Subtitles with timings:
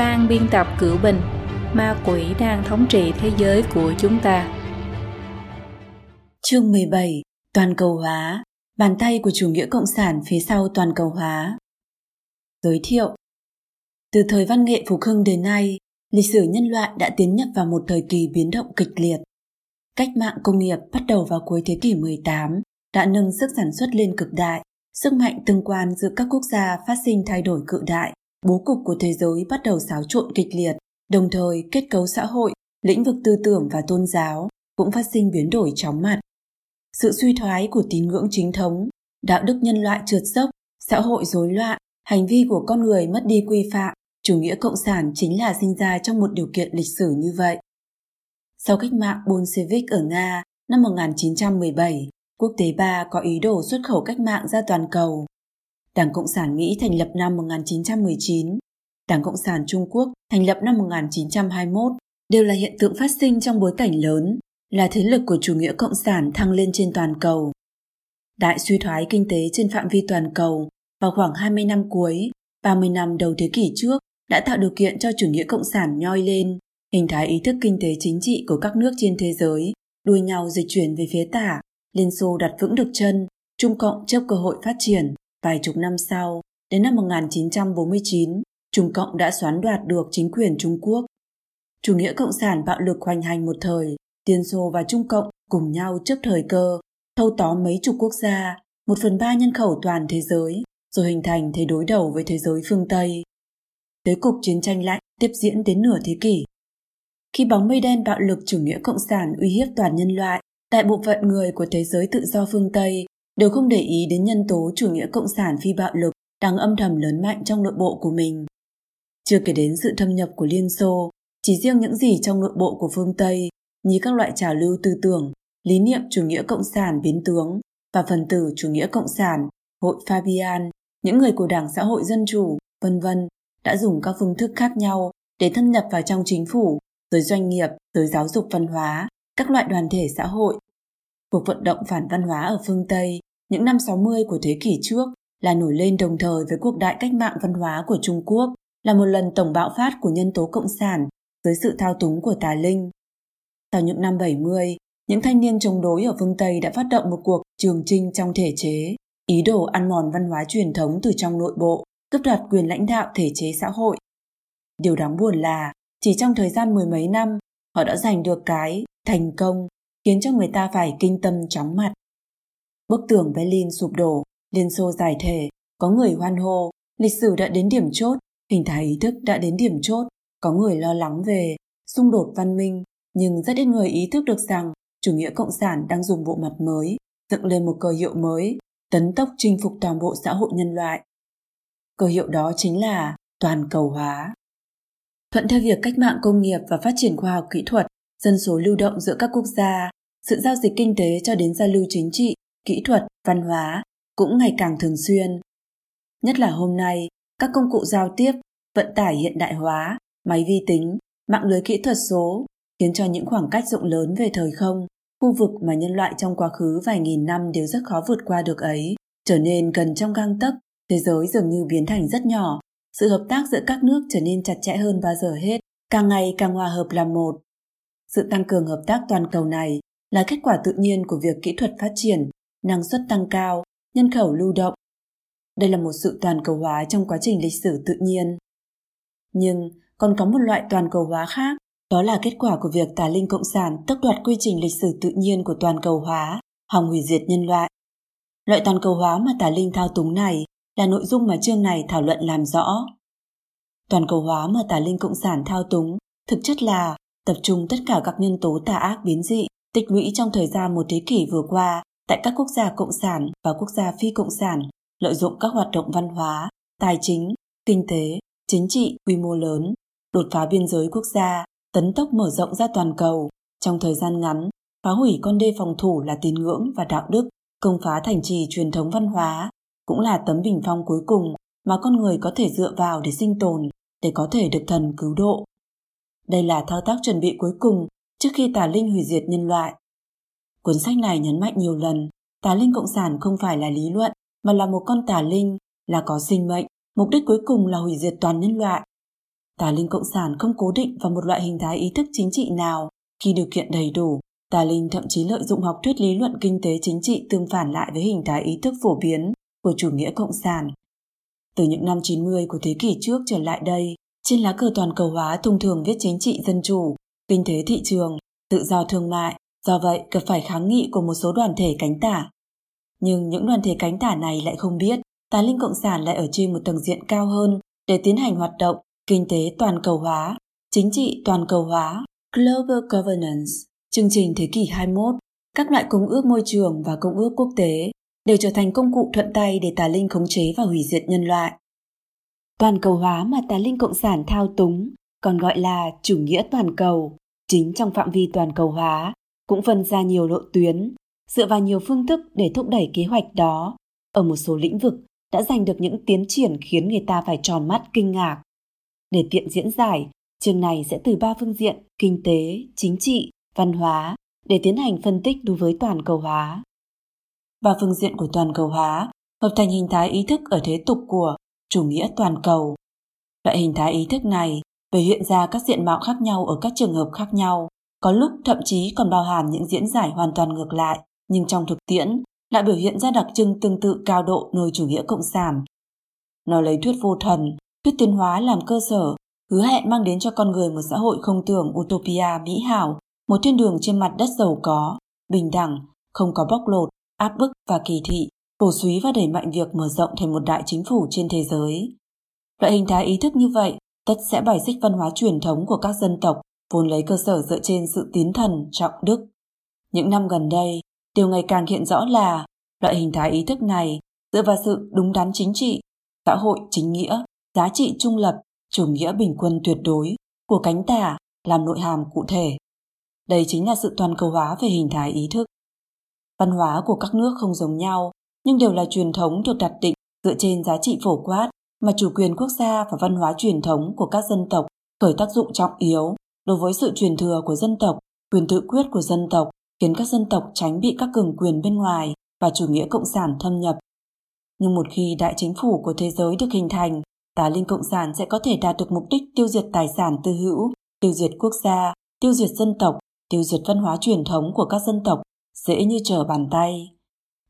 [0.00, 1.20] Phan biên tập Cửu Bình
[1.74, 4.58] Ma quỷ đang thống trị thế giới của chúng ta.
[6.42, 7.22] Chương 17
[7.54, 8.44] Toàn cầu hóa.
[8.78, 11.58] Bàn tay của chủ nghĩa cộng sản phía sau toàn cầu hóa.
[12.62, 13.14] Giới thiệu.
[14.12, 15.78] Từ thời văn nghệ phục hưng đến nay,
[16.10, 19.18] lịch sử nhân loại đã tiến nhập vào một thời kỳ biến động kịch liệt.
[19.96, 22.60] Cách mạng công nghiệp bắt đầu vào cuối thế kỷ 18
[22.94, 24.62] đã nâng sức sản xuất lên cực đại,
[24.94, 28.12] sức mạnh tương quan giữa các quốc gia phát sinh thay đổi cự đại
[28.46, 30.76] bố cục của thế giới bắt đầu xáo trộn kịch liệt,
[31.08, 35.06] đồng thời kết cấu xã hội, lĩnh vực tư tưởng và tôn giáo cũng phát
[35.12, 36.20] sinh biến đổi chóng mặt.
[36.92, 38.88] Sự suy thoái của tín ngưỡng chính thống,
[39.22, 43.06] đạo đức nhân loại trượt dốc, xã hội rối loạn, hành vi của con người
[43.06, 46.50] mất đi quy phạm, chủ nghĩa cộng sản chính là sinh ra trong một điều
[46.52, 47.58] kiện lịch sử như vậy.
[48.58, 53.80] Sau cách mạng Bolshevik ở Nga năm 1917, quốc tế ba có ý đồ xuất
[53.84, 55.26] khẩu cách mạng ra toàn cầu.
[55.96, 58.58] Đảng Cộng sản Mỹ thành lập năm 1919,
[59.08, 61.92] Đảng Cộng sản Trung Quốc thành lập năm 1921
[62.28, 64.38] đều là hiện tượng phát sinh trong bối cảnh lớn,
[64.70, 67.52] là thế lực của chủ nghĩa cộng sản thăng lên trên toàn cầu.
[68.38, 70.68] Đại suy thoái kinh tế trên phạm vi toàn cầu
[71.00, 72.30] vào khoảng 20 năm cuối,
[72.62, 75.98] 30 năm đầu thế kỷ trước đã tạo điều kiện cho chủ nghĩa cộng sản
[75.98, 76.58] nhoi lên,
[76.92, 79.72] hình thái ý thức kinh tế chính trị của các nước trên thế giới,
[80.06, 81.60] đua nhau dịch chuyển về phía tả,
[81.92, 83.26] Liên Xô đặt vững được chân,
[83.58, 85.14] Trung Cộng chấp cơ hội phát triển.
[85.42, 90.58] Vài chục năm sau, đến năm 1949, Trung Cộng đã xoán đoạt được chính quyền
[90.58, 91.06] Trung Quốc.
[91.82, 95.30] Chủ nghĩa cộng sản bạo lực hoành hành một thời, Tiên Xô và Trung Cộng
[95.50, 96.78] cùng nhau trước thời cơ,
[97.16, 101.08] thâu tóm mấy chục quốc gia, một phần ba nhân khẩu toàn thế giới, rồi
[101.08, 103.22] hình thành thế đối đầu với thế giới phương Tây.
[104.04, 106.44] Tới cục chiến tranh lạnh tiếp diễn đến nửa thế kỷ.
[107.32, 110.42] Khi bóng mây đen bạo lực chủ nghĩa cộng sản uy hiếp toàn nhân loại,
[110.72, 113.06] đại bộ phận người của thế giới tự do phương Tây
[113.40, 116.56] đều không để ý đến nhân tố chủ nghĩa cộng sản phi bạo lực đang
[116.56, 118.46] âm thầm lớn mạnh trong nội bộ của mình.
[119.24, 121.10] Chưa kể đến sự thâm nhập của Liên Xô,
[121.42, 123.48] chỉ riêng những gì trong nội bộ của phương Tây
[123.82, 125.32] như các loại trào lưu tư tưởng,
[125.64, 127.60] lý niệm chủ nghĩa cộng sản biến tướng
[127.94, 129.48] và phần tử chủ nghĩa cộng sản,
[129.82, 130.70] hội Fabian,
[131.02, 133.28] những người của Đảng Xã hội Dân Chủ, vân vân
[133.64, 136.78] đã dùng các phương thức khác nhau để thâm nhập vào trong chính phủ,
[137.10, 140.58] giới doanh nghiệp, giới giáo dục văn hóa, các loại đoàn thể xã hội.
[141.30, 143.20] Cuộc vận động phản văn hóa ở phương Tây
[143.50, 145.08] những năm 60 của thế kỷ trước
[145.40, 148.54] là nổi lên đồng thời với cuộc đại cách mạng văn hóa của Trung Quốc,
[148.82, 151.08] là một lần tổng bạo phát của nhân tố cộng sản
[151.44, 152.90] dưới sự thao túng của tà linh.
[153.72, 154.76] Sau những năm 70,
[155.06, 158.10] những thanh niên chống đối ở phương Tây đã phát động một cuộc trường trinh
[158.14, 158.96] trong thể chế,
[159.26, 162.68] ý đồ ăn mòn văn hóa truyền thống từ trong nội bộ, cướp đoạt quyền
[162.68, 163.96] lãnh đạo thể chế xã hội.
[164.78, 167.38] Điều đáng buồn là, chỉ trong thời gian mười mấy năm,
[167.76, 169.68] họ đã giành được cái thành công
[170.04, 171.92] khiến cho người ta phải kinh tâm chóng mặt.
[172.90, 177.34] Bức tường Berlin sụp đổ, Liên Xô giải thể, có người hoan hô, lịch sử
[177.36, 178.18] đã đến điểm chốt,
[178.50, 180.06] hình thái ý thức đã đến điểm chốt,
[180.40, 181.56] có người lo lắng về
[181.86, 182.84] xung đột văn minh,
[183.14, 186.36] nhưng rất ít người ý thức được rằng chủ nghĩa cộng sản đang dùng bộ
[186.36, 186.96] mặt mới,
[187.30, 188.58] dựng lên một cờ hiệu mới,
[188.90, 191.04] tấn tốc chinh phục toàn bộ xã hội nhân loại.
[191.96, 194.34] Cờ hiệu đó chính là toàn cầu hóa.
[195.32, 197.86] Thuận theo việc cách mạng công nghiệp và phát triển khoa học kỹ thuật,
[198.22, 199.90] dân số lưu động giữa các quốc gia,
[200.26, 202.34] sự giao dịch kinh tế cho đến giao lưu chính trị
[202.64, 203.82] kỹ thuật, văn hóa
[204.16, 205.40] cũng ngày càng thường xuyên.
[206.22, 207.08] Nhất là hôm nay,
[207.38, 208.32] các công cụ giao tiếp,
[208.76, 210.98] vận tải hiện đại hóa, máy vi tính,
[211.28, 212.46] mạng lưới kỹ thuật số
[212.80, 214.86] khiến cho những khoảng cách rộng lớn về thời không,
[215.20, 218.18] khu vực mà nhân loại trong quá khứ vài nghìn năm đều rất khó vượt
[218.24, 218.94] qua được ấy,
[219.24, 220.54] trở nên gần trong gang tấc,
[220.90, 222.60] thế giới dường như biến thành rất nhỏ,
[222.92, 225.60] sự hợp tác giữa các nước trở nên chặt chẽ hơn bao giờ hết,
[225.90, 227.40] càng ngày càng hòa hợp làm một.
[228.08, 231.36] Sự tăng cường hợp tác toàn cầu này là kết quả tự nhiên của việc
[231.42, 232.30] kỹ thuật phát triển,
[232.62, 233.64] năng suất tăng cao,
[233.94, 234.74] nhân khẩu lưu động.
[235.56, 238.38] Đây là một sự toàn cầu hóa trong quá trình lịch sử tự nhiên.
[239.32, 241.56] Nhưng còn có một loại toàn cầu hóa khác,
[241.90, 244.74] đó là kết quả của việc tà linh cộng sản tước đoạt quy trình lịch
[244.80, 246.40] sử tự nhiên của toàn cầu hóa,
[246.72, 247.70] hòng hủy diệt nhân loại.
[248.46, 250.44] Loại toàn cầu hóa mà tà linh thao túng này
[250.76, 252.86] là nội dung mà chương này thảo luận làm rõ.
[253.90, 255.98] Toàn cầu hóa mà tà linh cộng sản thao túng
[256.28, 256.96] thực chất là
[257.26, 260.46] tập trung tất cả các nhân tố tà ác biến dị tích lũy trong thời
[260.46, 263.92] gian một thế kỷ vừa qua tại các quốc gia cộng sản và quốc gia
[264.00, 264.62] phi cộng sản
[264.98, 266.48] lợi dụng các hoạt động văn hóa,
[266.80, 267.34] tài chính,
[267.66, 269.74] kinh tế, chính trị quy mô lớn,
[270.12, 273.28] đột phá biên giới quốc gia, tấn tốc mở rộng ra toàn cầu
[273.60, 274.50] trong thời gian ngắn,
[274.84, 277.28] phá hủy con đê phòng thủ là tín ngưỡng và đạo đức,
[277.60, 279.50] công phá thành trì truyền thống văn hóa,
[279.86, 281.34] cũng là tấm bình phong cuối cùng
[281.66, 283.68] mà con người có thể dựa vào để sinh tồn,
[284.02, 285.44] để có thể được thần cứu độ.
[286.28, 287.86] Đây là thao tác chuẩn bị cuối cùng
[288.18, 289.74] trước khi tà linh hủy diệt nhân loại.
[290.62, 292.08] Cuốn sách này nhấn mạnh nhiều lần,
[292.42, 294.12] tà linh cộng sản không phải là lý luận,
[294.42, 296.66] mà là một con tà linh, là có sinh mệnh,
[296.96, 298.86] mục đích cuối cùng là hủy diệt toàn nhân loại.
[299.58, 302.28] tà linh cộng sản không cố định vào một loại hình thái ý thức chính
[302.32, 302.88] trị nào
[303.24, 304.20] khi điều kiện đầy đủ
[304.50, 307.46] tà linh thậm chí lợi dụng học thuyết lý luận kinh tế chính trị tương
[307.46, 309.32] phản lại với hình thái ý thức phổ biến
[309.62, 310.70] của chủ nghĩa cộng sản.
[311.56, 314.92] Từ những năm 90 của thế kỷ trước trở lại đây, trên lá cờ toàn
[314.96, 316.96] cầu hóa thông thường viết chính trị dân chủ,
[317.28, 318.16] kinh tế thị trường,
[318.50, 319.36] tự do thương mại,
[319.66, 322.30] do vậy gặp phải kháng nghị của một số đoàn thể cánh tả.
[323.00, 326.16] Nhưng những đoàn thể cánh tả này lại không biết tà linh cộng sản lại
[326.16, 328.76] ở trên một tầng diện cao hơn để tiến hành hoạt động
[329.06, 330.36] kinh tế toàn cầu hóa,
[330.70, 332.04] chính trị toàn cầu hóa,
[332.36, 333.50] Global Governance.
[333.90, 335.14] Chương trình thế kỷ 21,
[335.56, 337.90] các loại công ước môi trường và công ước quốc tế
[338.24, 341.02] đều trở thành công cụ thuận tay để tà linh khống chế và hủy diệt
[341.08, 341.52] nhân loại.
[342.58, 344.90] Toàn cầu hóa mà tà linh cộng sản thao túng,
[345.20, 347.16] còn gọi là chủ nghĩa toàn cầu,
[347.48, 349.14] chính trong phạm vi toàn cầu hóa,
[349.50, 350.94] cũng phân ra nhiều lộ tuyến,
[351.30, 353.76] dựa vào nhiều phương thức để thúc đẩy kế hoạch đó.
[354.12, 354.94] Ở một số lĩnh vực
[355.32, 358.42] đã giành được những tiến triển khiến người ta phải tròn mắt kinh ngạc.
[359.10, 360.10] Để tiện diễn giải,
[360.40, 364.16] chương này sẽ từ ba phương diện kinh tế, chính trị, văn hóa
[364.46, 366.62] để tiến hành phân tích đối với toàn cầu hóa.
[367.60, 369.10] Ba phương diện của toàn cầu hóa
[369.42, 371.36] hợp thành hình thái ý thức ở thế tục của
[371.68, 372.76] chủ nghĩa toàn cầu.
[373.44, 374.60] Loại hình thái ý thức này
[374.92, 377.68] thể hiện ra các diện mạo khác nhau ở các trường hợp khác nhau,
[378.00, 381.46] có lúc thậm chí còn bao hàm những diễn giải hoàn toàn ngược lại, nhưng
[381.46, 384.86] trong thực tiễn lại biểu hiện ra đặc trưng tương tự cao độ nơi chủ
[384.86, 385.64] nghĩa cộng sản.
[386.46, 389.14] Nó lấy thuyết vô thần, thuyết tiến hóa làm cơ sở,
[389.50, 392.98] hứa hẹn mang đến cho con người một xã hội không tưởng utopia mỹ hảo,
[393.28, 394.98] một thiên đường trên mặt đất giàu có,
[395.28, 395.78] bình đẳng,
[396.12, 399.74] không có bóc lột, áp bức và kỳ thị, cổ suý và đẩy mạnh việc
[399.74, 401.96] mở rộng thành một đại chính phủ trên thế giới.
[402.60, 403.74] Loại hình thái ý thức như vậy
[404.06, 407.16] tất sẽ bài xích văn hóa truyền thống của các dân tộc vốn lấy cơ
[407.26, 409.26] sở dựa trên sự tín thần, trọng đức.
[409.92, 410.80] Những năm gần đây,
[411.16, 412.46] điều ngày càng hiện rõ là
[412.80, 414.00] loại hình thái ý thức này
[414.32, 415.80] dựa vào sự đúng đắn chính trị,
[416.26, 417.24] xã hội chính nghĩa,
[417.54, 418.40] giá trị trung lập,
[418.70, 420.16] chủ nghĩa bình quân tuyệt đối
[420.48, 421.18] của cánh tả
[421.48, 422.56] làm nội hàm cụ thể.
[423.28, 425.46] Đây chính là sự toàn cầu hóa về hình thái ý thức.
[426.38, 428.12] Văn hóa của các nước không giống nhau,
[428.44, 429.94] nhưng đều là truyền thống được đặt định
[430.24, 431.50] dựa trên giá trị phổ quát
[431.80, 434.66] mà chủ quyền quốc gia và văn hóa truyền thống của các dân tộc
[435.00, 436.14] khởi tác dụng trọng yếu
[436.50, 437.98] đối với sự truyền thừa của dân tộc,
[438.32, 439.50] quyền tự quyết của dân tộc
[439.80, 443.04] khiến các dân tộc tránh bị các cường quyền bên ngoài và chủ nghĩa cộng
[443.14, 443.78] sản thâm nhập.
[444.58, 447.02] Nhưng một khi đại chính phủ của thế giới được hình thành,
[447.36, 450.16] tà linh cộng sản sẽ có thể đạt được mục đích tiêu diệt tài sản
[450.24, 452.98] tư hữu, tiêu diệt quốc gia, tiêu diệt dân tộc,
[453.30, 455.22] tiêu diệt văn hóa truyền thống của các dân tộc,
[455.66, 456.90] dễ như trở bàn tay.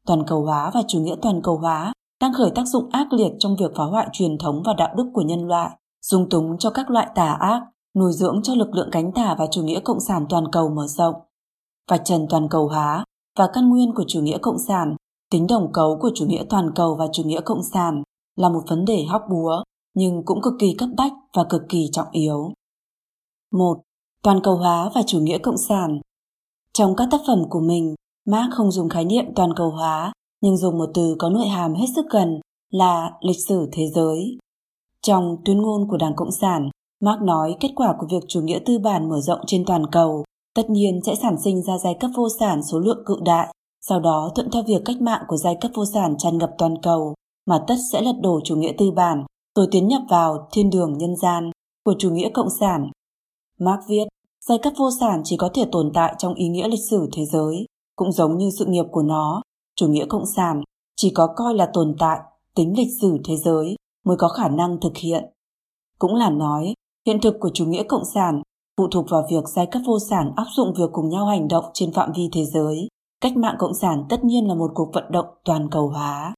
[0.07, 3.33] Toàn cầu hóa và chủ nghĩa toàn cầu hóa đang khởi tác dụng ác liệt
[3.39, 5.71] trong việc phá hoại truyền thống và đạo đức của nhân loại,
[6.03, 7.63] dung túng cho các loại tà ác,
[7.97, 10.87] nuôi dưỡng cho lực lượng cánh tả và chủ nghĩa cộng sản toàn cầu mở
[10.87, 11.15] rộng.
[11.91, 13.05] và trần toàn cầu hóa
[13.39, 14.97] và căn nguyên của chủ nghĩa cộng sản,
[15.31, 18.03] tính đồng cấu của chủ nghĩa toàn cầu và chủ nghĩa cộng sản
[18.37, 19.63] là một vấn đề hóc búa,
[19.95, 22.53] nhưng cũng cực kỳ cấp bách và cực kỳ trọng yếu.
[23.53, 23.81] 1.
[24.23, 26.01] Toàn cầu hóa và chủ nghĩa cộng sản
[26.73, 27.95] Trong các tác phẩm của mình,
[28.27, 31.75] Marx không dùng khái niệm toàn cầu hóa nhưng dùng một từ có nội hàm
[31.75, 32.41] hết sức gần
[32.71, 34.39] là lịch sử thế giới.
[35.03, 36.71] Trong tuyên ngôn của Đảng Cộng sản,
[37.01, 40.25] Mark nói kết quả của việc chủ nghĩa tư bản mở rộng trên toàn cầu
[40.55, 44.01] tất nhiên sẽ sản sinh ra giai cấp vô sản số lượng cự đại, sau
[44.01, 47.15] đó thuận theo việc cách mạng của giai cấp vô sản tràn ngập toàn cầu,
[47.47, 49.25] mà tất sẽ lật đổ chủ nghĩa tư bản,
[49.57, 51.51] rồi tiến nhập vào thiên đường nhân gian
[51.85, 52.91] của chủ nghĩa cộng sản.
[53.59, 54.05] Mark viết,
[54.49, 57.25] giai cấp vô sản chỉ có thể tồn tại trong ý nghĩa lịch sử thế
[57.25, 57.67] giới,
[57.97, 59.43] cũng giống như sự nghiệp của nó
[59.77, 60.63] chủ nghĩa cộng sản
[60.97, 62.19] chỉ có coi là tồn tại
[62.55, 65.25] tính lịch sử thế giới mới có khả năng thực hiện
[65.99, 66.75] cũng là nói
[67.07, 68.43] hiện thực của chủ nghĩa cộng sản
[68.79, 71.65] phụ thuộc vào việc giai cấp vô sản áp dụng việc cùng nhau hành động
[71.75, 72.89] trên phạm vi thế giới.
[73.21, 76.35] Cách mạng cộng sản tất nhiên là một cuộc vận động toàn cầu hóa.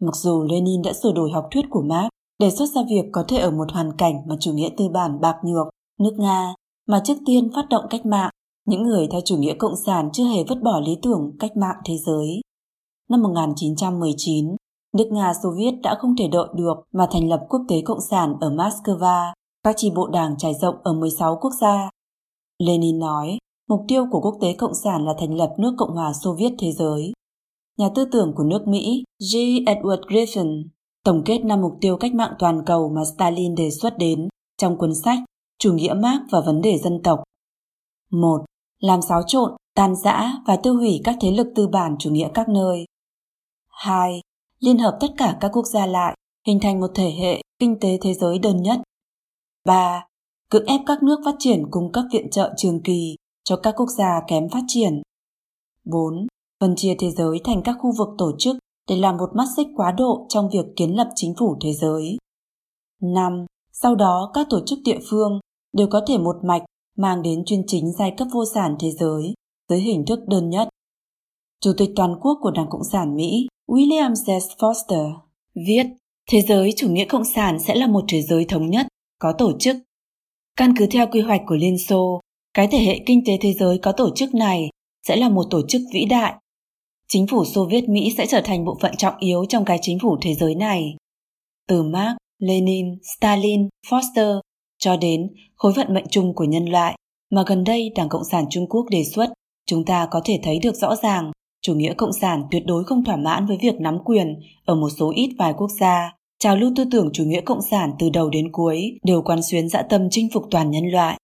[0.00, 3.24] Mặc dù lenin đã sửa đổi học thuyết của marx đề xuất ra việc có
[3.28, 5.66] thể ở một hoàn cảnh mà chủ nghĩa tư bản bạc nhược
[6.00, 6.54] nước nga
[6.86, 8.30] mà trước tiên phát động cách mạng
[8.66, 11.76] những người theo chủ nghĩa cộng sản chưa hề vứt bỏ lý tưởng cách mạng
[11.84, 12.40] thế giới.
[13.10, 14.56] Năm 1919,
[14.96, 18.00] nước Nga Xô Viết đã không thể đợi được mà thành lập quốc tế cộng
[18.10, 19.32] sản ở Moscow,
[19.66, 21.90] các chi bộ đảng trải rộng ở 16 quốc gia.
[22.58, 26.12] Lenin nói, mục tiêu của quốc tế cộng sản là thành lập nước Cộng hòa
[26.12, 27.12] Xô Viết thế giới.
[27.78, 29.36] Nhà tư tưởng của nước Mỹ G.
[29.66, 30.64] Edward Griffin
[31.04, 34.78] tổng kết năm mục tiêu cách mạng toàn cầu mà Stalin đề xuất đến trong
[34.78, 35.18] cuốn sách
[35.58, 37.22] Chủ nghĩa Marx và vấn đề dân tộc.
[38.10, 38.44] 1
[38.80, 42.28] làm xáo trộn, tan rã và tiêu hủy các thế lực tư bản chủ nghĩa
[42.34, 42.84] các nơi.
[43.68, 44.20] 2.
[44.60, 47.98] Liên hợp tất cả các quốc gia lại, hình thành một thể hệ kinh tế
[48.02, 48.80] thế giới đơn nhất.
[49.66, 50.06] 3.
[50.50, 53.88] Cưỡng ép các nước phát triển cung cấp viện trợ trường kỳ cho các quốc
[53.98, 55.02] gia kém phát triển.
[55.84, 56.26] 4.
[56.60, 58.56] Phân chia thế giới thành các khu vực tổ chức
[58.88, 62.16] để làm một mắt xích quá độ trong việc kiến lập chính phủ thế giới.
[63.02, 63.46] 5.
[63.72, 65.40] Sau đó các tổ chức địa phương
[65.72, 66.62] đều có thể một mạch
[66.96, 69.34] mang đến chuyên chính giai cấp vô sản thế giới
[69.68, 70.68] dưới hình thức đơn nhất.
[71.60, 74.28] Chủ tịch toàn quốc của Đảng Cộng sản Mỹ William S.
[74.58, 75.12] Foster
[75.66, 75.86] viết
[76.30, 78.86] Thế giới chủ nghĩa cộng sản sẽ là một thế giới thống nhất,
[79.18, 79.76] có tổ chức.
[80.56, 82.20] Căn cứ theo quy hoạch của Liên Xô,
[82.54, 84.68] cái thể hệ kinh tế thế giới có tổ chức này
[85.08, 86.34] sẽ là một tổ chức vĩ đại.
[87.08, 89.98] Chính phủ Xô Viết Mỹ sẽ trở thành bộ phận trọng yếu trong cái chính
[89.98, 90.96] phủ thế giới này.
[91.68, 94.40] Từ Marx, Lenin, Stalin, Foster
[94.78, 96.96] cho đến khối vận mệnh chung của nhân loại
[97.30, 99.32] mà gần đây Đảng Cộng sản Trung Quốc đề xuất,
[99.66, 101.32] chúng ta có thể thấy được rõ ràng
[101.62, 104.88] chủ nghĩa cộng sản tuyệt đối không thỏa mãn với việc nắm quyền ở một
[104.98, 106.12] số ít vài quốc gia.
[106.38, 109.68] Trào lưu tư tưởng chủ nghĩa cộng sản từ đầu đến cuối đều quán xuyến
[109.68, 111.18] dã tâm chinh phục toàn nhân loại.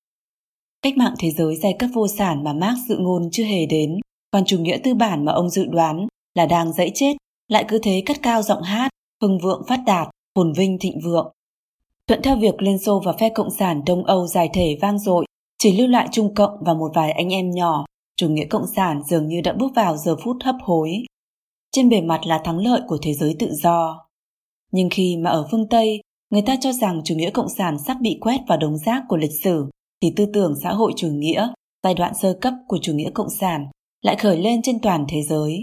[0.83, 4.01] Cách mạng thế giới giai cấp vô sản mà Marx dự ngôn chưa hề đến,
[4.31, 7.17] còn chủ nghĩa tư bản mà ông dự đoán là đang dẫy chết,
[7.49, 8.91] lại cứ thế cất cao giọng hát,
[9.23, 11.33] hưng vượng phát đạt, phồn vinh thịnh vượng.
[12.09, 15.25] Thuận theo việc Liên Xô và phe Cộng sản Đông Âu giải thể vang dội,
[15.59, 17.85] chỉ lưu lại Trung Cộng và một vài anh em nhỏ,
[18.17, 21.05] chủ nghĩa Cộng sản dường như đã bước vào giờ phút hấp hối.
[21.73, 24.07] Trên bề mặt là thắng lợi của thế giới tự do.
[24.73, 26.01] Nhưng khi mà ở phương Tây,
[26.31, 29.17] người ta cho rằng chủ nghĩa Cộng sản sắp bị quét vào đống rác của
[29.17, 29.71] lịch sử,
[30.03, 31.49] thì tư tưởng xã hội chủ nghĩa,
[31.83, 33.67] giai đoạn sơ cấp của chủ nghĩa Cộng sản,
[34.03, 35.63] lại khởi lên trên toàn thế giới.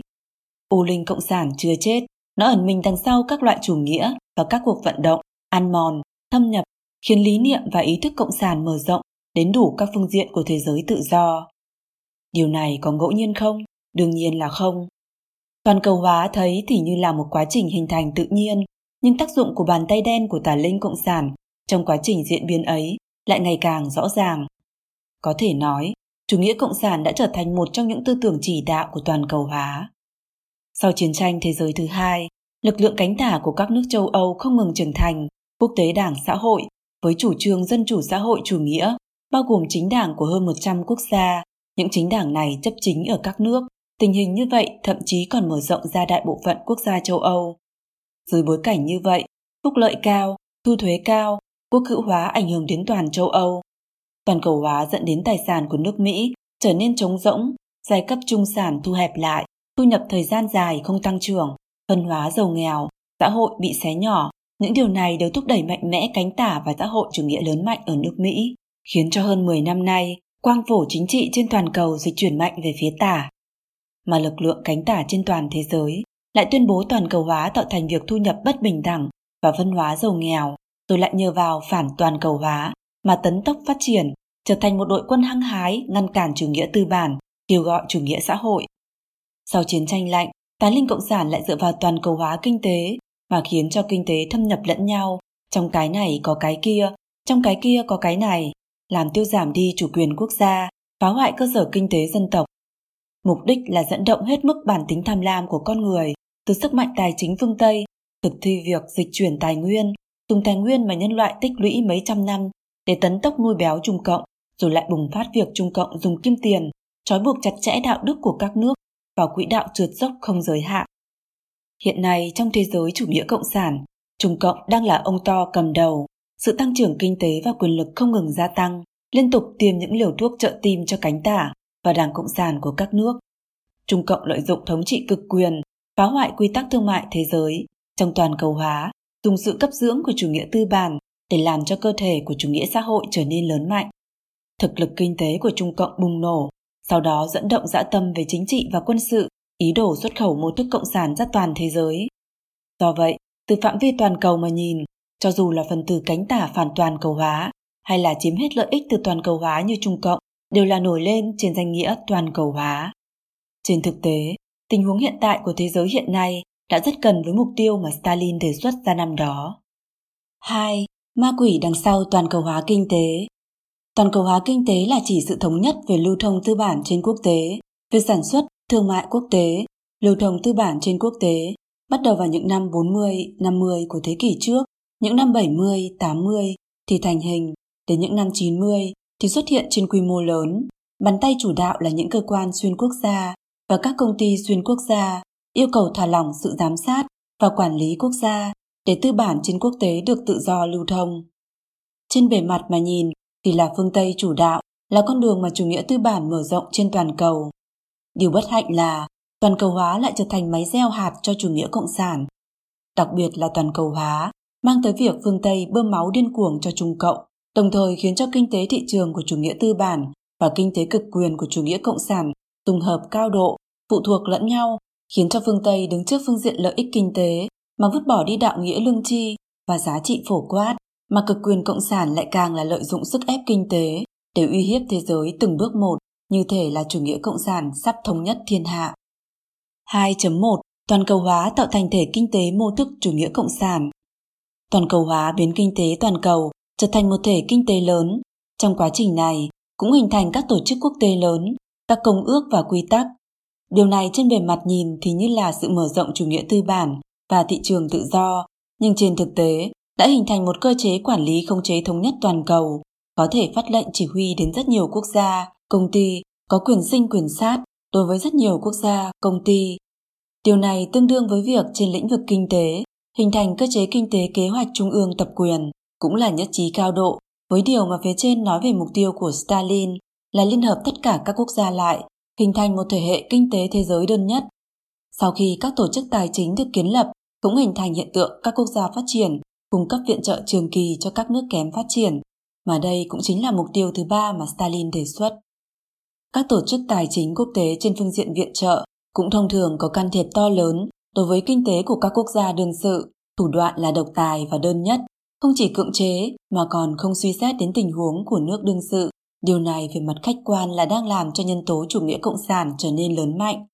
[0.70, 4.14] U linh Cộng sản chưa chết, nó ẩn mình đằng sau các loại chủ nghĩa
[4.38, 6.02] và các cuộc vận động, ăn mòn,
[6.32, 6.64] thâm nhập,
[7.08, 9.02] khiến lý niệm và ý thức Cộng sản mở rộng
[9.34, 11.48] đến đủ các phương diện của thế giới tự do.
[12.32, 13.64] Điều này có ngẫu nhiên không?
[13.94, 14.88] Đương nhiên là không.
[15.64, 18.64] Toàn cầu hóa thấy thì như là một quá trình hình thành tự nhiên,
[19.02, 21.34] nhưng tác dụng của bàn tay đen của tà linh cộng sản
[21.68, 24.48] trong quá trình diễn biến ấy lại ngày càng rõ ràng.
[25.22, 25.94] Có thể nói,
[26.28, 29.02] chủ nghĩa cộng sản đã trở thành một trong những tư tưởng chỉ đạo của
[29.06, 29.92] toàn cầu hóa.
[30.74, 32.28] Sau chiến tranh thế giới thứ hai,
[32.62, 35.28] lực lượng cánh tả của các nước châu Âu không ngừng trưởng thành,
[35.60, 36.62] quốc tế đảng xã hội
[37.04, 38.96] với chủ trương dân chủ xã hội chủ nghĩa,
[39.32, 41.44] bao gồm chính đảng của hơn 100 quốc gia.
[41.76, 43.64] Những chính đảng này chấp chính ở các nước.
[44.00, 47.00] Tình hình như vậy thậm chí còn mở rộng ra đại bộ phận quốc gia
[47.00, 47.58] châu Âu.
[48.32, 49.24] Dưới bối cảnh như vậy,
[49.64, 51.40] phúc lợi cao, thu thuế cao,
[51.72, 53.62] quốc hữu hóa ảnh hưởng đến toàn châu Âu.
[54.26, 57.56] Toàn cầu hóa dẫn đến tài sản của nước Mỹ trở nên trống rỗng,
[57.90, 59.46] giai cấp trung sản thu hẹp lại,
[59.78, 61.56] thu nhập thời gian dài không tăng trưởng,
[61.88, 64.30] phân hóa giàu nghèo, xã hội bị xé nhỏ.
[64.60, 67.42] Những điều này đều thúc đẩy mạnh mẽ cánh tả và xã hội chủ nghĩa
[67.42, 68.56] lớn mạnh ở nước Mỹ,
[68.94, 72.38] khiến cho hơn 10 năm nay, quang phổ chính trị trên toàn cầu dịch chuyển
[72.38, 73.30] mạnh về phía tả.
[74.06, 77.50] Mà lực lượng cánh tả trên toàn thế giới lại tuyên bố toàn cầu hóa
[77.50, 79.10] tạo thành việc thu nhập bất bình đẳng
[79.42, 80.56] và phân hóa giàu nghèo,
[80.88, 84.14] rồi lại nhờ vào phản toàn cầu hóa mà tấn tốc phát triển,
[84.46, 87.18] trở thành một đội quân hăng hái ngăn cản chủ nghĩa tư bản,
[87.48, 88.66] kêu gọi chủ nghĩa xã hội.
[89.46, 92.62] Sau chiến tranh lạnh, tái linh cộng sản lại dựa vào toàn cầu hóa kinh
[92.62, 92.98] tế
[93.30, 95.20] mà khiến cho kinh tế thâm nhập lẫn nhau,
[95.52, 96.92] trong cái này có cái kia,
[97.26, 98.52] trong cái kia có cái này,
[98.90, 100.70] làm tiêu giảm đi chủ quyền quốc gia,
[101.02, 102.46] phá hoại cơ sở kinh tế dân tộc.
[103.26, 106.14] Mục đích là dẫn động hết mức bản tính tham lam của con người
[106.46, 107.86] từ sức mạnh tài chính phương Tây,
[108.24, 109.94] thực thi việc dịch chuyển tài nguyên,
[110.30, 112.50] dùng tài nguyên mà nhân loại tích lũy mấy trăm năm
[112.86, 114.24] để tấn tốc nuôi béo Trung Cộng,
[114.58, 116.70] rồi lại bùng phát việc Trung Cộng dùng kim tiền,
[117.06, 118.74] trói buộc chặt chẽ đạo đức của các nước
[119.18, 120.86] vào quỹ đạo trượt dốc không giới hạn.
[121.86, 123.86] Hiện nay trong thế giới chủ nghĩa cộng sản,
[124.18, 126.06] Trung Cộng đang là ông to cầm đầu,
[126.38, 128.84] sự tăng trưởng kinh tế và quyền lực không ngừng gia tăng,
[129.16, 131.54] liên tục tiêm những liều thuốc trợ tim cho cánh tả
[131.90, 133.20] và đảng cộng sản của các nước.
[133.88, 135.62] Trung Cộng lợi dụng thống trị cực quyền,
[135.98, 137.66] phá hoại quy tắc thương mại thế giới
[137.96, 138.92] trong toàn cầu hóa,
[139.24, 140.98] dùng sự cấp dưỡng của chủ nghĩa tư bản
[141.30, 143.90] để làm cho cơ thể của chủ nghĩa xã hội trở nên lớn mạnh.
[144.60, 146.50] Thực lực kinh tế của Trung Cộng bùng nổ,
[146.90, 149.28] sau đó dẫn động dã tâm về chính trị và quân sự,
[149.58, 152.08] ý đồ xuất khẩu mô thức cộng sản ra toàn thế giới.
[152.80, 153.18] Do vậy,
[153.48, 154.78] từ phạm vi toàn cầu mà nhìn,
[155.20, 157.52] cho dù là phần tử cánh tả phản toàn cầu hóa
[157.84, 160.20] hay là chiếm hết lợi ích từ toàn cầu hóa như Trung Cộng,
[160.50, 162.94] đều là nổi lên trên danh nghĩa toàn cầu hóa.
[163.64, 164.36] Trên thực tế,
[164.70, 167.78] tình huống hiện tại của thế giới hiện nay đã rất gần với mục tiêu
[167.78, 169.62] mà Stalin đề xuất ra năm đó.
[170.40, 170.86] 2.
[171.16, 173.28] Ma quỷ đằng sau toàn cầu hóa kinh tế
[173.96, 176.82] Toàn cầu hóa kinh tế là chỉ sự thống nhất về lưu thông tư bản
[176.86, 177.60] trên quốc tế,
[177.94, 179.66] về sản xuất, thương mại quốc tế,
[180.04, 181.54] lưu thông tư bản trên quốc tế,
[181.90, 184.66] bắt đầu vào những năm 40, 50 của thế kỷ trước,
[185.00, 186.56] những năm 70, 80
[186.88, 187.54] thì thành hình,
[187.88, 190.68] đến những năm 90 thì xuất hiện trên quy mô lớn.
[191.04, 193.36] Bàn tay chủ đạo là những cơ quan xuyên quốc gia
[193.70, 195.24] và các công ty xuyên quốc gia
[195.54, 197.06] yêu cầu thả lỏng sự giám sát
[197.42, 198.54] và quản lý quốc gia
[198.86, 201.24] để tư bản trên quốc tế được tự do lưu thông.
[202.10, 203.10] Trên bề mặt mà nhìn
[203.46, 206.44] thì là phương Tây chủ đạo, là con đường mà chủ nghĩa tư bản mở
[206.44, 207.52] rộng trên toàn cầu.
[208.16, 209.08] Điều bất hạnh là
[209.40, 212.26] toàn cầu hóa lại trở thành máy gieo hạt cho chủ nghĩa cộng sản.
[212.98, 216.60] Đặc biệt là toàn cầu hóa mang tới việc phương Tây bơm máu điên cuồng
[216.62, 217.18] cho Trung Cộng,
[217.56, 220.72] đồng thời khiến cho kinh tế thị trường của chủ nghĩa tư bản và kinh
[220.76, 222.32] tế cực quyền của chủ nghĩa cộng sản
[222.66, 223.58] tùng hợp cao độ,
[223.90, 224.78] phụ thuộc lẫn nhau,
[225.16, 228.24] khiến cho phương Tây đứng trước phương diện lợi ích kinh tế mà vứt bỏ
[228.24, 229.36] đi đạo nghĩa lương tri
[229.68, 230.76] và giá trị phổ quát,
[231.10, 234.04] mà cực quyền cộng sản lại càng là lợi dụng sức ép kinh tế
[234.36, 235.98] để uy hiếp thế giới từng bước một,
[236.30, 238.94] như thể là chủ nghĩa cộng sản sắp thống nhất thiên hạ.
[239.92, 243.90] 2.1 Toàn cầu hóa tạo thành thể kinh tế mô thức chủ nghĩa cộng sản.
[244.72, 248.22] Toàn cầu hóa biến kinh tế toàn cầu trở thành một thể kinh tế lớn.
[248.58, 251.56] Trong quá trình này, cũng hình thành các tổ chức quốc tế lớn,
[251.88, 253.08] các công ước và quy tắc.
[253.72, 256.62] Điều này trên bề mặt nhìn thì như là sự mở rộng chủ nghĩa tư
[256.62, 258.46] bản và thị trường tự do,
[258.80, 262.02] nhưng trên thực tế đã hình thành một cơ chế quản lý không chế thống
[262.02, 262.82] nhất toàn cầu,
[263.16, 266.84] có thể phát lệnh chỉ huy đến rất nhiều quốc gia, công ty, có quyền
[266.84, 269.78] sinh quyền sát đối với rất nhiều quốc gia, công ty.
[270.46, 272.84] Điều này tương đương với việc trên lĩnh vực kinh tế,
[273.18, 276.48] hình thành cơ chế kinh tế kế hoạch trung ương tập quyền, cũng là nhất
[276.52, 279.94] trí cao độ với điều mà phía trên nói về mục tiêu của Stalin
[280.32, 282.04] là liên hợp tất cả các quốc gia lại,
[282.40, 284.44] hình thành một thể hệ kinh tế thế giới đơn nhất.
[285.12, 288.40] Sau khi các tổ chức tài chính được kiến lập, cũng hình thành hiện tượng
[288.44, 291.72] các quốc gia phát triển cung cấp viện trợ trường kỳ cho các nước kém
[291.72, 292.22] phát triển,
[292.66, 295.40] mà đây cũng chính là mục tiêu thứ ba mà Stalin đề xuất.
[296.34, 299.76] Các tổ chức tài chính quốc tế trên phương diện viện trợ cũng thông thường
[299.80, 303.12] có can thiệp to lớn đối với kinh tế của các quốc gia đương sự,
[303.38, 305.00] thủ đoạn là độc tài và đơn nhất,
[305.42, 308.82] không chỉ cưỡng chế mà còn không suy xét đến tình huống của nước đương
[308.92, 309.10] sự.
[309.42, 312.38] Điều này về mặt khách quan là đang làm cho nhân tố chủ nghĩa cộng
[312.48, 313.66] sản trở nên lớn mạnh.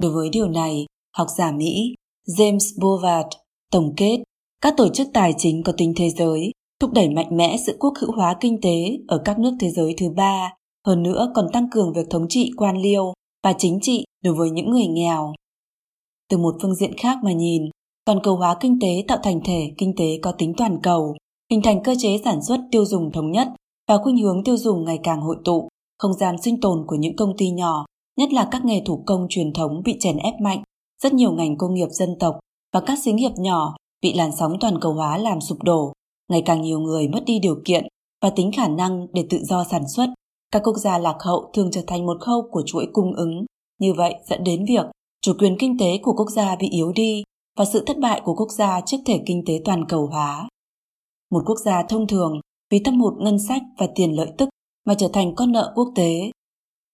[0.00, 0.86] Đối với điều này,
[1.16, 1.94] học giả Mỹ
[2.38, 3.28] James Bovard
[3.72, 4.18] tổng kết
[4.60, 7.92] các tổ chức tài chính có tính thế giới thúc đẩy mạnh mẽ sự quốc
[8.00, 10.52] hữu hóa kinh tế ở các nước thế giới thứ ba,
[10.86, 13.12] hơn nữa còn tăng cường việc thống trị quan liêu
[13.44, 15.32] và chính trị đối với những người nghèo.
[16.30, 17.62] Từ một phương diện khác mà nhìn,
[18.08, 21.16] toàn cầu hóa kinh tế tạo thành thể kinh tế có tính toàn cầu,
[21.50, 23.48] hình thành cơ chế sản xuất tiêu dùng thống nhất
[23.88, 27.16] và khuynh hướng tiêu dùng ngày càng hội tụ, không gian sinh tồn của những
[27.16, 30.62] công ty nhỏ, nhất là các nghề thủ công truyền thống bị chèn ép mạnh,
[31.02, 32.38] rất nhiều ngành công nghiệp dân tộc
[32.74, 35.92] và các xí nghiệp nhỏ bị làn sóng toàn cầu hóa làm sụp đổ,
[36.30, 37.86] ngày càng nhiều người mất đi điều kiện
[38.22, 40.06] và tính khả năng để tự do sản xuất.
[40.52, 43.44] Các quốc gia lạc hậu thường trở thành một khâu của chuỗi cung ứng,
[43.80, 44.86] như vậy dẫn đến việc
[45.22, 47.22] chủ quyền kinh tế của quốc gia bị yếu đi
[47.58, 50.48] và sự thất bại của quốc gia trước thể kinh tế toàn cầu hóa.
[51.30, 52.40] Một quốc gia thông thường
[52.70, 54.48] vì thâm hụt ngân sách và tiền lợi tức
[54.86, 56.30] mà trở thành con nợ quốc tế.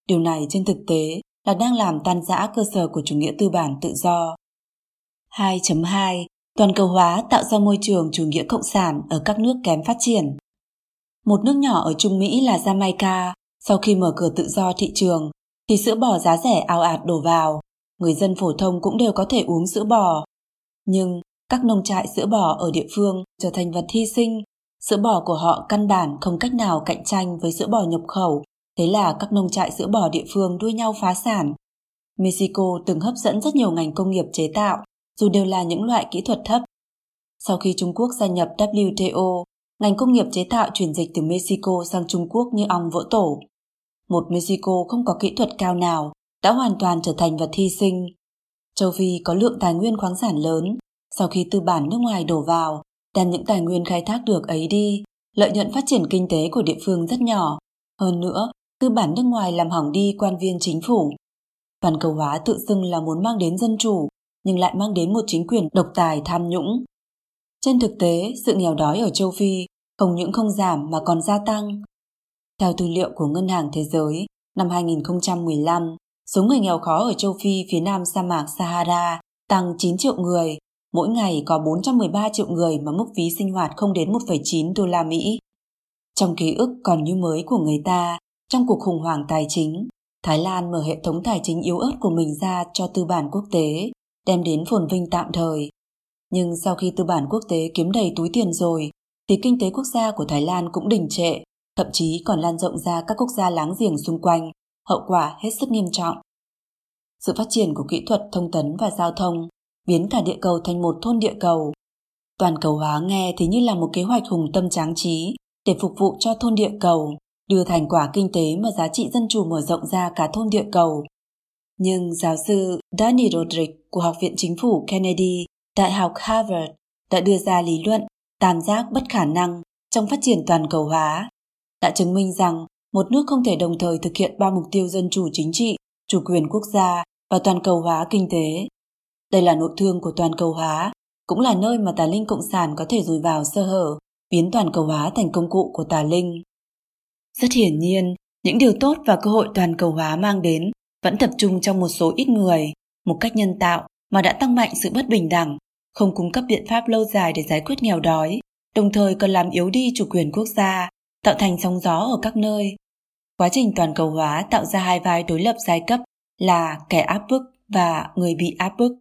[0.08, 3.32] Điều này trên thực tế là đang làm tan rã cơ sở của chủ nghĩa
[3.38, 4.36] tư bản tự do.
[5.30, 6.26] 2.2
[6.58, 9.84] Toàn cầu hóa tạo ra môi trường chủ nghĩa cộng sản ở các nước kém
[9.84, 10.36] phát triển.
[11.26, 14.92] Một nước nhỏ ở Trung Mỹ là Jamaica, sau khi mở cửa tự do thị
[14.94, 15.30] trường,
[15.68, 17.60] thì sữa bò giá rẻ ao ạt đổ vào.
[18.00, 20.24] Người dân phổ thông cũng đều có thể uống sữa bò.
[20.86, 24.42] Nhưng các nông trại sữa bò ở địa phương trở thành vật hy sinh.
[24.80, 28.00] Sữa bò của họ căn bản không cách nào cạnh tranh với sữa bò nhập
[28.08, 28.42] khẩu,
[28.78, 31.54] thế là các nông trại sữa bò địa phương đua nhau phá sản.
[32.18, 34.84] Mexico từng hấp dẫn rất nhiều ngành công nghiệp chế tạo,
[35.20, 36.62] dù đều là những loại kỹ thuật thấp.
[37.38, 39.44] Sau khi Trung Quốc gia nhập WTO,
[39.78, 43.04] ngành công nghiệp chế tạo chuyển dịch từ Mexico sang Trung Quốc như ong vỡ
[43.10, 43.40] tổ.
[44.08, 47.70] Một Mexico không có kỹ thuật cao nào đã hoàn toàn trở thành vật hy
[47.70, 48.06] sinh.
[48.74, 50.78] Châu Phi có lượng tài nguyên khoáng sản lớn,
[51.18, 52.82] sau khi tư bản nước ngoài đổ vào,
[53.14, 55.02] đem những tài nguyên khai thác được ấy đi,
[55.36, 57.58] lợi nhuận phát triển kinh tế của địa phương rất nhỏ.
[58.00, 61.12] Hơn nữa, tư bản nước ngoài làm hỏng đi quan viên chính phủ.
[61.80, 64.08] Toàn cầu hóa tự xưng là muốn mang đến dân chủ,
[64.44, 66.84] nhưng lại mang đến một chính quyền độc tài tham nhũng.
[67.60, 69.66] Trên thực tế, sự nghèo đói ở châu Phi
[69.98, 71.82] không những không giảm mà còn gia tăng.
[72.60, 77.12] Theo tư liệu của Ngân hàng Thế giới, năm 2015, số người nghèo khó ở
[77.12, 80.58] châu Phi phía nam sa mạc Sahara tăng 9 triệu người,
[80.92, 84.86] mỗi ngày có 413 triệu người mà mức phí sinh hoạt không đến 1,9 đô
[84.86, 85.38] la Mỹ.
[86.14, 89.88] Trong ký ức còn như mới của người ta, trong cuộc khủng hoảng tài chính,
[90.22, 93.28] Thái Lan mở hệ thống tài chính yếu ớt của mình ra cho tư bản
[93.32, 93.90] quốc tế
[94.26, 95.70] đem đến phồn vinh tạm thời.
[96.30, 98.90] Nhưng sau khi tư bản quốc tế kiếm đầy túi tiền rồi,
[99.28, 101.38] thì kinh tế quốc gia của Thái Lan cũng đình trệ,
[101.76, 104.50] thậm chí còn lan rộng ra các quốc gia láng giềng xung quanh,
[104.88, 106.16] hậu quả hết sức nghiêm trọng.
[107.20, 109.48] Sự phát triển của kỹ thuật thông tấn và giao thông
[109.86, 111.72] biến cả địa cầu thành một thôn địa cầu.
[112.38, 115.76] Toàn cầu hóa nghe thì như là một kế hoạch hùng tâm tráng trí để
[115.80, 117.18] phục vụ cho thôn địa cầu,
[117.48, 120.48] đưa thành quả kinh tế mà giá trị dân chủ mở rộng ra cả thôn
[120.50, 121.04] địa cầu
[121.78, 126.72] nhưng giáo sư Danny Roderick của Học viện Chính phủ Kennedy, Đại học Harvard
[127.10, 128.02] đã đưa ra lý luận
[128.40, 131.30] tam giác bất khả năng trong phát triển toàn cầu hóa,
[131.80, 134.88] đã chứng minh rằng một nước không thể đồng thời thực hiện ba mục tiêu
[134.88, 135.76] dân chủ chính trị,
[136.08, 138.68] chủ quyền quốc gia và toàn cầu hóa kinh tế.
[139.32, 140.92] Đây là nội thương của toàn cầu hóa
[141.26, 143.98] cũng là nơi mà tà linh cộng sản có thể dùi vào sơ hở,
[144.30, 146.42] biến toàn cầu hóa thành công cụ của tà linh.
[147.40, 150.70] Rất hiển nhiên, những điều tốt và cơ hội toàn cầu hóa mang đến
[151.02, 152.72] vẫn tập trung trong một số ít người,
[153.06, 155.58] một cách nhân tạo mà đã tăng mạnh sự bất bình đẳng,
[155.94, 158.40] không cung cấp biện pháp lâu dài để giải quyết nghèo đói,
[158.74, 160.88] đồng thời còn làm yếu đi chủ quyền quốc gia,
[161.24, 162.76] tạo thành sóng gió ở các nơi.
[163.36, 166.00] Quá trình toàn cầu hóa tạo ra hai vai đối lập giai cấp
[166.38, 168.92] là kẻ áp bức và người bị áp bức.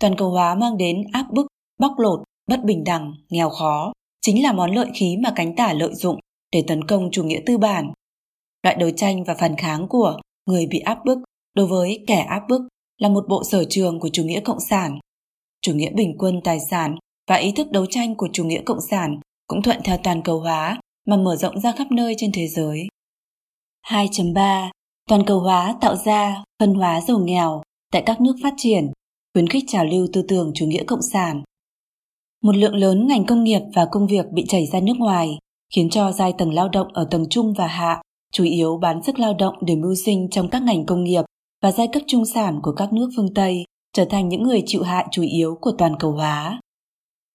[0.00, 1.46] Toàn cầu hóa mang đến áp bức,
[1.78, 5.72] bóc lột, bất bình đẳng, nghèo khó, chính là món lợi khí mà cánh tả
[5.72, 6.18] lợi dụng
[6.52, 7.92] để tấn công chủ nghĩa tư bản.
[8.62, 11.18] Loại đấu tranh và phản kháng của người bị áp bức
[11.54, 12.62] đối với kẻ áp bức
[12.98, 14.98] là một bộ sở trường của chủ nghĩa cộng sản.
[15.62, 16.96] Chủ nghĩa bình quân tài sản
[17.28, 20.40] và ý thức đấu tranh của chủ nghĩa cộng sản cũng thuận theo toàn cầu
[20.40, 22.86] hóa mà mở rộng ra khắp nơi trên thế giới.
[23.90, 24.70] 2.3.
[25.08, 28.90] Toàn cầu hóa tạo ra phân hóa giàu nghèo tại các nước phát triển,
[29.34, 31.42] khuyến khích trào lưu tư tưởng chủ nghĩa cộng sản.
[32.42, 35.38] Một lượng lớn ngành công nghiệp và công việc bị chảy ra nước ngoài,
[35.74, 39.18] khiến cho giai tầng lao động ở tầng trung và hạ chủ yếu bán sức
[39.18, 41.24] lao động để mưu sinh trong các ngành công nghiệp
[41.62, 44.82] và giai cấp trung sản của các nước phương Tây trở thành những người chịu
[44.82, 46.60] hại chủ yếu của toàn cầu hóa.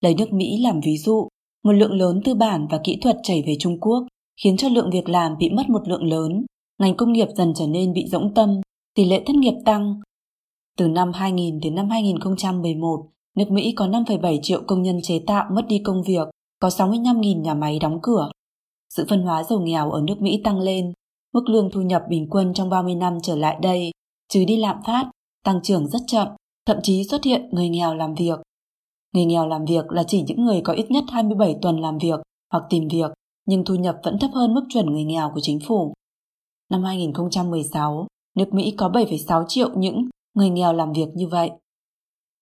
[0.02, 1.28] Lấy nước Mỹ làm ví dụ,
[1.64, 4.06] một lượng lớn tư bản và kỹ thuật chảy về Trung Quốc
[4.44, 6.46] khiến cho lượng việc làm bị mất một lượng lớn,
[6.80, 8.62] ngành công nghiệp dần trở nên bị rỗng tâm,
[8.96, 10.02] tỷ lệ thất nghiệp tăng.
[10.78, 15.46] Từ năm 2000 đến năm 2011, nước Mỹ có 5,7 triệu công nhân chế tạo
[15.52, 16.28] mất đi công việc,
[16.60, 18.32] có 65.000 nhà máy đóng cửa.
[18.90, 20.94] Sự phân hóa giàu nghèo ở nước Mỹ tăng lên,
[21.34, 23.92] mức lương thu nhập bình quân trong 30 năm trở lại đây,
[24.30, 25.12] trừ đi lạm phát,
[25.44, 26.28] tăng trưởng rất chậm,
[26.66, 28.40] thậm chí xuất hiện người nghèo làm việc.
[29.14, 32.20] Người nghèo làm việc là chỉ những người có ít nhất 27 tuần làm việc
[32.52, 33.12] hoặc tìm việc,
[33.46, 35.94] nhưng thu nhập vẫn thấp hơn mức chuẩn người nghèo của chính phủ.
[36.72, 41.52] Năm 2016, nước Mỹ có 7,6 triệu những người nghèo làm việc như vậy.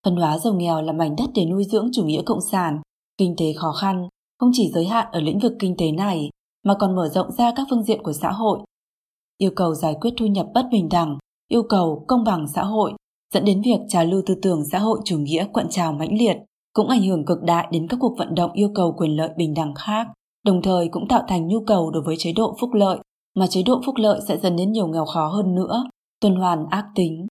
[0.06, 2.82] Phân hóa giàu nghèo là mảnh đất để nuôi dưỡng chủ nghĩa cộng sản,
[3.18, 4.08] kinh tế khó khăn,
[4.40, 6.30] không chỉ giới hạn ở lĩnh vực kinh tế này,
[6.64, 8.60] mà còn mở rộng ra các phương diện của xã hội.
[9.38, 12.94] Yêu cầu giải quyết thu nhập bất bình đẳng, yêu cầu công bằng xã hội,
[13.34, 16.38] dẫn đến việc trào lưu tư tưởng xã hội chủ nghĩa quận trào mãnh liệt,
[16.74, 19.54] cũng ảnh hưởng cực đại đến các cuộc vận động yêu cầu quyền lợi bình
[19.54, 20.08] đẳng khác,
[20.46, 23.00] đồng thời cũng tạo thành nhu cầu đối với chế độ phúc lợi,
[23.36, 25.84] mà chế độ phúc lợi sẽ dần đến nhiều nghèo khó hơn nữa,
[26.22, 27.28] tuần hoàn ác tính.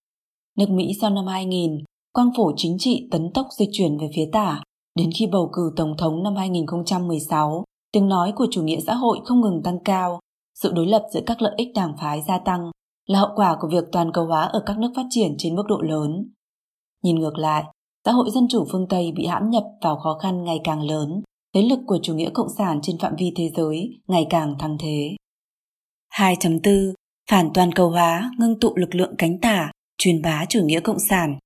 [0.59, 1.79] Nước Mỹ sau năm 2000,
[2.13, 4.63] quang phổ chính trị tấn tốc di chuyển về phía tả,
[4.95, 9.19] đến khi bầu cử Tổng thống năm 2016, tiếng nói của chủ nghĩa xã hội
[9.25, 10.21] không ngừng tăng cao,
[10.55, 12.71] sự đối lập giữa các lợi ích đảng phái gia tăng
[13.07, 15.67] là hậu quả của việc toàn cầu hóa ở các nước phát triển trên mức
[15.69, 16.31] độ lớn.
[17.03, 17.65] Nhìn ngược lại,
[18.05, 21.23] xã hội dân chủ phương Tây bị hãm nhập vào khó khăn ngày càng lớn,
[21.55, 24.77] thế lực của chủ nghĩa cộng sản trên phạm vi thế giới ngày càng thăng
[24.81, 25.17] thế.
[26.15, 26.93] 2.4.
[27.31, 30.99] Phản toàn cầu hóa ngưng tụ lực lượng cánh tả, truyền bá chủ nghĩa cộng
[30.99, 31.39] sản.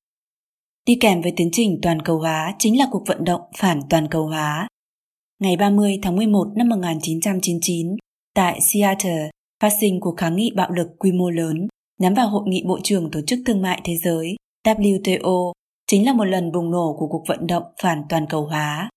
[0.86, 4.08] Đi kèm với tiến trình toàn cầu hóa chính là cuộc vận động phản toàn
[4.08, 4.68] cầu hóa.
[5.38, 7.96] Ngày 30 tháng 11 năm 1999,
[8.34, 12.42] tại Seattle, phát sinh cuộc kháng nghị bạo lực quy mô lớn nhắm vào Hội
[12.46, 15.52] nghị Bộ trưởng Tổ chức Thương mại Thế giới WTO
[15.86, 18.88] chính là một lần bùng nổ của cuộc vận động phản toàn cầu hóa.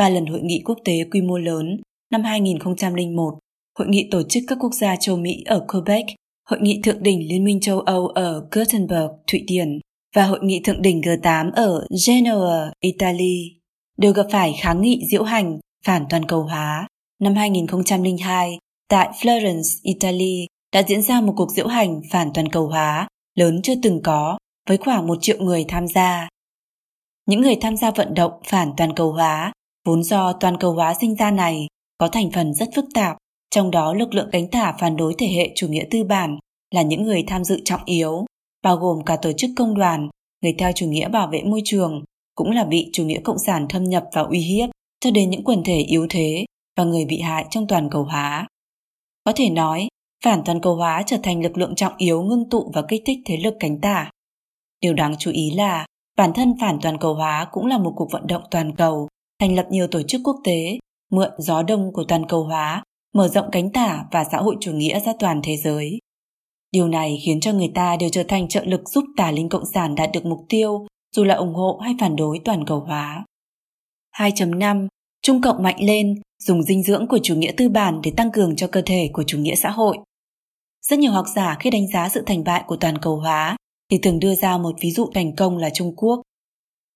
[0.00, 3.38] Ba lần hội nghị quốc tế quy mô lớn năm 2001,
[3.78, 6.04] hội nghị tổ chức các quốc gia châu Mỹ ở Quebec,
[6.50, 9.78] hội nghị thượng đỉnh Liên minh châu Âu ở Gothenburg, Thụy Điển
[10.16, 13.60] và hội nghị thượng đỉnh G8 ở Genoa, Italy
[13.96, 16.88] đều gặp phải kháng nghị diễu hành phản toàn cầu hóa.
[17.22, 18.58] Năm 2002,
[18.88, 23.60] tại Florence, Italy đã diễn ra một cuộc diễu hành phản toàn cầu hóa lớn
[23.62, 26.28] chưa từng có với khoảng một triệu người tham gia.
[27.26, 29.52] Những người tham gia vận động phản toàn cầu hóa
[29.86, 31.66] vốn do toàn cầu hóa sinh ra này
[31.98, 33.16] có thành phần rất phức tạp,
[33.50, 36.38] trong đó lực lượng cánh tả phản đối thể hệ chủ nghĩa tư bản
[36.74, 38.24] là những người tham dự trọng yếu,
[38.62, 40.08] bao gồm cả tổ chức công đoàn,
[40.42, 43.66] người theo chủ nghĩa bảo vệ môi trường, cũng là bị chủ nghĩa cộng sản
[43.68, 46.44] thâm nhập và uy hiếp cho đến những quần thể yếu thế
[46.76, 48.46] và người bị hại trong toàn cầu hóa.
[49.24, 49.88] Có thể nói,
[50.24, 53.18] phản toàn cầu hóa trở thành lực lượng trọng yếu ngưng tụ và kích thích
[53.26, 54.10] thế lực cánh tả.
[54.80, 58.08] Điều đáng chú ý là bản thân phản toàn cầu hóa cũng là một cuộc
[58.12, 59.08] vận động toàn cầu,
[59.40, 60.78] thành lập nhiều tổ chức quốc tế,
[61.10, 62.82] mượn gió đông của toàn cầu hóa,
[63.14, 65.98] mở rộng cánh tả và xã hội chủ nghĩa ra toàn thế giới.
[66.72, 69.64] Điều này khiến cho người ta đều trở thành trợ lực giúp tà linh cộng
[69.74, 73.24] sản đạt được mục tiêu, dù là ủng hộ hay phản đối toàn cầu hóa.
[74.16, 74.88] 2.5.
[75.22, 78.56] Trung cộng mạnh lên, dùng dinh dưỡng của chủ nghĩa tư bản để tăng cường
[78.56, 79.98] cho cơ thể của chủ nghĩa xã hội.
[80.82, 83.56] Rất nhiều học giả khi đánh giá sự thành bại của toàn cầu hóa
[83.90, 86.20] thì thường đưa ra một ví dụ thành công là Trung Quốc.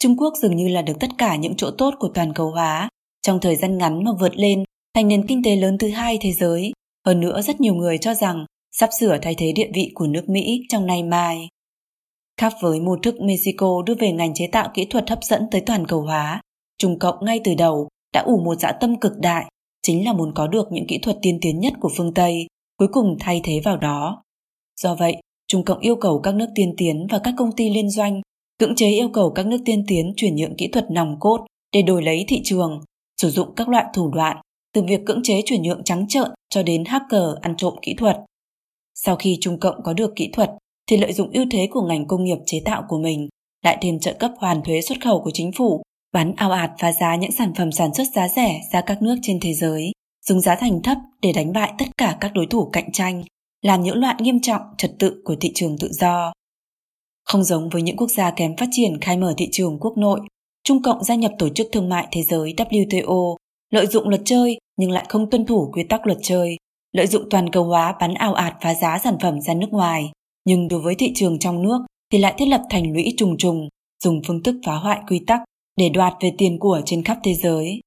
[0.05, 2.89] Trung Quốc dường như là được tất cả những chỗ tốt của toàn cầu hóa,
[3.23, 4.65] trong thời gian ngắn mà vượt lên
[4.95, 6.73] thành nền kinh tế lớn thứ hai thế giới.
[7.07, 10.29] Hơn nữa rất nhiều người cho rằng sắp sửa thay thế địa vị của nước
[10.29, 11.49] Mỹ trong nay mai.
[12.41, 15.61] Khác với mô thức Mexico đưa về ngành chế tạo kỹ thuật hấp dẫn tới
[15.61, 16.41] toàn cầu hóa,
[16.79, 19.45] Trung Cộng ngay từ đầu đã ủ một dã tâm cực đại,
[19.83, 22.47] chính là muốn có được những kỹ thuật tiên tiến nhất của phương Tây,
[22.79, 24.23] cuối cùng thay thế vào đó.
[24.81, 25.17] Do vậy,
[25.49, 28.21] Trung Cộng yêu cầu các nước tiên tiến và các công ty liên doanh
[28.59, 31.83] cưỡng chế yêu cầu các nước tiên tiến chuyển nhượng kỹ thuật nòng cốt để
[31.83, 32.81] đổi lấy thị trường,
[33.23, 34.37] sử dụng các loại thủ đoạn
[34.75, 38.21] từ việc cưỡng chế chuyển nhượng trắng trợn cho đến hacker ăn trộm kỹ thuật.
[38.95, 40.51] Sau khi Trung Cộng có được kỹ thuật,
[40.87, 43.29] thì lợi dụng ưu thế của ngành công nghiệp chế tạo của mình,
[43.63, 46.93] lại thêm trợ cấp hoàn thuế xuất khẩu của chính phủ, bán ao ạt phá
[46.93, 49.93] giá những sản phẩm sản xuất giá rẻ ra các nước trên thế giới,
[50.27, 53.23] dùng giá thành thấp để đánh bại tất cả các đối thủ cạnh tranh,
[53.63, 56.33] làm nhiễu loạn nghiêm trọng trật tự của thị trường tự do.
[57.25, 60.21] Không giống với những quốc gia kém phát triển khai mở thị trường quốc nội,
[60.65, 63.37] Trung Cộng gia nhập Tổ chức Thương mại Thế giới WTO,
[63.71, 66.57] lợi dụng luật chơi nhưng lại không tuân thủ quy tắc luật chơi,
[66.93, 70.11] lợi dụng toàn cầu hóa bán ảo ạt phá giá sản phẩm ra nước ngoài,
[70.45, 71.79] nhưng đối với thị trường trong nước
[72.13, 73.69] thì lại thiết lập thành lũy trùng trùng,
[74.05, 75.41] dùng phương thức phá hoại quy tắc
[75.77, 77.81] để đoạt về tiền của trên khắp thế giới.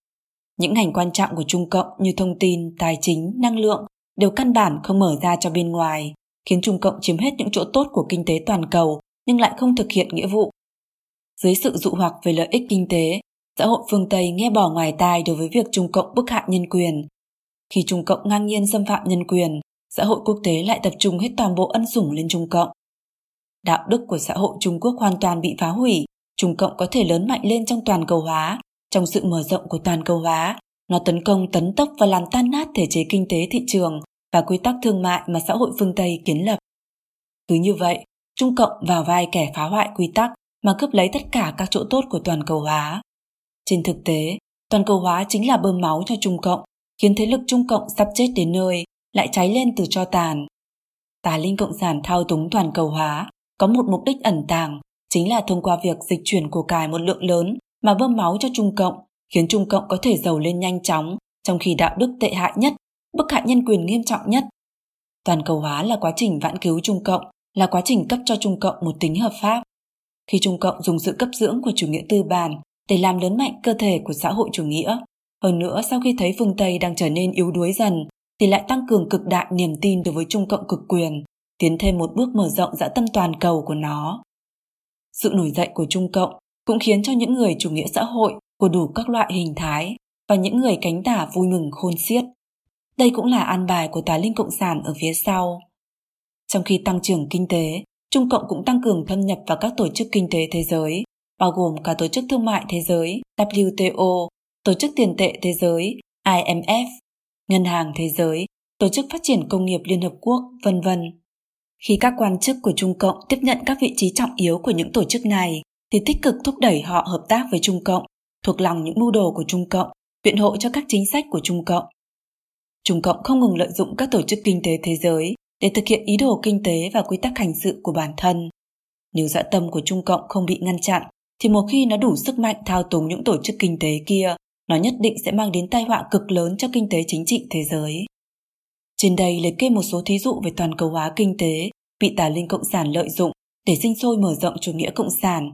[0.59, 3.85] Những ngành quan trọng của Trung Cộng như thông tin, tài chính, năng lượng
[4.19, 6.13] đều căn bản không mở ra cho bên ngoài,
[6.49, 9.53] khiến Trung Cộng chiếm hết những chỗ tốt của kinh tế toàn cầu nhưng lại
[9.57, 10.51] không thực hiện nghĩa vụ.
[11.41, 13.19] Dưới sự dụ hoặc về lợi ích kinh tế,
[13.59, 16.43] xã hội phương Tây nghe bỏ ngoài tai đối với việc Trung Cộng bức hại
[16.47, 17.07] nhân quyền.
[17.73, 20.93] Khi Trung Cộng ngang nhiên xâm phạm nhân quyền, xã hội quốc tế lại tập
[20.99, 22.69] trung hết toàn bộ ân sủng lên Trung Cộng.
[23.63, 26.05] Đạo đức của xã hội Trung Quốc hoàn toàn bị phá hủy,
[26.37, 28.61] Trung Cộng có thể lớn mạnh lên trong toàn cầu hóa,
[28.91, 32.23] trong sự mở rộng của toàn cầu hóa, nó tấn công tấn tốc và làm
[32.31, 33.99] tan nát thể chế kinh tế thị trường
[34.33, 36.57] và quy tắc thương mại mà xã hội phương Tây kiến lập.
[37.47, 38.05] Cứ như vậy,
[38.37, 40.31] Trung Cộng vào vai kẻ phá hoại quy tắc
[40.63, 43.01] mà cướp lấy tất cả các chỗ tốt của toàn cầu hóa.
[43.65, 44.37] Trên thực tế,
[44.69, 46.63] toàn cầu hóa chính là bơm máu cho Trung Cộng,
[47.01, 50.47] khiến thế lực Trung Cộng sắp chết đến nơi, lại cháy lên từ cho tàn.
[51.21, 54.81] Tà linh cộng sản thao túng toàn cầu hóa, có một mục đích ẩn tàng,
[55.09, 58.37] chính là thông qua việc dịch chuyển của cải một lượng lớn mà bơm máu
[58.39, 58.99] cho Trung Cộng,
[59.33, 62.53] khiến Trung Cộng có thể giàu lên nhanh chóng, trong khi đạo đức tệ hại
[62.55, 62.73] nhất,
[63.17, 64.43] bức hại nhân quyền nghiêm trọng nhất.
[65.23, 67.21] Toàn cầu hóa là quá trình vãn cứu Trung Cộng,
[67.57, 69.63] là quá trình cấp cho Trung Cộng một tính hợp pháp.
[70.31, 73.37] Khi Trung Cộng dùng sự cấp dưỡng của chủ nghĩa tư bản để làm lớn
[73.37, 74.97] mạnh cơ thể của xã hội chủ nghĩa,
[75.43, 78.07] hơn nữa sau khi thấy phương Tây đang trở nên yếu đuối dần,
[78.39, 81.23] thì lại tăng cường cực đại niềm tin đối với Trung Cộng cực quyền,
[81.57, 84.23] tiến thêm một bước mở rộng dã tâm toàn cầu của nó.
[85.13, 86.33] Sự nổi dậy của Trung Cộng
[86.65, 89.95] cũng khiến cho những người chủ nghĩa xã hội của đủ các loại hình thái
[90.29, 92.25] và những người cánh tả vui mừng khôn xiết.
[92.97, 95.59] Đây cũng là an bài của tà linh cộng sản ở phía sau.
[96.47, 99.73] Trong khi tăng trưởng kinh tế, Trung Cộng cũng tăng cường thâm nhập vào các
[99.77, 101.03] tổ chức kinh tế thế giới,
[101.39, 104.27] bao gồm cả Tổ chức Thương mại Thế giới WTO,
[104.63, 105.95] Tổ chức Tiền tệ Thế giới
[106.27, 106.85] IMF,
[107.47, 108.45] Ngân hàng Thế giới,
[108.79, 111.01] Tổ chức Phát triển Công nghiệp Liên Hợp Quốc, vân vân.
[111.87, 114.71] Khi các quan chức của Trung Cộng tiếp nhận các vị trí trọng yếu của
[114.71, 115.61] những tổ chức này,
[115.93, 118.05] thì tích cực thúc đẩy họ hợp tác với Trung Cộng,
[118.43, 119.87] thuộc lòng những mưu đồ của Trung Cộng,
[120.23, 121.85] biện hộ cho các chính sách của Trung Cộng.
[122.83, 125.87] Trung Cộng không ngừng lợi dụng các tổ chức kinh tế thế giới để thực
[125.87, 128.49] hiện ý đồ kinh tế và quy tắc hành sự của bản thân.
[129.13, 131.03] Nếu dã tâm của Trung Cộng không bị ngăn chặn,
[131.39, 134.35] thì một khi nó đủ sức mạnh thao túng những tổ chức kinh tế kia,
[134.69, 137.47] nó nhất định sẽ mang đến tai họa cực lớn cho kinh tế chính trị
[137.49, 138.05] thế giới.
[138.97, 142.13] Trên đây liệt kê một số thí dụ về toàn cầu hóa kinh tế bị
[142.17, 143.31] tà linh cộng sản lợi dụng
[143.65, 145.51] để sinh sôi mở rộng chủ nghĩa cộng sản.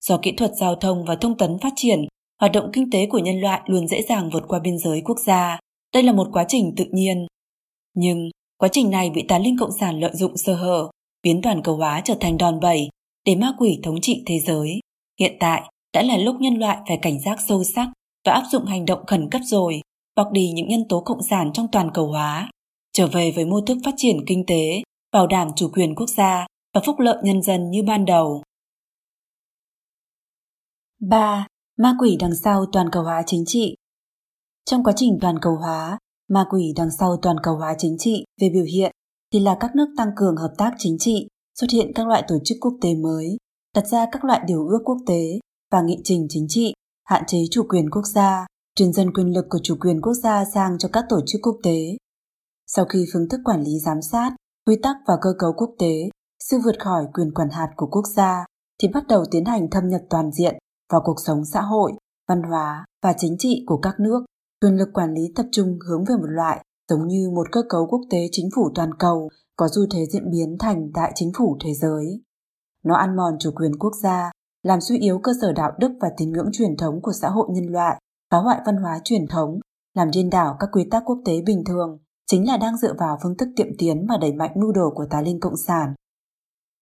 [0.00, 2.04] Do kỹ thuật giao thông và thông tấn phát triển,
[2.40, 5.18] hoạt động kinh tế của nhân loại luôn dễ dàng vượt qua biên giới quốc
[5.26, 5.58] gia.
[5.94, 7.26] Đây là một quá trình tự nhiên.
[7.94, 8.30] Nhưng
[8.64, 10.90] quá trình này bị tà linh cộng sản lợi dụng sơ hở,
[11.22, 12.88] biến toàn cầu hóa trở thành đòn bẩy
[13.24, 14.80] để ma quỷ thống trị thế giới.
[15.20, 17.88] Hiện tại đã là lúc nhân loại phải cảnh giác sâu sắc
[18.24, 19.80] và áp dụng hành động khẩn cấp rồi,
[20.16, 22.50] bọc đi những nhân tố cộng sản trong toàn cầu hóa,
[22.92, 26.46] trở về với mô thức phát triển kinh tế, bảo đảm chủ quyền quốc gia
[26.74, 28.42] và phúc lợi nhân dân như ban đầu.
[31.00, 31.46] 3.
[31.78, 33.76] Ma quỷ đằng sau toàn cầu hóa chính trị
[34.64, 38.24] Trong quá trình toàn cầu hóa, ma quỷ đằng sau toàn cầu hóa chính trị
[38.40, 38.92] về biểu hiện
[39.32, 41.28] thì là các nước tăng cường hợp tác chính trị,
[41.60, 43.36] xuất hiện các loại tổ chức quốc tế mới,
[43.74, 45.38] đặt ra các loại điều ước quốc tế
[45.72, 46.72] và nghị trình chính trị,
[47.04, 50.44] hạn chế chủ quyền quốc gia, truyền dần quyền lực của chủ quyền quốc gia
[50.44, 51.96] sang cho các tổ chức quốc tế.
[52.66, 54.30] Sau khi phương thức quản lý giám sát,
[54.66, 56.10] quy tắc và cơ cấu quốc tế
[56.50, 58.44] sự vượt khỏi quyền quản hạt của quốc gia
[58.82, 60.54] thì bắt đầu tiến hành thâm nhập toàn diện
[60.92, 61.92] vào cuộc sống xã hội,
[62.28, 64.24] văn hóa và chính trị của các nước.
[64.64, 67.86] Quyền lực quản lý tập trung hướng về một loại giống như một cơ cấu
[67.86, 71.56] quốc tế chính phủ toàn cầu có xu thế diễn biến thành đại chính phủ
[71.64, 72.20] thế giới.
[72.84, 76.08] Nó ăn mòn chủ quyền quốc gia, làm suy yếu cơ sở đạo đức và
[76.16, 78.00] tín ngưỡng truyền thống của xã hội nhân loại,
[78.30, 79.60] phá hoại văn hóa truyền thống,
[79.94, 83.18] làm điên đảo các quy tắc quốc tế bình thường, chính là đang dựa vào
[83.22, 85.94] phương thức tiệm tiến mà đẩy mạnh mưu đồ của tà linh cộng sản.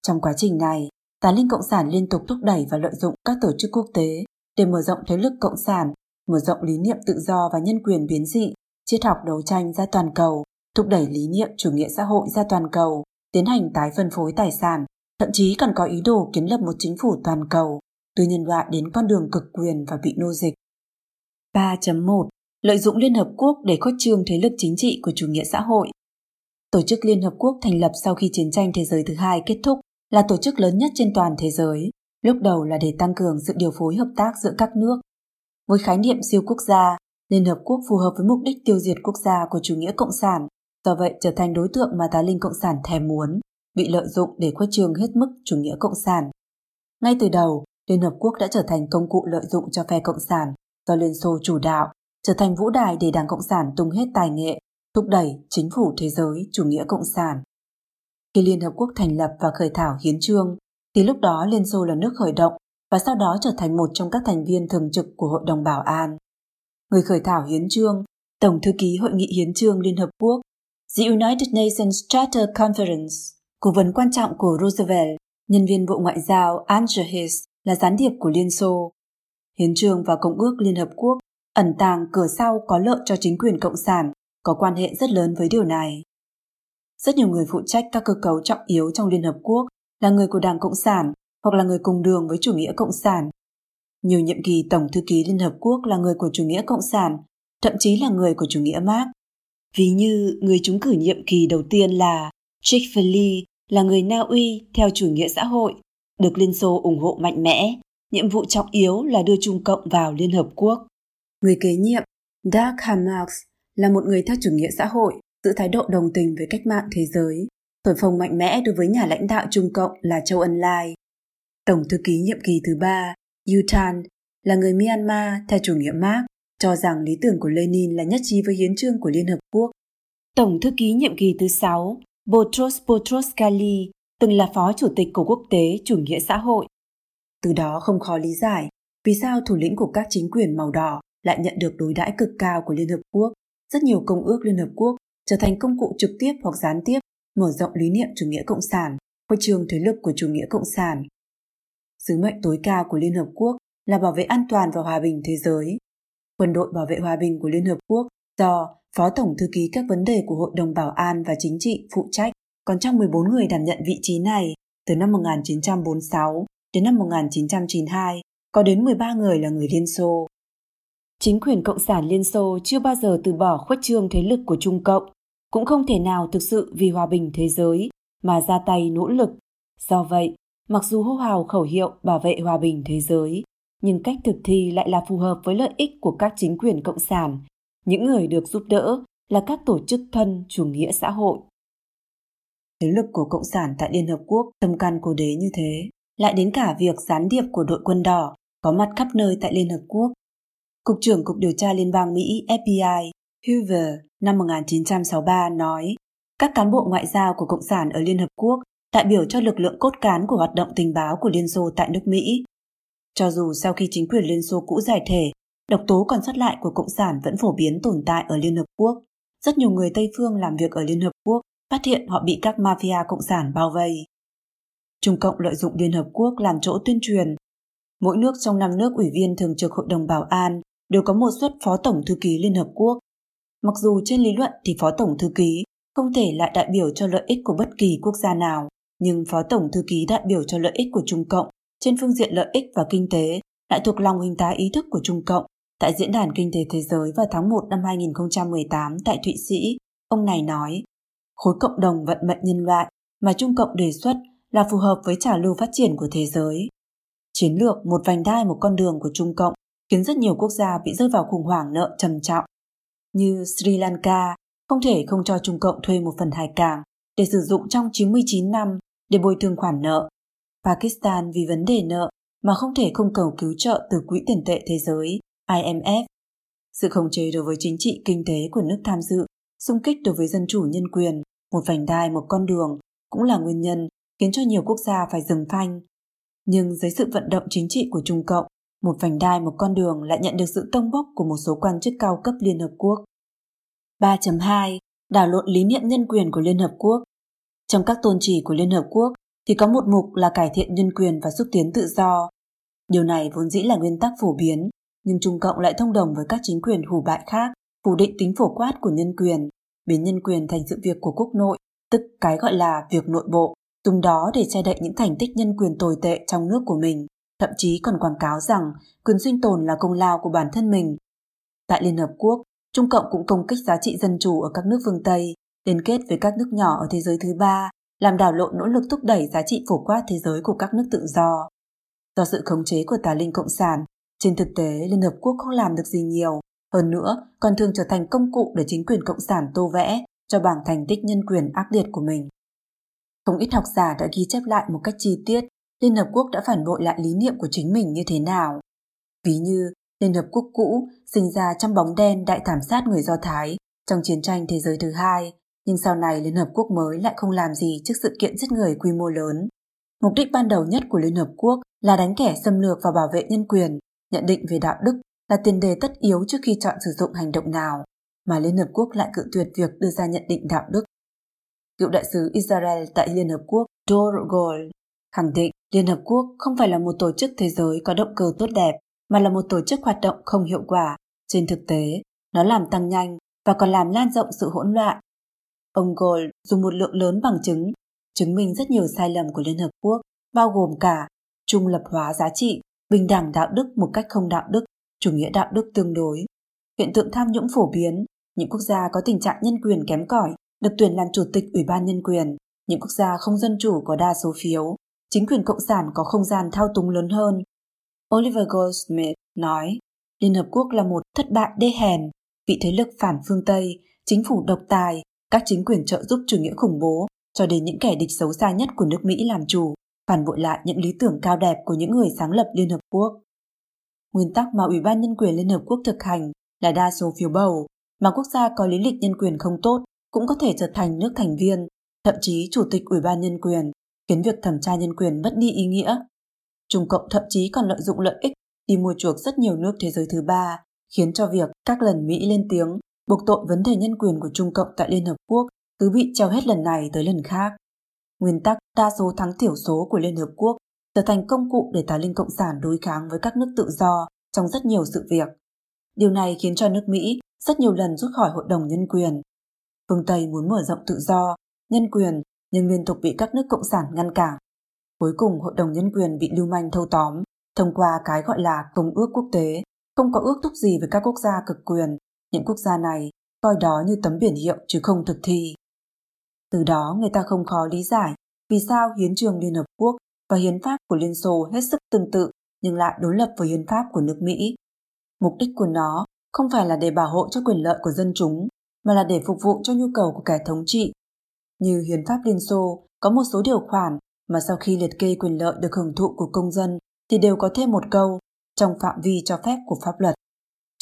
[0.02, 0.88] Trong quá trình này,
[1.20, 3.86] Tà Linh Cộng sản liên tục thúc đẩy và lợi dụng các tổ chức quốc
[3.94, 4.24] tế
[4.58, 5.92] để mở rộng thế lực cộng sản,
[6.28, 8.52] mở rộng lý niệm tự do và nhân quyền biến dị,
[8.84, 12.28] triết học đấu tranh ra toàn cầu, thúc đẩy lý niệm chủ nghĩa xã hội
[12.34, 14.84] ra toàn cầu, tiến hành tái phân phối tài sản,
[15.18, 17.80] thậm chí còn có ý đồ kiến lập một chính phủ toàn cầu,
[18.16, 20.54] từ nhân loại đến con đường cực quyền và bị nô dịch.
[21.54, 22.28] 3.1
[22.62, 25.44] Lợi dụng Liên Hợp Quốc để khuếch trương thế lực chính trị của chủ nghĩa
[25.44, 25.88] xã hội
[26.70, 29.42] Tổ chức Liên Hợp Quốc thành lập sau khi chiến tranh thế giới thứ hai
[29.46, 29.78] kết thúc
[30.10, 31.90] là tổ chức lớn nhất trên toàn thế giới,
[32.22, 35.00] lúc đầu là để tăng cường sự điều phối hợp tác giữa các nước.
[35.68, 36.96] Với khái niệm siêu quốc gia,
[37.28, 39.92] Liên Hợp Quốc phù hợp với mục đích tiêu diệt quốc gia của chủ nghĩa
[39.96, 40.46] cộng sản,
[40.84, 43.40] do vậy trở thành đối tượng mà tá linh cộng sản thèm muốn,
[43.74, 46.30] bị lợi dụng để khuếch trương hết mức chủ nghĩa cộng sản.
[47.00, 50.00] Ngay từ đầu, Liên Hợp Quốc đã trở thành công cụ lợi dụng cho phe
[50.00, 50.54] cộng sản
[50.88, 54.04] do Liên Xô chủ đạo, trở thành vũ đài để Đảng Cộng sản tung hết
[54.14, 54.58] tài nghệ,
[54.94, 57.42] thúc đẩy chính phủ thế giới chủ nghĩa cộng sản.
[58.34, 60.56] Khi Liên Hợp Quốc thành lập và khởi thảo hiến trương,
[60.94, 62.52] thì lúc đó Liên Xô là nước khởi động
[62.92, 65.64] và sau đó trở thành một trong các thành viên thường trực của Hội đồng
[65.64, 66.16] Bảo an.
[66.90, 68.04] Người khởi thảo hiến trương,
[68.40, 70.40] Tổng thư ký Hội nghị Hiến trương Liên Hợp Quốc,
[70.98, 76.20] The United Nations Charter Conference, cố vấn quan trọng của Roosevelt, nhân viên Bộ Ngoại
[76.20, 78.92] giao Andrew Hiss là gián điệp của Liên Xô.
[79.58, 81.18] Hiến trương và Công ước Liên Hợp Quốc
[81.54, 85.10] ẩn tàng cửa sau có lợi cho chính quyền Cộng sản có quan hệ rất
[85.10, 86.02] lớn với điều này.
[86.98, 89.66] Rất nhiều người phụ trách các cơ cấu trọng yếu trong Liên Hợp Quốc
[90.00, 91.12] là người của Đảng Cộng sản
[91.44, 93.30] hoặc là người cùng đường với chủ nghĩa Cộng sản.
[94.02, 96.82] Nhiều nhiệm kỳ Tổng Thư ký Liên Hợp Quốc là người của chủ nghĩa Cộng
[96.92, 97.16] sản,
[97.62, 99.08] thậm chí là người của chủ nghĩa Marx.
[99.76, 102.30] Ví như người trúng cử nhiệm kỳ đầu tiên là
[102.62, 105.74] Chick Fil là người Na Uy theo chủ nghĩa xã hội,
[106.20, 107.80] được Liên Xô ủng hộ mạnh mẽ.
[108.12, 110.86] Nhiệm vụ trọng yếu là đưa Trung Cộng vào Liên Hợp Quốc.
[111.44, 112.02] Người kế nhiệm,
[112.44, 113.34] Dag Hammarks,
[113.74, 116.66] là một người theo chủ nghĩa xã hội, giữ thái độ đồng tình với cách
[116.66, 117.46] mạng thế giới,
[117.84, 120.94] thổi phồng mạnh mẽ đối với nhà lãnh đạo Trung Cộng là Châu Ân Lai.
[121.66, 123.14] Tổng thư ký nhiệm kỳ thứ ba,
[123.52, 124.02] Yutan,
[124.42, 126.24] là người Myanmar theo chủ nghĩa Marx,
[126.58, 129.38] cho rằng lý tưởng của Lenin là nhất trí với hiến trương của Liên Hợp
[129.52, 129.70] Quốc.
[130.36, 135.24] Tổng thư ký nhiệm kỳ thứ sáu, Boutros Boutros-Ghali, từng là phó chủ tịch của
[135.24, 136.66] quốc tế chủ nghĩa xã hội.
[137.42, 138.68] Từ đó không khó lý giải
[139.04, 142.12] vì sao thủ lĩnh của các chính quyền màu đỏ lại nhận được đối đãi
[142.18, 143.32] cực cao của Liên Hợp Quốc.
[143.72, 144.96] Rất nhiều công ước Liên Hợp Quốc
[145.26, 146.98] trở thành công cụ trực tiếp hoặc gián tiếp
[147.36, 148.96] mở rộng lý niệm chủ nghĩa cộng sản,
[149.28, 151.02] khuếch trường thế lực của chủ nghĩa cộng sản.
[152.08, 155.00] Sứ mệnh tối cao của Liên Hợp Quốc là bảo vệ an toàn và hòa
[155.00, 155.78] bình thế giới.
[156.38, 158.06] Quân đội bảo vệ hòa bình của Liên Hợp Quốc
[158.38, 161.56] do Phó Tổng Thư ký các vấn đề của Hội đồng Bảo an và Chính
[161.60, 162.32] trị phụ trách,
[162.64, 164.54] còn trong 14 người đảm nhận vị trí này
[164.86, 168.20] từ năm 1946 đến năm 1992,
[168.52, 170.26] có đến 13 người là người Liên Xô.
[171.20, 174.40] Chính quyền Cộng sản Liên Xô chưa bao giờ từ bỏ khuếch trương thế lực
[174.46, 175.12] của Trung Cộng,
[175.50, 177.88] cũng không thể nào thực sự vì hòa bình thế giới
[178.22, 179.30] mà ra tay nỗ lực.
[179.88, 180.34] Do vậy,
[180.68, 183.42] mặc dù hô hào khẩu hiệu bảo vệ hòa bình thế giới,
[183.82, 186.82] nhưng cách thực thi lại là phù hợp với lợi ích của các chính quyền
[186.82, 187.38] cộng sản.
[187.84, 191.38] Những người được giúp đỡ là các tổ chức thân chủ nghĩa xã hội.
[192.80, 195.88] Thế lực của Cộng sản tại Liên Hợp Quốc tâm can cố đế như thế,
[196.16, 199.54] lại đến cả việc gián điệp của đội quân đỏ có mặt khắp nơi tại
[199.54, 200.12] Liên Hợp Quốc.
[200.84, 203.10] Cục trưởng Cục Điều tra Liên bang Mỹ FBI
[203.48, 205.94] Hoover năm 1963 nói
[206.38, 209.40] các cán bộ ngoại giao của Cộng sản ở Liên Hợp Quốc đại biểu cho
[209.40, 212.44] lực lượng cốt cán của hoạt động tình báo của Liên Xô tại nước Mỹ.
[213.14, 215.30] Cho dù sau khi chính quyền Liên Xô cũ giải thể,
[215.70, 218.56] độc tố còn sót lại của Cộng sản vẫn phổ biến tồn tại ở Liên
[218.56, 219.02] Hợp Quốc,
[219.44, 222.38] rất nhiều người Tây phương làm việc ở Liên Hợp Quốc phát hiện họ bị
[222.42, 223.92] các mafia Cộng sản bao vây.
[225.00, 227.36] Trung Cộng lợi dụng Liên Hợp Quốc làm chỗ tuyên truyền.
[228.00, 231.12] Mỗi nước trong năm nước ủy viên thường trực Hội đồng Bảo an đều có
[231.12, 232.98] một suất phó tổng thư ký Liên Hợp Quốc.
[233.62, 236.90] Mặc dù trên lý luận thì phó tổng thư ký không thể lại đại biểu
[236.90, 238.68] cho lợi ích của bất kỳ quốc gia nào,
[239.02, 241.48] nhưng phó tổng thư ký đại biểu cho lợi ích của Trung Cộng
[241.80, 244.86] trên phương diện lợi ích và kinh tế lại thuộc lòng hình tá ý thức
[244.90, 245.46] của Trung Cộng
[245.80, 249.76] tại Diễn đàn Kinh tế Thế giới vào tháng 1 năm 2018 tại Thụy Sĩ.
[250.08, 250.82] Ông này nói,
[251.36, 254.16] khối cộng đồng vận mệnh nhân loại mà Trung Cộng đề xuất
[254.50, 256.68] là phù hợp với trào lưu phát triển của thế giới.
[257.32, 259.54] Chiến lược một vành đai một con đường của Trung Cộng
[259.90, 262.44] khiến rất nhiều quốc gia bị rơi vào khủng hoảng nợ trầm trọng.
[263.12, 264.36] Như Sri Lanka
[264.68, 266.82] không thể không cho Trung Cộng thuê một phần hải cảng
[267.16, 268.78] để sử dụng trong 99 năm
[269.12, 270.08] để bồi thường khoản nợ.
[270.64, 272.10] Pakistan vì vấn đề nợ
[272.42, 275.18] mà không thể không cầu cứu trợ từ Quỹ tiền tệ thế giới
[275.50, 276.04] IMF.
[276.72, 279.26] Sự khống chế đối với chính trị kinh tế của nước tham dự,
[279.58, 282.78] xung kích đối với dân chủ nhân quyền, một vành đai một con đường
[283.10, 283.88] cũng là nguyên nhân
[284.20, 285.80] khiến cho nhiều quốc gia phải dừng phanh.
[286.44, 288.46] Nhưng dưới sự vận động chính trị của Trung Cộng,
[288.82, 291.58] một vành đai một con đường lại nhận được sự tông bốc của một số
[291.60, 293.04] quan chức cao cấp Liên Hợp Quốc.
[294.00, 294.78] 3.2.
[295.10, 297.02] Đảo lộn lý niệm nhân quyền của Liên Hợp Quốc
[297.72, 299.12] trong các tôn chỉ của Liên Hợp Quốc,
[299.48, 302.28] thì có một mục là cải thiện nhân quyền và xúc tiến tự do.
[302.88, 304.70] Điều này vốn dĩ là nguyên tắc phổ biến,
[305.04, 307.52] nhưng Trung Cộng lại thông đồng với các chính quyền hủ bại khác,
[307.84, 309.48] phủ định tính phổ quát của nhân quyền,
[309.86, 311.58] biến nhân quyền thành sự việc của quốc nội,
[311.90, 313.54] tức cái gọi là việc nội bộ,
[313.84, 316.78] dùng đó để che đậy những thành tích nhân quyền tồi tệ trong nước của
[316.80, 317.06] mình,
[317.38, 318.62] thậm chí còn quảng cáo rằng
[319.04, 320.96] quyền sinh tồn là công lao của bản thân mình.
[321.68, 322.42] Tại Liên Hợp Quốc,
[322.72, 325.82] Trung Cộng cũng công kích giá trị dân chủ ở các nước phương Tây, liên
[325.82, 328.82] kết với các nước nhỏ ở thế giới thứ ba, làm đảo lộn nỗ lực
[328.90, 331.48] thúc đẩy giá trị phổ quát thế giới của các nước tự do.
[332.16, 333.84] Do sự khống chế của tà linh cộng sản,
[334.18, 336.40] trên thực tế Liên Hợp Quốc không làm được gì nhiều,
[336.74, 340.04] hơn nữa còn thường trở thành công cụ để chính quyền cộng sản tô vẽ
[340.28, 342.28] cho bảng thành tích nhân quyền ác liệt của mình.
[343.26, 345.44] Không ít học giả đã ghi chép lại một cách chi tiết
[345.80, 348.60] Liên Hợp Quốc đã phản bội lại lý niệm của chính mình như thế nào.
[349.26, 353.02] Ví như Liên Hợp Quốc cũ sinh ra trong bóng đen đại thảm sát người
[353.02, 353.56] Do Thái
[353.90, 355.32] trong chiến tranh thế giới thứ hai,
[355.66, 358.52] nhưng sau này Liên Hợp Quốc mới lại không làm gì trước sự kiện giết
[358.52, 359.48] người quy mô lớn.
[360.02, 362.90] Mục đích ban đầu nhất của Liên Hợp Quốc là đánh kẻ xâm lược và
[362.94, 363.78] bảo vệ nhân quyền,
[364.12, 367.12] nhận định về đạo đức là tiền đề tất yếu trước khi chọn sử dụng
[367.12, 367.84] hành động nào,
[368.28, 370.84] mà Liên Hợp Quốc lại cự tuyệt việc đưa ra nhận định đạo đức.
[371.78, 374.70] Cựu đại sứ Israel tại Liên Hợp Quốc Dor Gold
[375.16, 378.12] khẳng định Liên Hợp Quốc không phải là một tổ chức thế giới có động
[378.16, 378.72] cơ tốt đẹp,
[379.08, 380.96] mà là một tổ chức hoạt động không hiệu quả.
[381.28, 382.02] Trên thực tế,
[382.34, 385.00] nó làm tăng nhanh và còn làm lan rộng sự hỗn loạn.
[385.72, 387.72] Ông Gold dùng một lượng lớn bằng chứng,
[388.14, 390.00] chứng minh rất nhiều sai lầm của Liên Hợp Quốc,
[390.34, 391.08] bao gồm cả
[391.46, 392.60] trung lập hóa giá trị,
[392.90, 394.64] bình đẳng đạo đức một cách không đạo đức,
[395.00, 396.24] chủ nghĩa đạo đức tương đối.
[396.78, 398.04] Hiện tượng tham nhũng phổ biến,
[398.36, 401.44] những quốc gia có tình trạng nhân quyền kém cỏi được tuyển làm chủ tịch
[401.52, 404.76] Ủy ban Nhân quyền, những quốc gia không dân chủ có đa số phiếu,
[405.10, 407.42] chính quyền cộng sản có không gian thao túng lớn hơn.
[408.14, 409.78] Oliver Goldsmith nói,
[410.20, 412.00] Liên Hợp Quốc là một thất bại đê hèn,
[412.48, 415.02] vị thế lực phản phương Tây, chính phủ độc tài,
[415.32, 418.32] các chính quyền trợ giúp chủ nghĩa khủng bố, cho đến những kẻ địch xấu
[418.32, 419.74] xa nhất của nước Mỹ làm chủ,
[420.08, 422.80] phản bội lại những lý tưởng cao đẹp của những người sáng lập Liên Hợp
[422.92, 423.20] Quốc.
[424.12, 427.12] Nguyên tắc mà Ủy ban Nhân quyền Liên Hợp Quốc thực hành là đa số
[427.18, 427.66] phiếu bầu,
[428.00, 430.98] mà quốc gia có lý lịch nhân quyền không tốt cũng có thể trở thành
[430.98, 431.66] nước thành viên,
[432.04, 433.72] thậm chí chủ tịch Ủy ban Nhân quyền,
[434.08, 435.96] khiến việc thẩm tra nhân quyền mất đi ý nghĩa.
[436.68, 438.32] Trung Cộng thậm chí còn lợi dụng lợi ích
[438.66, 440.58] đi mua chuộc rất nhiều nước thế giới thứ ba,
[440.96, 444.30] khiến cho việc các lần Mỹ lên tiếng buộc tội vấn đề nhân quyền của
[444.34, 445.46] Trung Cộng tại Liên Hợp Quốc
[445.78, 447.52] cứ bị treo hết lần này tới lần khác.
[448.18, 450.56] Nguyên tắc đa số thắng thiểu số của Liên Hợp Quốc
[450.94, 453.70] trở thành công cụ để tà linh cộng sản đối kháng với các nước tự
[453.70, 455.28] do trong rất nhiều sự việc.
[455.96, 459.22] Điều này khiến cho nước Mỹ rất nhiều lần rút khỏi Hội đồng Nhân quyền.
[459.88, 461.36] Phương Tây muốn mở rộng tự do,
[461.70, 464.38] nhân quyền nhưng liên tục bị các nước cộng sản ngăn cản.
[464.98, 467.22] Cuối cùng Hội đồng Nhân quyền bị lưu manh thâu tóm
[467.56, 469.62] thông qua cái gọi là Công ước quốc tế,
[469.96, 471.96] không có ước thúc gì với các quốc gia cực quyền.
[472.32, 473.10] Những quốc gia này
[473.40, 475.54] coi đó như tấm biển hiệu chứ không thực thi.
[476.50, 478.14] Từ đó người ta không khó lý giải
[478.48, 479.96] vì sao hiến trường Liên Hợp Quốc
[480.30, 482.30] và hiến pháp của Liên Xô hết sức tương tự
[482.62, 484.54] nhưng lại đối lập với hiến pháp của nước Mỹ.
[485.20, 488.12] Mục đích của nó không phải là để bảo hộ cho quyền lợi của dân
[488.14, 488.48] chúng,
[488.84, 490.92] mà là để phục vụ cho nhu cầu của kẻ thống trị.
[491.58, 495.14] Như hiến pháp Liên Xô có một số điều khoản mà sau khi liệt kê
[495.14, 496.78] quyền lợi được hưởng thụ của công dân
[497.10, 498.18] thì đều có thêm một câu
[498.56, 500.14] trong phạm vi cho phép của pháp luật.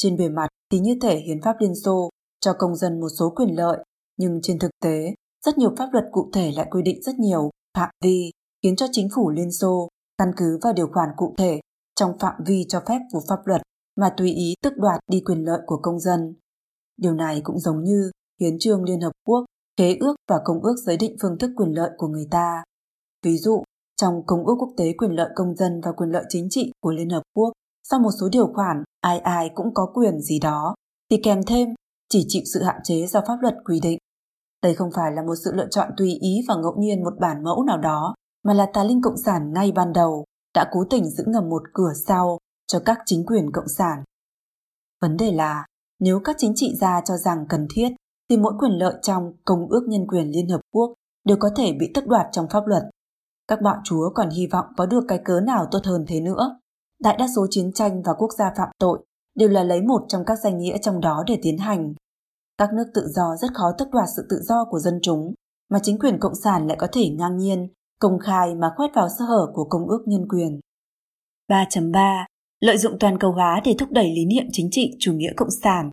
[0.01, 3.29] Trên bề mặt thì như thể hiến pháp Liên Xô cho công dân một số
[3.35, 3.77] quyền lợi,
[4.17, 5.13] nhưng trên thực tế,
[5.45, 8.31] rất nhiều pháp luật cụ thể lại quy định rất nhiều phạm vi
[8.63, 9.87] khiến cho chính phủ Liên Xô
[10.17, 11.59] căn cứ vào điều khoản cụ thể
[11.95, 13.61] trong phạm vi cho phép của pháp luật
[13.95, 16.35] mà tùy ý tước đoạt đi quyền lợi của công dân.
[16.97, 19.45] Điều này cũng giống như hiến trương Liên Hợp Quốc,
[19.77, 22.63] khế ước và công ước giới định phương thức quyền lợi của người ta.
[23.25, 23.63] Ví dụ,
[23.97, 26.91] trong Công ước Quốc tế quyền lợi công dân và quyền lợi chính trị của
[26.91, 27.51] Liên Hợp Quốc,
[27.83, 30.75] sau một số điều khoản, ai ai cũng có quyền gì đó,
[31.09, 31.69] thì kèm thêm
[32.09, 33.97] chỉ chịu sự hạn chế do pháp luật quy định.
[34.63, 37.43] Đây không phải là một sự lựa chọn tùy ý và ngẫu nhiên một bản
[37.43, 40.25] mẫu nào đó, mà là tà linh cộng sản ngay ban đầu
[40.55, 44.03] đã cố tình giữ ngầm một cửa sau cho các chính quyền cộng sản.
[45.01, 45.65] Vấn đề là,
[45.99, 47.89] nếu các chính trị gia cho rằng cần thiết,
[48.29, 50.93] thì mỗi quyền lợi trong Công ước Nhân quyền Liên Hợp Quốc
[51.25, 52.83] đều có thể bị tước đoạt trong pháp luật.
[53.47, 56.59] Các bạo chúa còn hy vọng có được cái cớ nào tốt hơn thế nữa.
[57.03, 58.99] Đại đa số chiến tranh và quốc gia phạm tội
[59.35, 61.93] đều là lấy một trong các danh nghĩa trong đó để tiến hành.
[62.57, 65.33] Các nước tự do rất khó tước đoạt sự tự do của dân chúng,
[65.69, 67.67] mà chính quyền cộng sản lại có thể ngang nhiên
[67.99, 70.59] công khai mà khoét vào sơ hở của Công ước Nhân quyền.
[71.47, 72.25] 3.3.
[72.59, 75.51] Lợi dụng toàn cầu hóa để thúc đẩy lý niệm chính trị chủ nghĩa cộng
[75.63, 75.89] sản.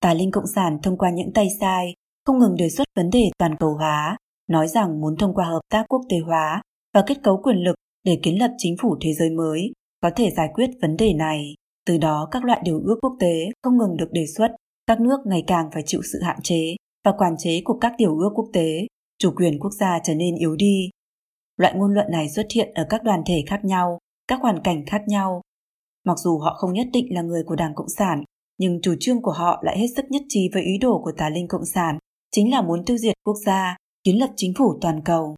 [0.00, 1.94] Tà linh cộng sản thông qua những tay sai,
[2.26, 4.16] không ngừng đề xuất vấn đề toàn cầu hóa,
[4.48, 6.62] nói rằng muốn thông qua hợp tác quốc tế hóa
[6.94, 10.30] và kết cấu quyền lực để kiến lập chính phủ thế giới mới có thể
[10.36, 11.54] giải quyết vấn đề này.
[11.86, 14.48] Từ đó các loại điều ước quốc tế không ngừng được đề xuất,
[14.86, 18.18] các nước ngày càng phải chịu sự hạn chế và quản chế của các điều
[18.18, 18.86] ước quốc tế,
[19.18, 20.90] chủ quyền quốc gia trở nên yếu đi,
[21.58, 24.86] Loại ngôn luận này xuất hiện ở các đoàn thể khác nhau, các hoàn cảnh
[24.86, 25.40] khác nhau.
[26.04, 28.24] Mặc dù họ không nhất định là người của Đảng Cộng sản,
[28.58, 31.28] nhưng chủ trương của họ lại hết sức nhất trí với ý đồ của tà
[31.28, 31.98] linh Cộng sản,
[32.30, 35.36] chính là muốn tiêu diệt quốc gia, kiến lập chính phủ toàn cầu.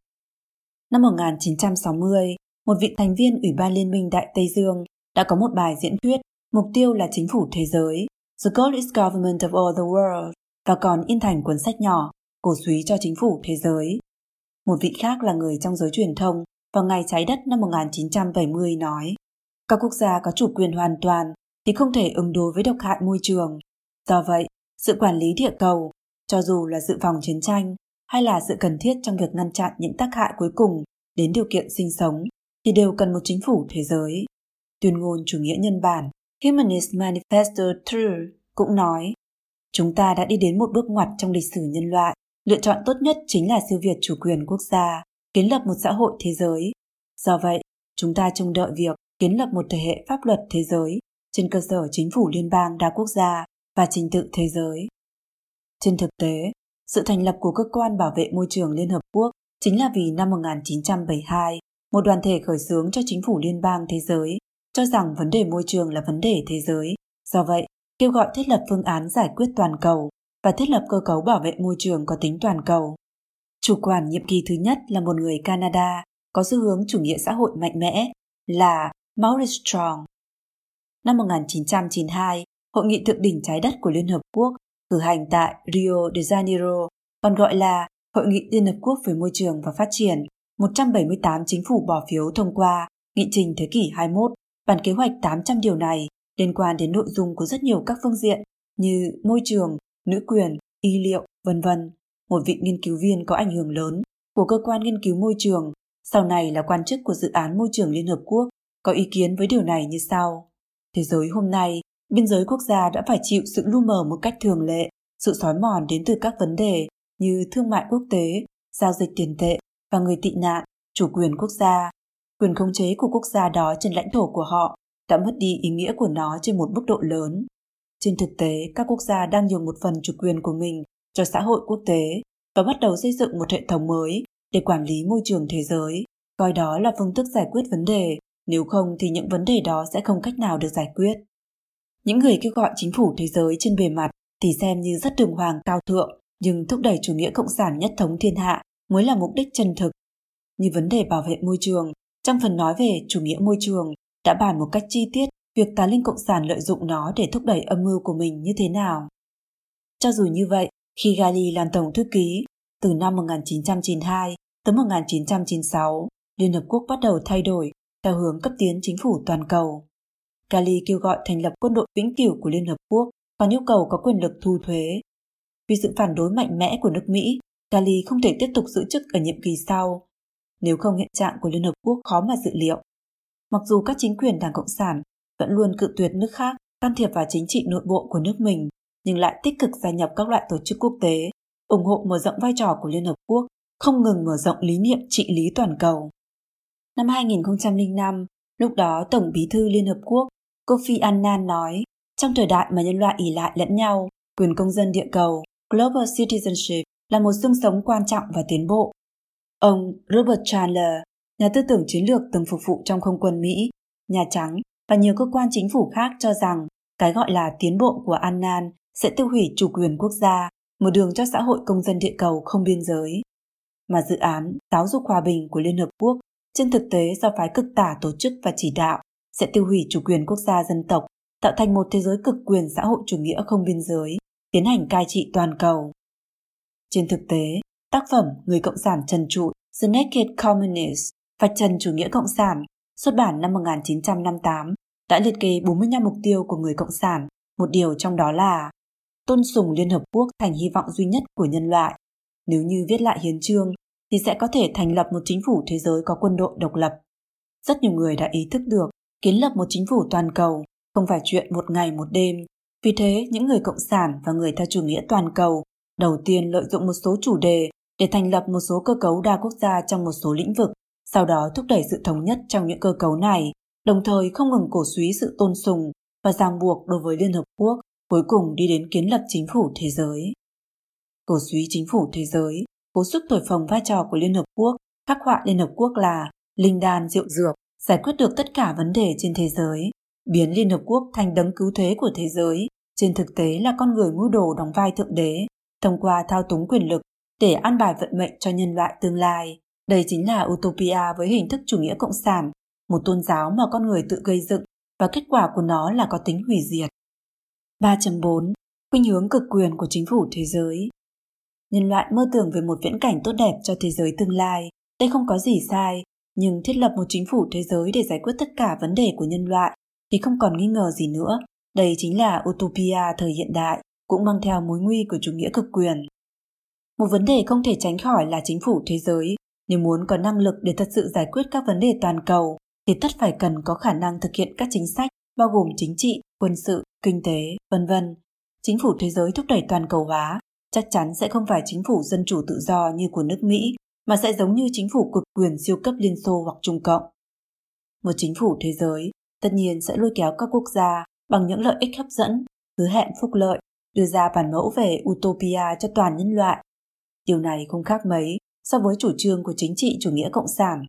[0.90, 2.36] Năm 1960,
[2.66, 4.84] một vị thành viên Ủy ban Liên minh Đại Tây Dương
[5.14, 6.20] đã có một bài diễn thuyết
[6.52, 8.06] mục tiêu là chính phủ thế giới,
[8.44, 10.32] The goal is government of all the world,
[10.68, 12.10] và còn in thành cuốn sách nhỏ,
[12.42, 13.98] cổ suý cho chính phủ thế giới.
[14.66, 16.44] Một vị khác là người trong giới truyền thông
[16.74, 19.14] vào ngày trái đất năm 1970 nói,
[19.68, 21.26] các quốc gia có chủ quyền hoàn toàn
[21.66, 23.58] thì không thể ứng đối với độc hại môi trường.
[24.08, 24.46] Do vậy,
[24.78, 25.90] sự quản lý địa cầu,
[26.26, 29.52] cho dù là dự phòng chiến tranh hay là sự cần thiết trong việc ngăn
[29.52, 30.84] chặn những tác hại cuối cùng
[31.16, 32.24] đến điều kiện sinh sống,
[32.66, 34.24] thì đều cần một chính phủ thế giới.
[34.80, 36.10] Tuyên ngôn chủ nghĩa nhân bản
[36.44, 38.16] Humanist Manifesto True
[38.54, 39.12] cũng nói,
[39.72, 42.16] chúng ta đã đi đến một bước ngoặt trong lịch sử nhân loại.
[42.44, 45.02] Lựa chọn tốt nhất chính là siêu việt chủ quyền quốc gia,
[45.34, 46.72] kiến lập một xã hội thế giới.
[47.16, 47.60] Do vậy,
[47.96, 50.98] chúng ta trông đợi việc kiến lập một thể hệ pháp luật thế giới
[51.32, 53.44] trên cơ sở chính phủ liên bang đa quốc gia
[53.76, 54.86] và trình tự thế giới.
[55.80, 56.52] Trên thực tế,
[56.86, 59.30] sự thành lập của cơ quan bảo vệ môi trường Liên Hợp Quốc
[59.60, 61.58] chính là vì năm 1972,
[61.92, 64.38] một đoàn thể khởi xướng cho chính phủ liên bang thế giới
[64.72, 66.94] cho rằng vấn đề môi trường là vấn đề thế giới.
[67.24, 67.66] Do vậy,
[67.98, 70.10] kêu gọi thiết lập phương án giải quyết toàn cầu
[70.44, 72.96] và thiết lập cơ cấu bảo vệ môi trường có tính toàn cầu.
[73.60, 77.18] Chủ quản nhiệm kỳ thứ nhất là một người Canada có xu hướng chủ nghĩa
[77.18, 78.12] xã hội mạnh mẽ
[78.46, 80.04] là Maurice Strong.
[81.04, 84.52] Năm 1992, Hội nghị thượng đỉnh trái đất của Liên Hợp Quốc
[84.90, 86.88] cử hành tại Rio de Janeiro,
[87.20, 90.26] còn gọi là Hội nghị Liên Hợp Quốc về môi trường và phát triển,
[90.60, 94.30] 178 chính phủ bỏ phiếu thông qua nghị trình thế kỷ 21
[94.66, 96.06] Bản kế hoạch 800 điều này
[96.36, 98.42] liên quan đến nội dung của rất nhiều các phương diện
[98.76, 101.90] như môi trường, nữ quyền, y liệu, vân vân.
[102.30, 104.02] Một vị nghiên cứu viên có ảnh hưởng lớn
[104.34, 105.72] của cơ quan nghiên cứu môi trường,
[106.04, 108.48] sau này là quan chức của dự án môi trường Liên Hợp Quốc,
[108.82, 110.50] có ý kiến với điều này như sau.
[110.96, 111.80] Thế giới hôm nay,
[112.14, 114.88] biên giới quốc gia đã phải chịu sự lu mờ một cách thường lệ,
[115.18, 116.86] sự xói mòn đến từ các vấn đề
[117.18, 119.58] như thương mại quốc tế, giao dịch tiền tệ
[119.92, 120.64] và người tị nạn,
[120.94, 121.90] chủ quyền quốc gia,
[122.40, 124.76] quyền khống chế của quốc gia đó trên lãnh thổ của họ
[125.08, 127.46] đã mất đi ý nghĩa của nó trên một mức độ lớn.
[128.00, 130.82] Trên thực tế, các quốc gia đang nhường một phần chủ quyền của mình
[131.12, 132.02] cho xã hội quốc tế
[132.56, 134.22] và bắt đầu xây dựng một hệ thống mới
[134.52, 136.04] để quản lý môi trường thế giới,
[136.36, 139.60] coi đó là phương thức giải quyết vấn đề, nếu không thì những vấn đề
[139.64, 141.14] đó sẽ không cách nào được giải quyết.
[142.04, 144.10] Những người kêu gọi chính phủ thế giới trên bề mặt
[144.42, 147.78] thì xem như rất đường hoàng cao thượng, nhưng thúc đẩy chủ nghĩa cộng sản
[147.78, 149.90] nhất thống thiên hạ mới là mục đích chân thực.
[150.58, 153.86] Như vấn đề bảo vệ môi trường, trong phần nói về chủ nghĩa môi trường,
[154.24, 155.26] đã bàn một cách chi tiết
[155.56, 158.42] việc tà linh cộng sản lợi dụng nó để thúc đẩy âm mưu của mình
[158.42, 159.08] như thế nào.
[159.98, 160.68] Cho dù như vậy,
[161.02, 162.44] khi Gali làm tổng thư ký,
[162.82, 164.34] từ năm 1992
[164.64, 167.70] tới 1996, Liên Hợp Quốc bắt đầu thay đổi
[168.04, 169.86] theo hướng cấp tiến chính phủ toàn cầu.
[170.50, 173.60] Gali kêu gọi thành lập quân đội vĩnh cửu của Liên Hợp Quốc và yêu
[173.66, 175.00] cầu có quyền lực thu thuế.
[175.68, 177.38] Vì sự phản đối mạnh mẽ của nước Mỹ,
[177.70, 180.06] Gali không thể tiếp tục giữ chức ở nhiệm kỳ sau
[180.60, 182.82] nếu không hiện trạng của Liên Hợp Quốc khó mà dự liệu.
[183.50, 185.02] Mặc dù các chính quyền Đảng Cộng sản
[185.38, 188.40] vẫn luôn cự tuyệt nước khác can thiệp vào chính trị nội bộ của nước
[188.40, 188.68] mình,
[189.04, 191.30] nhưng lại tích cực gia nhập các loại tổ chức quốc tế,
[191.68, 193.46] ủng hộ mở rộng vai trò của Liên Hợp Quốc,
[193.78, 196.10] không ngừng mở rộng lý niệm trị lý toàn cầu.
[196.96, 198.26] Năm 2005,
[198.58, 200.28] lúc đó Tổng bí thư Liên Hợp Quốc
[200.66, 201.82] Kofi Annan nói,
[202.16, 204.08] trong thời đại mà nhân loại ỉ lại lẫn nhau,
[204.38, 208.66] quyền công dân địa cầu, Global Citizenship là một xương sống quan trọng và tiến
[208.66, 208.92] bộ
[209.60, 211.02] Ông Robert Chandler,
[211.38, 213.70] nhà tư tưởng chiến lược từng phục vụ trong không quân Mỹ,
[214.08, 214.56] Nhà Trắng
[214.88, 216.66] và nhiều cơ quan chính phủ khác cho rằng
[216.98, 220.48] cái gọi là tiến bộ của Annan sẽ tiêu hủy chủ quyền quốc gia,
[220.80, 223.22] một đường cho xã hội công dân địa cầu không biên giới.
[223.88, 226.18] Mà dự án giáo dục hòa bình của Liên Hợp Quốc
[226.54, 229.02] trên thực tế do phái cực tả tổ chức và chỉ đạo
[229.38, 231.06] sẽ tiêu hủy chủ quyền quốc gia dân tộc,
[231.42, 234.16] tạo thành một thế giới cực quyền xã hội chủ nghĩa không biên giới,
[234.50, 235.92] tiến hành cai trị toàn cầu.
[236.90, 237.60] Trên thực tế,
[237.90, 241.10] Tác phẩm Người Cộng sản trần trụi The Naked Communist
[241.40, 242.64] và trần chủ nghĩa cộng sản
[242.96, 244.74] xuất bản năm 1958
[245.10, 247.28] đã liệt kê 45 mục tiêu của người cộng sản,
[247.58, 248.70] một điều trong đó là
[249.26, 251.98] tôn sùng Liên Hợp Quốc thành hy vọng duy nhất của nhân loại.
[252.46, 253.72] Nếu như viết lại hiến trương,
[254.12, 256.74] thì sẽ có thể thành lập một chính phủ thế giới có quân đội độc
[256.74, 256.92] lập.
[257.66, 258.90] Rất nhiều người đã ý thức được
[259.22, 260.64] kiến lập một chính phủ toàn cầu
[260.94, 262.36] không phải chuyện một ngày một đêm.
[262.82, 265.62] Vì thế, những người cộng sản và người theo chủ nghĩa toàn cầu
[266.00, 269.20] đầu tiên lợi dụng một số chủ đề để thành lập một số cơ cấu
[269.20, 270.70] đa quốc gia trong một số lĩnh vực,
[271.10, 273.52] sau đó thúc đẩy sự thống nhất trong những cơ cấu này,
[273.86, 275.92] đồng thời không ngừng cổ suý sự tôn sùng
[276.24, 279.46] và ràng buộc đối với Liên Hợp Quốc, cuối cùng đi đến kiến lập chính
[279.52, 280.32] phủ thế giới.
[281.26, 284.44] Cổ suý chính phủ thế giới, cố sức thổi phồng vai trò của Liên Hợp
[284.58, 284.76] Quốc
[285.08, 287.54] khắc họa Liên Hợp Quốc là linh đan rượu dược,
[287.86, 289.90] giải quyết được tất cả vấn đề trên thế giới,
[290.30, 293.74] biến Liên Hợp Quốc thành đấng cứu thế của thế giới, trên thực tế là
[293.78, 295.46] con người mưu đồ đóng vai thượng đế,
[295.82, 297.02] thông qua thao túng quyền lực
[297.40, 299.60] để an bài vận mệnh cho nhân loại tương lai.
[299.88, 302.50] Đây chính là Utopia với hình thức chủ nghĩa cộng sản,
[302.88, 304.64] một tôn giáo mà con người tự gây dựng
[304.98, 306.90] và kết quả của nó là có tính hủy diệt.
[307.82, 308.52] 3.4.
[308.90, 310.88] Khuynh hướng cực quyền của chính phủ thế giới
[311.70, 314.68] Nhân loại mơ tưởng về một viễn cảnh tốt đẹp cho thế giới tương lai.
[315.00, 316.02] Đây không có gì sai,
[316.36, 319.12] nhưng thiết lập một chính phủ thế giới để giải quyết tất cả vấn đề
[319.16, 319.78] của nhân loại
[320.12, 321.38] thì không còn nghi ngờ gì nữa.
[321.76, 325.50] Đây chính là utopia thời hiện đại, cũng mang theo mối nguy của chủ nghĩa
[325.52, 326.06] cực quyền.
[326.98, 329.34] Một vấn đề không thể tránh khỏi là chính phủ thế giới.
[329.68, 332.58] Nếu muốn có năng lực để thật sự giải quyết các vấn đề toàn cầu,
[332.86, 335.94] thì tất phải cần có khả năng thực hiện các chính sách bao gồm chính
[335.96, 337.40] trị, quân sự, kinh tế,
[337.70, 338.14] vân vân.
[338.62, 340.40] Chính phủ thế giới thúc đẩy toàn cầu hóa
[340.70, 343.74] chắc chắn sẽ không phải chính phủ dân chủ tự do như của nước Mỹ,
[344.06, 347.02] mà sẽ giống như chính phủ cực quyền siêu cấp Liên Xô hoặc Trung Cộng.
[348.04, 349.10] Một chính phủ thế giới
[349.42, 352.44] tất nhiên sẽ lôi kéo các quốc gia bằng những lợi ích hấp dẫn,
[352.78, 353.58] hứa hẹn phúc lợi,
[353.94, 356.64] đưa ra bản mẫu về utopia cho toàn nhân loại.
[357.26, 360.48] Điều này không khác mấy so với chủ trương của chính trị chủ nghĩa cộng
[360.48, 360.84] sản.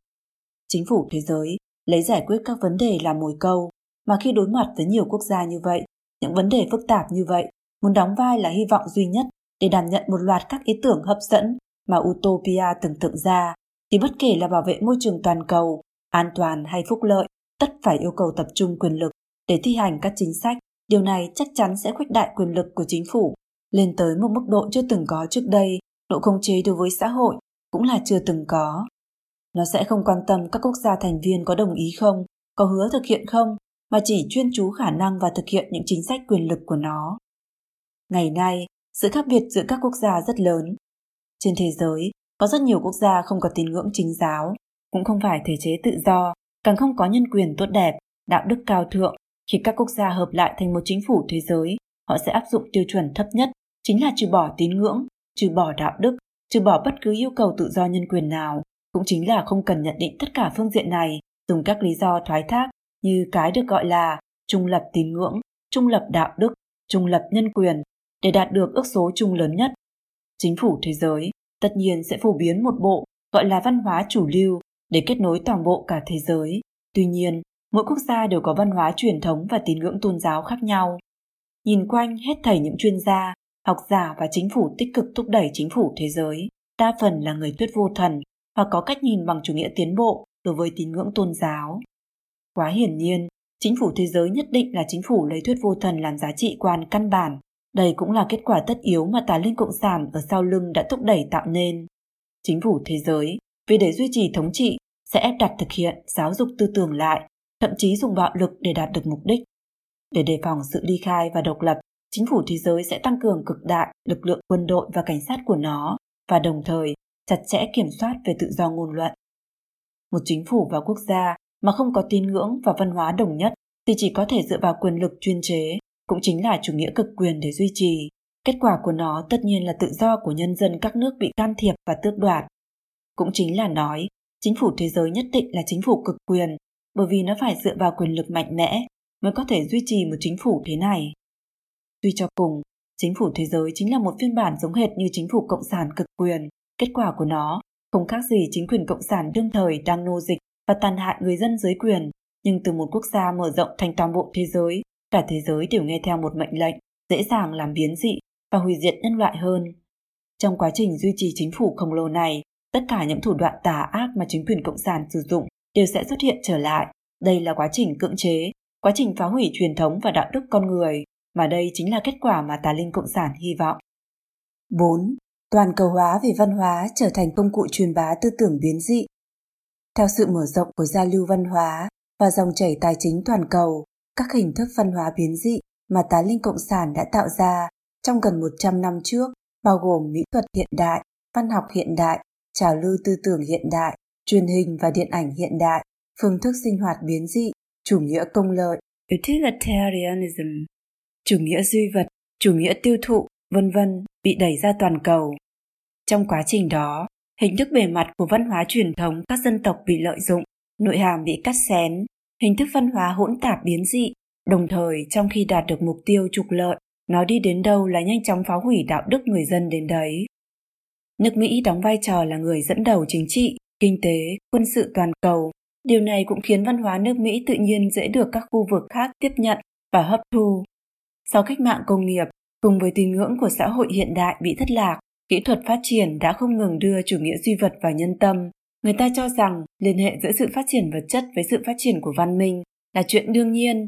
[0.68, 3.70] Chính phủ thế giới lấy giải quyết các vấn đề là mồi câu,
[4.08, 5.86] mà khi đối mặt với nhiều quốc gia như vậy,
[6.22, 9.26] những vấn đề phức tạp như vậy, muốn đóng vai là hy vọng duy nhất
[9.60, 13.56] để đảm nhận một loạt các ý tưởng hấp dẫn mà Utopia tưởng tượng ra,
[13.92, 17.28] thì bất kể là bảo vệ môi trường toàn cầu, an toàn hay phúc lợi,
[17.60, 19.12] tất phải yêu cầu tập trung quyền lực
[19.48, 20.58] để thi hành các chính sách.
[20.92, 23.34] Điều này chắc chắn sẽ khuếch đại quyền lực của chính phủ
[23.72, 25.80] lên tới một mức độ chưa từng có trước đây,
[26.10, 27.36] độ khống chế đối với xã hội
[27.72, 28.88] cũng là chưa từng có.
[29.54, 32.26] Nó sẽ không quan tâm các quốc gia thành viên có đồng ý không,
[32.56, 33.58] có hứa thực hiện không,
[33.90, 36.76] mà chỉ chuyên chú khả năng và thực hiện những chính sách quyền lực của
[36.76, 37.18] nó.
[38.10, 40.76] Ngày nay, sự khác biệt giữa các quốc gia rất lớn.
[41.40, 44.54] Trên thế giới, có rất nhiều quốc gia không có tín ngưỡng chính giáo,
[44.92, 46.34] cũng không phải thể chế tự do,
[46.64, 49.16] càng không có nhân quyền tốt đẹp, đạo đức cao thượng.
[49.52, 51.76] Khi các quốc gia hợp lại thành một chính phủ thế giới,
[52.10, 53.50] họ sẽ áp dụng tiêu chuẩn thấp nhất,
[53.84, 56.18] chính là trừ bỏ tín ngưỡng, trừ bỏ đạo đức,
[56.50, 59.66] trừ bỏ bất cứ yêu cầu tự do nhân quyền nào, cũng chính là không
[59.66, 62.70] cần nhận định tất cả phương diện này, dùng các lý do thoái thác
[63.02, 65.40] như cái được gọi là trung lập tín ngưỡng,
[65.72, 66.54] trung lập đạo đức,
[66.88, 67.82] trung lập nhân quyền
[68.24, 69.72] để đạt được ước số chung lớn nhất.
[70.38, 71.32] Chính phủ thế giới
[71.62, 75.20] tất nhiên sẽ phổ biến một bộ gọi là văn hóa chủ lưu để kết
[75.20, 76.62] nối toàn bộ cả thế giới.
[76.94, 77.42] Tuy nhiên,
[77.72, 80.64] mỗi quốc gia đều có văn hóa truyền thống và tín ngưỡng tôn giáo khác
[80.64, 80.98] nhau.
[81.66, 83.34] Nhìn quanh hết thảy những chuyên gia,
[83.68, 86.48] học giả và chính phủ tích cực thúc đẩy chính phủ thế giới,
[86.80, 88.22] đa phần là người thuyết vô thần
[88.56, 91.80] hoặc có cách nhìn bằng chủ nghĩa tiến bộ đối với tín ngưỡng tôn giáo.
[92.54, 93.28] Quá hiển nhiên,
[93.60, 96.32] chính phủ thế giới nhất định là chính phủ lấy thuyết vô thần làm giá
[96.36, 97.40] trị quan căn bản
[97.74, 100.74] đây cũng là kết quả tất yếu mà tà linh cộng sản ở sau lưng
[100.74, 101.88] đã thúc đẩy tạo nên.
[102.44, 105.96] Chính phủ thế giới, vì để duy trì thống trị, sẽ ép đặt thực hiện
[106.08, 107.30] giáo dục tư tưởng lại,
[107.62, 109.40] thậm chí dùng bạo lực để đạt được mục đích.
[110.16, 111.78] Để đề phòng sự ly khai và độc lập,
[112.12, 115.20] chính phủ thế giới sẽ tăng cường cực đại lực lượng quân đội và cảnh
[115.28, 115.98] sát của nó
[116.32, 116.94] và đồng thời
[117.26, 119.12] chặt chẽ kiểm soát về tự do ngôn luận.
[120.12, 123.38] Một chính phủ và quốc gia mà không có tín ngưỡng và văn hóa đồng
[123.38, 123.54] nhất
[123.88, 126.92] thì chỉ có thể dựa vào quyền lực chuyên chế cũng chính là chủ nghĩa
[126.96, 128.10] cực quyền để duy trì.
[128.46, 131.32] Kết quả của nó tất nhiên là tự do của nhân dân các nước bị
[131.38, 132.44] can thiệp và tước đoạt.
[133.16, 134.08] Cũng chính là nói,
[134.42, 136.58] chính phủ thế giới nhất định là chính phủ cực quyền,
[136.96, 138.88] bởi vì nó phải dựa vào quyền lực mạnh mẽ
[139.22, 141.14] mới có thể duy trì một chính phủ thế này.
[142.02, 142.62] Tuy cho cùng,
[142.98, 145.64] chính phủ thế giới chính là một phiên bản giống hệt như chính phủ cộng
[145.72, 146.50] sản cực quyền.
[146.78, 147.62] Kết quả của nó
[147.92, 150.38] không khác gì chính quyền cộng sản đương thời đang nô dịch
[150.68, 152.12] và tàn hại người dân dưới quyền,
[152.44, 154.82] nhưng từ một quốc gia mở rộng thành toàn bộ thế giới
[155.12, 156.76] Cả thế giới đều nghe theo một mệnh lệnh,
[157.10, 158.20] dễ dàng làm biến dị
[158.52, 159.64] và hủy diệt nhân loại hơn.
[160.38, 162.42] Trong quá trình duy trì chính phủ khổng lồ này,
[162.74, 165.86] tất cả những thủ đoạn tà ác mà chính quyền cộng sản sử dụng đều
[165.94, 166.94] sẽ xuất hiện trở lại.
[167.22, 168.52] Đây là quá trình cưỡng chế,
[168.82, 171.04] quá trình phá hủy truyền thống và đạo đức con người,
[171.34, 173.78] mà đây chính là kết quả mà tà linh cộng sản hy vọng.
[174.70, 175.16] 4.
[175.50, 178.80] Toàn cầu hóa về văn hóa trở thành công cụ truyền bá tư tưởng biến
[178.80, 179.06] dị.
[179.98, 183.46] Theo sự mở rộng của giao lưu văn hóa và dòng chảy tài chính toàn
[183.50, 185.60] cầu, các hình thức văn hóa biến dị
[185.90, 187.70] mà tà linh cộng sản đã tạo ra
[188.04, 191.04] trong gần 100 năm trước, bao gồm mỹ thuật hiện đại,
[191.36, 193.98] văn học hiện đại, trào lưu tư tưởng hiện đại,
[194.32, 195.86] truyền hình và điện ảnh hiện đại,
[196.22, 197.52] phương thức sinh hoạt biến dị,
[197.84, 198.80] chủ nghĩa công lợi,
[199.16, 200.66] utilitarianism,
[201.26, 202.08] chủ nghĩa duy vật,
[202.40, 205.36] chủ nghĩa tiêu thụ, vân vân bị đẩy ra toàn cầu.
[206.06, 207.08] Trong quá trình đó,
[207.42, 210.44] hình thức bề mặt của văn hóa truyền thống các dân tộc bị lợi dụng,
[210.80, 212.06] nội hàm bị cắt xén,
[212.42, 214.14] hình thức văn hóa hỗn tạp biến dị,
[214.50, 216.76] đồng thời trong khi đạt được mục tiêu trục lợi,
[217.08, 220.26] nó đi đến đâu là nhanh chóng phá hủy đạo đức người dân đến đấy.
[221.18, 224.92] Nước Mỹ đóng vai trò là người dẫn đầu chính trị kinh tế, quân sự
[224.94, 225.52] toàn cầu.
[225.84, 228.84] Điều này cũng khiến văn hóa nước Mỹ tự nhiên dễ được các khu vực
[228.90, 229.58] khác tiếp nhận
[229.94, 230.64] và hấp thu.
[231.34, 232.26] Sau cách mạng công nghiệp,
[232.62, 235.80] cùng với tín ngưỡng của xã hội hiện đại bị thất lạc, kỹ thuật phát
[235.84, 238.50] triển đã không ngừng đưa chủ nghĩa duy vật vào nhân tâm.
[238.84, 241.76] Người ta cho rằng liên hệ giữa sự phát triển vật chất với sự phát
[241.78, 242.64] triển của văn minh
[242.94, 243.88] là chuyện đương nhiên.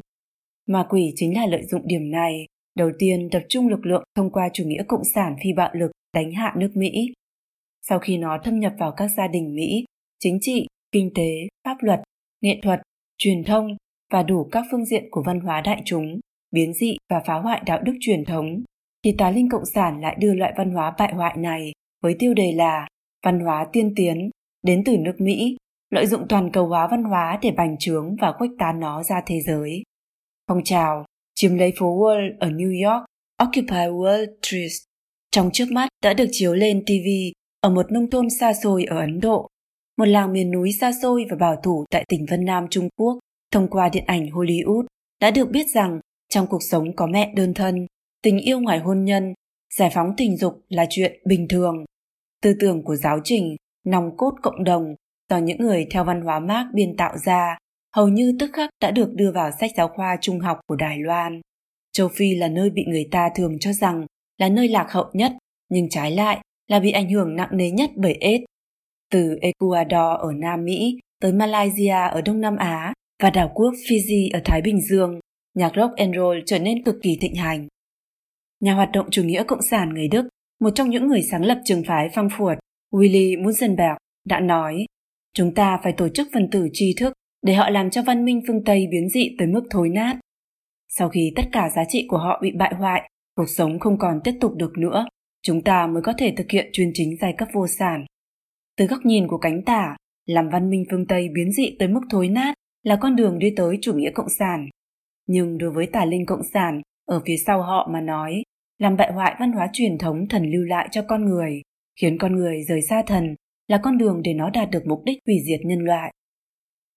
[0.66, 4.30] Ma quỷ chính là lợi dụng điểm này, đầu tiên tập trung lực lượng thông
[4.30, 7.12] qua chủ nghĩa cộng sản phi bạo lực đánh hạ nước Mỹ.
[7.88, 9.84] Sau khi nó thâm nhập vào các gia đình Mỹ,
[10.20, 12.00] chính trị, kinh tế, pháp luật,
[12.40, 12.80] nghệ thuật,
[13.18, 13.76] truyền thông
[14.12, 16.20] và đủ các phương diện của văn hóa đại chúng,
[16.50, 18.62] biến dị và phá hoại đạo đức truyền thống,
[19.04, 21.72] thì tà linh cộng sản lại đưa loại văn hóa bại hoại này
[22.02, 22.88] với tiêu đề là
[23.24, 24.30] văn hóa tiên tiến
[24.62, 25.56] đến từ nước Mỹ,
[25.90, 29.22] lợi dụng toàn cầu hóa văn hóa để bành trướng và khuếch tán nó ra
[29.26, 29.82] thế giới.
[30.48, 31.04] Phong trào
[31.34, 33.04] chiếm lấy phố Wall ở New York,
[33.42, 34.70] Occupy Wall Street,
[35.30, 37.08] trong trước mắt đã được chiếu lên TV
[37.64, 39.48] ở một nông thôn xa xôi ở Ấn Độ,
[39.98, 43.18] một làng miền núi xa xôi và bảo thủ tại tỉnh Vân Nam Trung Quốc
[43.52, 44.84] thông qua điện ảnh Hollywood
[45.20, 47.86] đã được biết rằng trong cuộc sống có mẹ đơn thân,
[48.22, 49.34] tình yêu ngoài hôn nhân,
[49.74, 51.84] giải phóng tình dục là chuyện bình thường.
[52.42, 53.56] Tư tưởng của giáo trình,
[53.86, 54.94] nòng cốt cộng đồng
[55.30, 57.58] do những người theo văn hóa Marx biên tạo ra
[57.96, 60.98] hầu như tức khắc đã được đưa vào sách giáo khoa trung học của Đài
[60.98, 61.40] Loan.
[61.92, 64.06] Châu Phi là nơi bị người ta thường cho rằng
[64.38, 65.32] là nơi lạc hậu nhất,
[65.68, 68.44] nhưng trái lại là bị ảnh hưởng nặng nề nhất bởi AIDS.
[69.10, 72.92] Từ Ecuador ở Nam Mỹ tới Malaysia ở Đông Nam Á
[73.22, 75.20] và đảo quốc Fiji ở Thái Bình Dương,
[75.54, 77.68] nhạc rock and roll trở nên cực kỳ thịnh hành.
[78.60, 80.28] Nhà hoạt động chủ nghĩa cộng sản người Đức,
[80.60, 82.56] một trong những người sáng lập trường phái Frankfurt,
[82.92, 84.86] Willy Munzenberg, đã nói,
[85.34, 87.12] chúng ta phải tổ chức phần tử tri thức
[87.42, 90.16] để họ làm cho văn minh phương Tây biến dị tới mức thối nát.
[90.88, 94.20] Sau khi tất cả giá trị của họ bị bại hoại, cuộc sống không còn
[94.24, 95.06] tiếp tục được nữa,
[95.44, 98.04] chúng ta mới có thể thực hiện chuyên chính giai cấp vô sản.
[98.76, 102.00] Từ góc nhìn của cánh tả, làm văn minh phương Tây biến dị tới mức
[102.10, 104.68] thối nát là con đường đi tới chủ nghĩa cộng sản.
[105.26, 108.42] Nhưng đối với tà linh cộng sản, ở phía sau họ mà nói,
[108.78, 111.62] làm bại hoại văn hóa truyền thống thần lưu lại cho con người,
[112.00, 113.34] khiến con người rời xa thần
[113.68, 116.12] là con đường để nó đạt được mục đích hủy diệt nhân loại.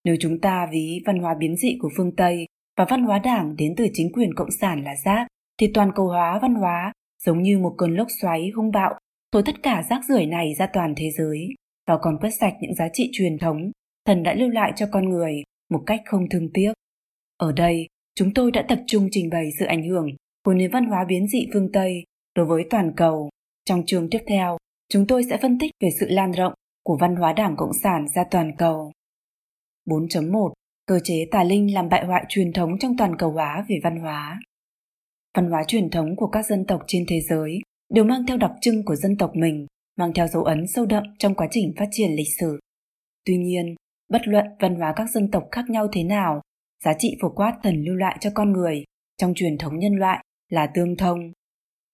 [0.03, 2.45] Nếu chúng ta ví văn hóa biến dị của phương Tây
[2.77, 5.27] và văn hóa đảng đến từ chính quyền cộng sản là rác,
[5.59, 6.93] thì toàn cầu hóa văn hóa
[7.25, 8.93] giống như một cơn lốc xoáy hung bạo
[9.31, 11.47] thổi tất cả rác rưởi này ra toàn thế giới
[11.87, 13.71] và còn quét sạch những giá trị truyền thống
[14.05, 16.73] thần đã lưu lại cho con người một cách không thương tiếc.
[17.37, 20.07] Ở đây, chúng tôi đã tập trung trình bày sự ảnh hưởng
[20.45, 22.03] của nền văn hóa biến dị phương Tây
[22.35, 23.29] đối với toàn cầu.
[23.65, 24.57] Trong chương tiếp theo,
[24.89, 26.53] chúng tôi sẽ phân tích về sự lan rộng
[26.83, 28.91] của văn hóa Đảng Cộng sản ra toàn cầu.
[29.85, 30.53] 4.1
[30.85, 33.99] Cơ chế tà linh làm bại hoại truyền thống trong toàn cầu hóa về văn
[33.99, 34.39] hóa.
[35.37, 37.59] Văn hóa truyền thống của các dân tộc trên thế giới
[37.93, 39.65] đều mang theo đặc trưng của dân tộc mình,
[39.97, 42.59] mang theo dấu ấn sâu đậm trong quá trình phát triển lịch sử.
[43.25, 43.75] Tuy nhiên,
[44.09, 46.41] bất luận văn hóa các dân tộc khác nhau thế nào,
[46.85, 48.83] giá trị phổ quát thần lưu lại cho con người
[49.17, 51.31] trong truyền thống nhân loại là tương thông.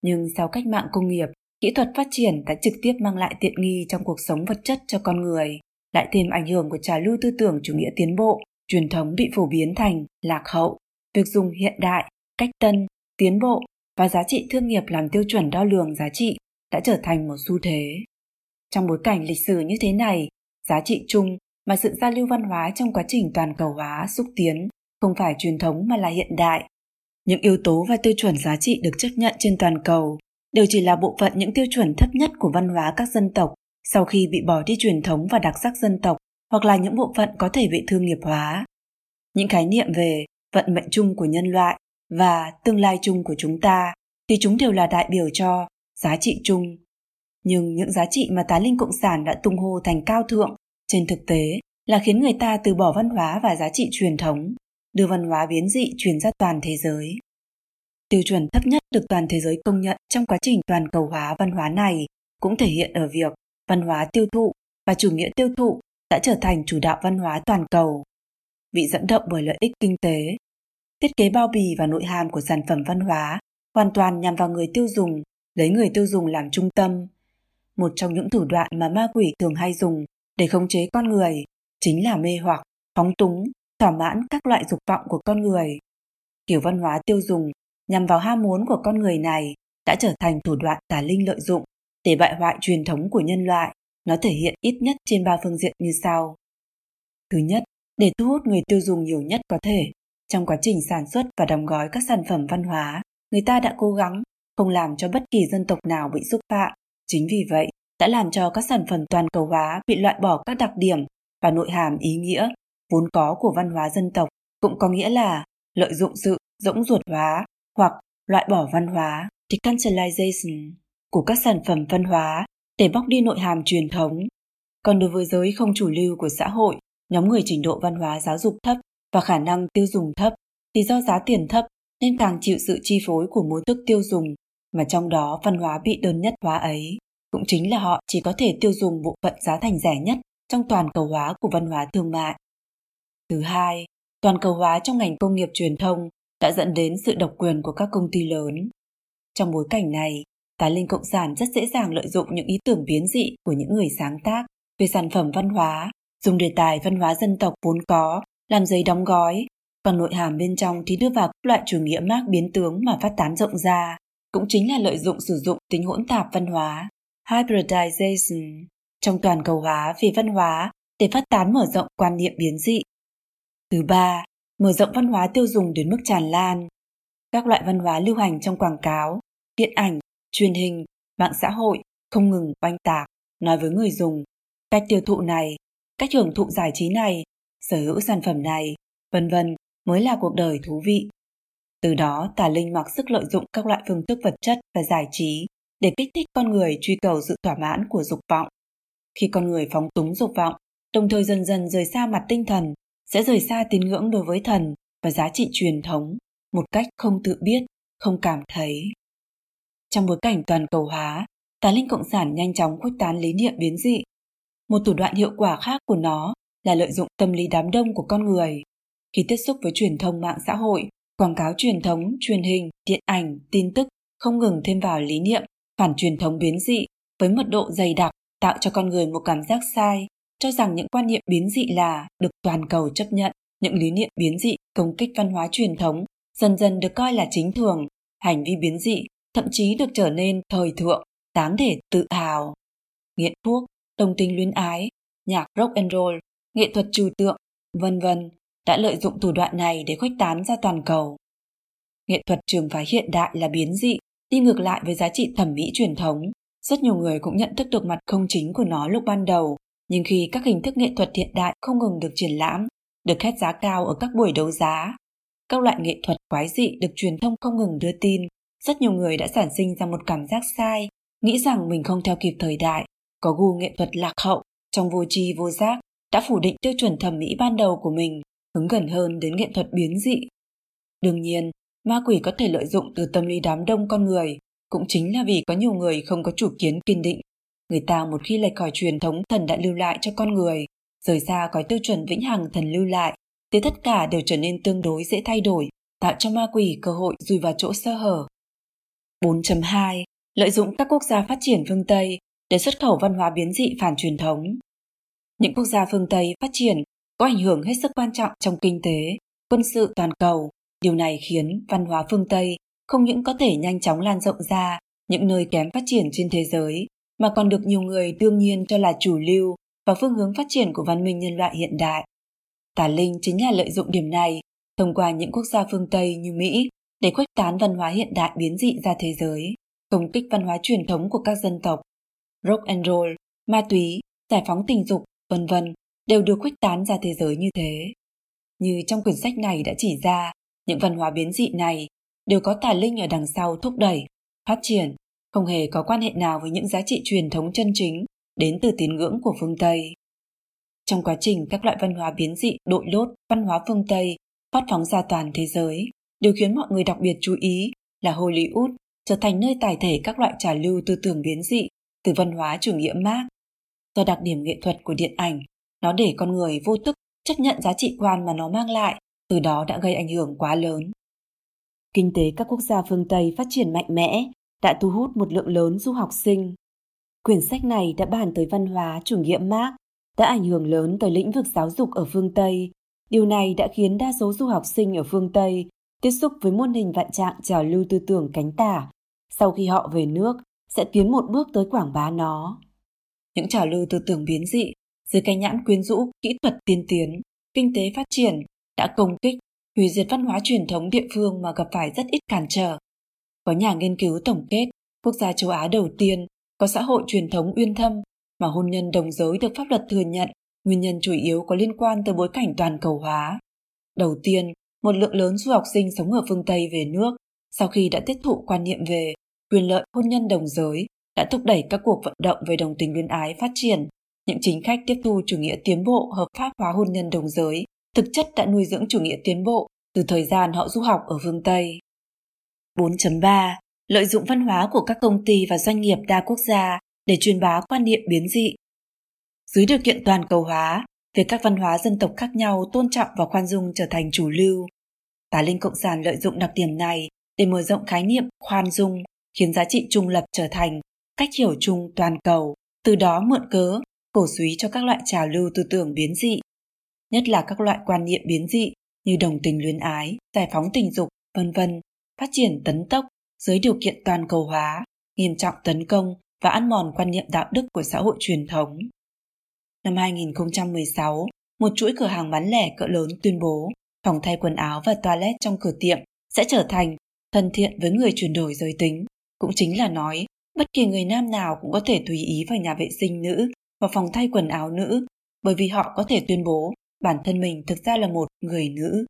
[0.02, 1.28] Nhưng sau cách mạng công nghiệp,
[1.62, 4.60] kỹ thuật phát triển đã trực tiếp mang lại tiện nghi trong cuộc sống vật
[4.64, 5.60] chất cho con người,
[5.94, 9.16] lại thêm ảnh hưởng của trào lưu tư tưởng chủ nghĩa tiến bộ, truyền thống
[9.16, 10.78] bị phổ biến thành lạc hậu,
[11.16, 12.88] việc dùng hiện đại, cách tân,
[13.18, 13.62] tiến bộ
[13.98, 16.38] và giá trị thương nghiệp làm tiêu chuẩn đo lường giá trị
[16.72, 17.96] đã trở thành một xu thế.
[18.70, 20.28] Trong bối cảnh lịch sử như thế này,
[20.70, 24.08] giá trị chung mà sự giao lưu văn hóa trong quá trình toàn cầu hóa
[24.18, 24.68] xúc tiến
[25.02, 26.70] không phải truyền thống mà là hiện đại.
[27.26, 30.18] Những yếu tố và tiêu chuẩn giá trị được chấp nhận trên toàn cầu
[30.52, 33.34] đều chỉ là bộ phận những tiêu chuẩn thấp nhất của văn hóa các dân
[33.34, 33.54] tộc
[33.84, 36.18] sau khi bị bỏ đi truyền thống và đặc sắc dân tộc
[36.52, 38.66] hoặc là những bộ phận có thể bị thương nghiệp hóa.
[39.34, 41.80] Những khái niệm về vận mệnh chung của nhân loại
[42.18, 43.94] và tương lai chung của chúng ta
[44.30, 46.78] thì chúng đều là đại biểu cho giá trị chung.
[47.44, 50.56] Nhưng những giá trị mà tá linh cộng sản đã tung hô thành cao thượng
[50.88, 54.18] trên thực tế là khiến người ta từ bỏ văn hóa và giá trị truyền
[54.18, 54.54] thống,
[54.94, 57.16] đưa văn hóa biến dị truyền ra toàn thế giới.
[58.10, 61.08] Tiêu chuẩn thấp nhất được toàn thế giới công nhận trong quá trình toàn cầu
[61.08, 62.06] hóa văn hóa này
[62.40, 63.34] cũng thể hiện ở việc
[63.70, 64.52] văn hóa tiêu thụ
[64.88, 68.04] và chủ nghĩa tiêu thụ đã trở thành chủ đạo văn hóa toàn cầu.
[68.72, 70.38] Bị dẫn động bởi lợi ích kinh tế,
[71.04, 73.40] thiết kế bao bì và nội hàm của sản phẩm văn hóa
[73.74, 75.22] hoàn toàn nhằm vào người tiêu dùng,
[75.56, 77.08] lấy người tiêu dùng làm trung tâm.
[77.78, 80.06] Một trong những thủ đoạn mà ma quỷ thường hay dùng
[80.38, 81.36] để khống chế con người
[81.80, 82.64] chính là mê hoặc,
[82.96, 83.44] phóng túng,
[83.80, 85.80] thỏa mãn các loại dục vọng của con người.
[86.48, 87.52] Kiểu văn hóa tiêu dùng
[87.88, 89.54] nhằm vào ham muốn của con người này
[89.86, 91.64] đã trở thành thủ đoạn tà linh lợi dụng
[92.04, 93.76] để bại hoại truyền thống của nhân loại.
[94.06, 96.36] Nó thể hiện ít nhất trên ba phương diện như sau.
[97.30, 97.64] Thứ nhất,
[97.98, 99.92] để thu hút người tiêu dùng nhiều nhất có thể,
[100.34, 103.60] trong quá trình sản xuất và đóng gói các sản phẩm văn hóa, người ta
[103.60, 104.24] đã cố gắng
[104.58, 106.72] không làm cho bất kỳ dân tộc nào bị xúc phạm.
[107.08, 107.68] Chính vì vậy,
[108.00, 110.98] đã làm cho các sản phẩm toàn cầu hóa bị loại bỏ các đặc điểm
[111.42, 112.50] và nội hàm ý nghĩa
[112.92, 114.30] vốn có của văn hóa dân tộc
[114.62, 117.46] cũng có nghĩa là lợi dụng sự rỗng ruột hóa
[117.78, 117.92] hoặc
[118.28, 120.72] loại bỏ văn hóa decancelization
[121.12, 122.46] của các sản phẩm văn hóa
[122.80, 124.20] để bóc đi nội hàm truyền thống.
[124.84, 126.76] Còn đối với giới không chủ lưu của xã hội,
[127.10, 128.78] nhóm người trình độ văn hóa giáo dục thấp
[129.14, 130.34] và khả năng tiêu dùng thấp
[130.76, 131.66] thì do giá tiền thấp
[132.02, 134.26] nên càng chịu sự chi phối của mối thức tiêu dùng
[134.72, 136.98] mà trong đó văn hóa bị đơn nhất hóa ấy
[137.32, 140.18] cũng chính là họ chỉ có thể tiêu dùng bộ phận giá thành rẻ nhất
[140.48, 142.40] trong toàn cầu hóa của văn hóa thương mại.
[143.30, 143.86] Thứ hai,
[144.22, 146.10] toàn cầu hóa trong ngành công nghiệp truyền thông
[146.42, 148.70] đã dẫn đến sự độc quyền của các công ty lớn.
[149.34, 150.24] Trong bối cảnh này,
[150.58, 153.52] tài linh cộng sản rất dễ dàng lợi dụng những ý tưởng biến dị của
[153.52, 154.46] những người sáng tác
[154.80, 155.92] về sản phẩm văn hóa,
[156.26, 159.46] dùng đề tài văn hóa dân tộc vốn có làm giấy đóng gói,
[159.84, 162.80] còn nội hàm bên trong thì đưa vào các loại chủ nghĩa mác biến tướng
[162.86, 163.98] mà phát tán rộng ra,
[164.32, 166.90] cũng chính là lợi dụng sử dụng tính hỗn tạp văn hóa,
[167.30, 168.66] hybridization,
[169.02, 172.58] trong toàn cầu hóa về văn hóa để phát tán mở rộng quan niệm biến
[172.58, 172.82] dị.
[173.72, 174.26] Thứ ba,
[174.60, 176.68] mở rộng văn hóa tiêu dùng đến mức tràn lan.
[177.32, 179.20] Các loại văn hóa lưu hành trong quảng cáo,
[179.58, 180.00] điện ảnh,
[180.32, 180.86] truyền hình,
[181.18, 181.82] mạng xã hội
[182.12, 183.08] không ngừng oanh tạc,
[183.40, 184.24] nói với người dùng
[184.72, 185.56] cách tiêu thụ này,
[185.98, 187.24] cách hưởng thụ giải trí này,
[187.70, 188.76] sở hữu sản phẩm này,
[189.12, 189.56] vân vân
[189.86, 191.10] mới là cuộc đời thú vị.
[191.82, 194.84] Từ đó, tà linh mặc sức lợi dụng các loại phương thức vật chất và
[194.84, 195.48] giải trí
[195.80, 198.48] để kích thích con người truy cầu sự thỏa mãn của dục vọng.
[199.20, 200.56] Khi con người phóng túng dục vọng,
[200.94, 202.74] đồng thời dần dần rời xa mặt tinh thần,
[203.06, 206.18] sẽ rời xa tín ngưỡng đối với thần và giá trị truyền thống
[206.54, 207.64] một cách không tự biết,
[208.00, 208.84] không cảm thấy.
[209.90, 211.26] Trong bối cảnh toàn cầu hóa,
[211.60, 214.04] tà linh cộng sản nhanh chóng khuếch tán lý niệm biến dị.
[214.70, 216.34] Một thủ đoạn hiệu quả khác của nó
[216.64, 218.62] là lợi dụng tâm lý đám đông của con người.
[219.16, 222.70] Khi tiếp xúc với truyền thông mạng xã hội, quảng cáo truyền thống, truyền hình,
[222.90, 223.88] điện ảnh, tin tức
[224.20, 225.44] không ngừng thêm vào lý niệm
[225.78, 226.86] phản truyền thống biến dị
[227.20, 230.08] với mật độ dày đặc tạo cho con người một cảm giác sai,
[230.40, 233.92] cho rằng những quan niệm biến dị là được toàn cầu chấp nhận, những lý
[233.92, 236.06] niệm biến dị công kích văn hóa truyền thống
[236.38, 237.88] dần dần được coi là chính thường,
[238.20, 239.04] hành vi biến dị
[239.34, 241.04] thậm chí được trở nên thời thượng,
[241.36, 242.54] đáng để tự hào.
[243.18, 243.66] Nghiện thuốc,
[243.98, 244.90] đồng tình luyến ái,
[245.26, 246.16] nhạc rock and roll,
[246.54, 247.36] nghệ thuật trừu tượng,
[247.80, 248.30] vân vân
[248.68, 251.18] đã lợi dụng thủ đoạn này để khuếch tán ra toàn cầu.
[252.08, 253.98] Nghệ thuật trường phái hiện đại là biến dị,
[254.30, 256.22] đi ngược lại với giá trị thẩm mỹ truyền thống.
[256.62, 259.58] Rất nhiều người cũng nhận thức được mặt không chính của nó lúc ban đầu,
[259.88, 262.68] nhưng khi các hình thức nghệ thuật hiện đại không ngừng được triển lãm,
[263.04, 264.96] được hét giá cao ở các buổi đấu giá,
[265.50, 268.22] các loại nghệ thuật quái dị được truyền thông không ngừng đưa tin,
[268.64, 270.90] rất nhiều người đã sản sinh ra một cảm giác sai,
[271.22, 272.86] nghĩ rằng mình không theo kịp thời đại,
[273.22, 274.42] có gu nghệ thuật lạc hậu,
[274.72, 275.80] trong vô tri vô giác,
[276.14, 278.22] đã phủ định tiêu chuẩn thẩm mỹ ban đầu của mình,
[278.56, 280.16] hướng gần hơn đến nghệ thuật biến dị.
[281.02, 281.52] Đương nhiên,
[281.84, 284.38] ma quỷ có thể lợi dụng từ tâm lý đám đông con người,
[284.70, 287.22] cũng chính là vì có nhiều người không có chủ kiến kiên định.
[287.70, 290.66] Người ta một khi lệch khỏi truyền thống thần đã lưu lại cho con người,
[291.06, 293.18] rời xa khỏi tiêu chuẩn vĩnh hằng thần lưu lại,
[293.52, 296.80] thì tất cả đều trở nên tương đối dễ thay đổi, tạo cho ma quỷ
[296.82, 298.28] cơ hội dùi vào chỗ sơ hở.
[299.26, 300.04] 4.2
[300.36, 303.54] Lợi dụng các quốc gia phát triển phương Tây để xuất khẩu văn hóa biến
[303.54, 304.44] dị phản truyền thống.
[305.44, 306.78] Những quốc gia phương Tây phát triển
[307.18, 309.18] có ảnh hưởng hết sức quan trọng trong kinh tế,
[309.50, 310.50] quân sự toàn cầu.
[310.82, 312.56] Điều này khiến văn hóa phương Tây
[312.88, 316.30] không những có thể nhanh chóng lan rộng ra những nơi kém phát triển trên
[316.30, 316.88] thế giới,
[317.18, 320.46] mà còn được nhiều người đương nhiên cho là chủ lưu và phương hướng phát
[320.50, 322.08] triển của văn minh nhân loại hiện đại.
[322.76, 324.40] Tà Linh chính là lợi dụng điểm này
[324.78, 326.70] thông qua những quốc gia phương Tây như Mỹ
[327.00, 329.56] để khuếch tán văn hóa hiện đại biến dị ra thế giới,
[329.90, 331.82] công kích văn hóa truyền thống của các dân tộc.
[332.44, 333.12] Rock and roll,
[333.48, 335.74] ma túy, giải phóng tình dục, vân vân
[336.08, 337.94] đều được khuếch tán ra thế giới như thế.
[338.60, 340.32] Như trong quyển sách này đã chỉ ra,
[340.66, 341.88] những văn hóa biến dị này
[342.26, 344.06] đều có tà linh ở đằng sau thúc đẩy,
[344.50, 344.96] phát triển,
[345.32, 348.06] không hề có quan hệ nào với những giá trị truyền thống chân chính
[348.36, 349.94] đến từ tín ngưỡng của phương Tây.
[350.86, 354.16] Trong quá trình các loại văn hóa biến dị đội lốt văn hóa phương Tây
[354.52, 355.86] phát phóng ra toàn thế giới,
[356.20, 357.72] điều khiến mọi người đặc biệt chú ý
[358.02, 361.68] là Hollywood trở thành nơi tài thể các loại trà lưu tư tưởng biến dị
[362.04, 363.28] từ văn hóa chủ nghĩa Marx.
[363.96, 365.40] Do đặc điểm nghệ thuật của điện ảnh,
[365.82, 369.02] nó để con người vô thức chấp nhận giá trị quan mà nó mang lại,
[369.30, 370.92] từ đó đã gây ảnh hưởng quá lớn.
[371.94, 374.24] Kinh tế các quốc gia phương Tây phát triển mạnh mẽ,
[374.64, 376.56] đã thu hút một lượng lớn du học sinh.
[377.24, 379.74] Quyển sách này đã bàn tới văn hóa chủ nghĩa Marx,
[380.18, 382.72] đã ảnh hưởng lớn tới lĩnh vực giáo dục ở phương Tây.
[383.10, 385.66] Điều này đã khiến đa số du học sinh ở phương Tây
[386.02, 388.90] tiếp xúc với muôn hình vạn trạng trào lưu tư tưởng cánh tả.
[389.30, 390.38] Sau khi họ về nước,
[390.70, 392.62] sẽ tiến một bước tới quảng bá nó.
[393.36, 394.72] Những trào lưu tư tưởng biến dị,
[395.12, 397.22] dưới cái nhãn quyến rũ, kỹ thuật tiên tiến,
[397.54, 398.40] kinh tế phát triển,
[398.78, 399.36] đã công kích,
[399.78, 402.78] hủy diệt văn hóa truyền thống địa phương mà gặp phải rất ít cản trở.
[403.44, 404.66] Có nhà nghiên cứu tổng kết,
[405.04, 406.28] quốc gia châu Á đầu tiên
[406.58, 407.92] có xã hội truyền thống uyên thâm
[408.40, 410.30] mà hôn nhân đồng giới được pháp luật thừa nhận,
[410.64, 413.40] nguyên nhân chủ yếu có liên quan tới bối cảnh toàn cầu hóa.
[413.98, 414.54] Đầu tiên,
[414.84, 417.16] một lượng lớn du học sinh sống ở phương Tây về nước
[417.52, 419.14] sau khi đã tiếp thụ quan niệm về
[419.52, 420.86] quyền lợi hôn nhân đồng giới
[421.16, 423.88] đã thúc đẩy các cuộc vận động về đồng tình luyến ái phát triển.
[424.26, 427.30] Những chính khách tiếp thu chủ nghĩa tiến bộ hợp pháp hóa hôn nhân đồng
[427.30, 430.82] giới thực chất đã nuôi dưỡng chủ nghĩa tiến bộ từ thời gian họ du
[430.82, 431.80] học ở phương Tây.
[432.80, 433.56] 4.3.
[433.88, 437.18] Lợi dụng văn hóa của các công ty và doanh nghiệp đa quốc gia để
[437.20, 438.56] truyền bá quan niệm biến dị.
[439.56, 440.86] Dưới điều kiện toàn cầu hóa,
[441.18, 444.12] việc các văn hóa dân tộc khác nhau tôn trọng và khoan dung trở thành
[444.12, 444.68] chủ lưu.
[445.30, 447.08] Tà linh cộng sản lợi dụng đặc điểm này
[447.38, 449.04] để mở rộng khái niệm khoan dung,
[449.38, 450.82] khiến giá trị trung lập trở thành
[451.18, 453.80] cách hiểu chung toàn cầu, từ đó mượn cớ,
[454.12, 456.40] cổ suý cho các loại trào lưu tư tưởng biến dị.
[457.12, 458.74] Nhất là các loại quan niệm biến dị
[459.06, 461.82] như đồng tình luyến ái, giải phóng tình dục, vân vân,
[462.22, 463.06] phát triển tấn tốc
[463.40, 464.86] dưới điều kiện toàn cầu hóa,
[465.18, 468.48] nghiêm trọng tấn công và ăn mòn quan niệm đạo đức của xã hội truyền
[468.48, 468.78] thống.
[469.84, 471.28] Năm 2016,
[471.60, 473.70] một chuỗi cửa hàng bán lẻ cỡ lớn tuyên bố
[474.06, 475.98] phòng thay quần áo và toilet trong cửa tiệm
[476.30, 476.96] sẽ trở thành
[477.32, 479.06] thân thiện với người chuyển đổi giới tính.
[479.40, 480.26] Cũng chính là nói,
[480.56, 483.52] bất kỳ người nam nào cũng có thể tùy ý vào nhà vệ sinh nữ
[483.82, 485.06] và phòng thay quần áo nữ,
[485.42, 486.74] bởi vì họ có thể tuyên bố
[487.04, 489.06] bản thân mình thực ra là một người nữ.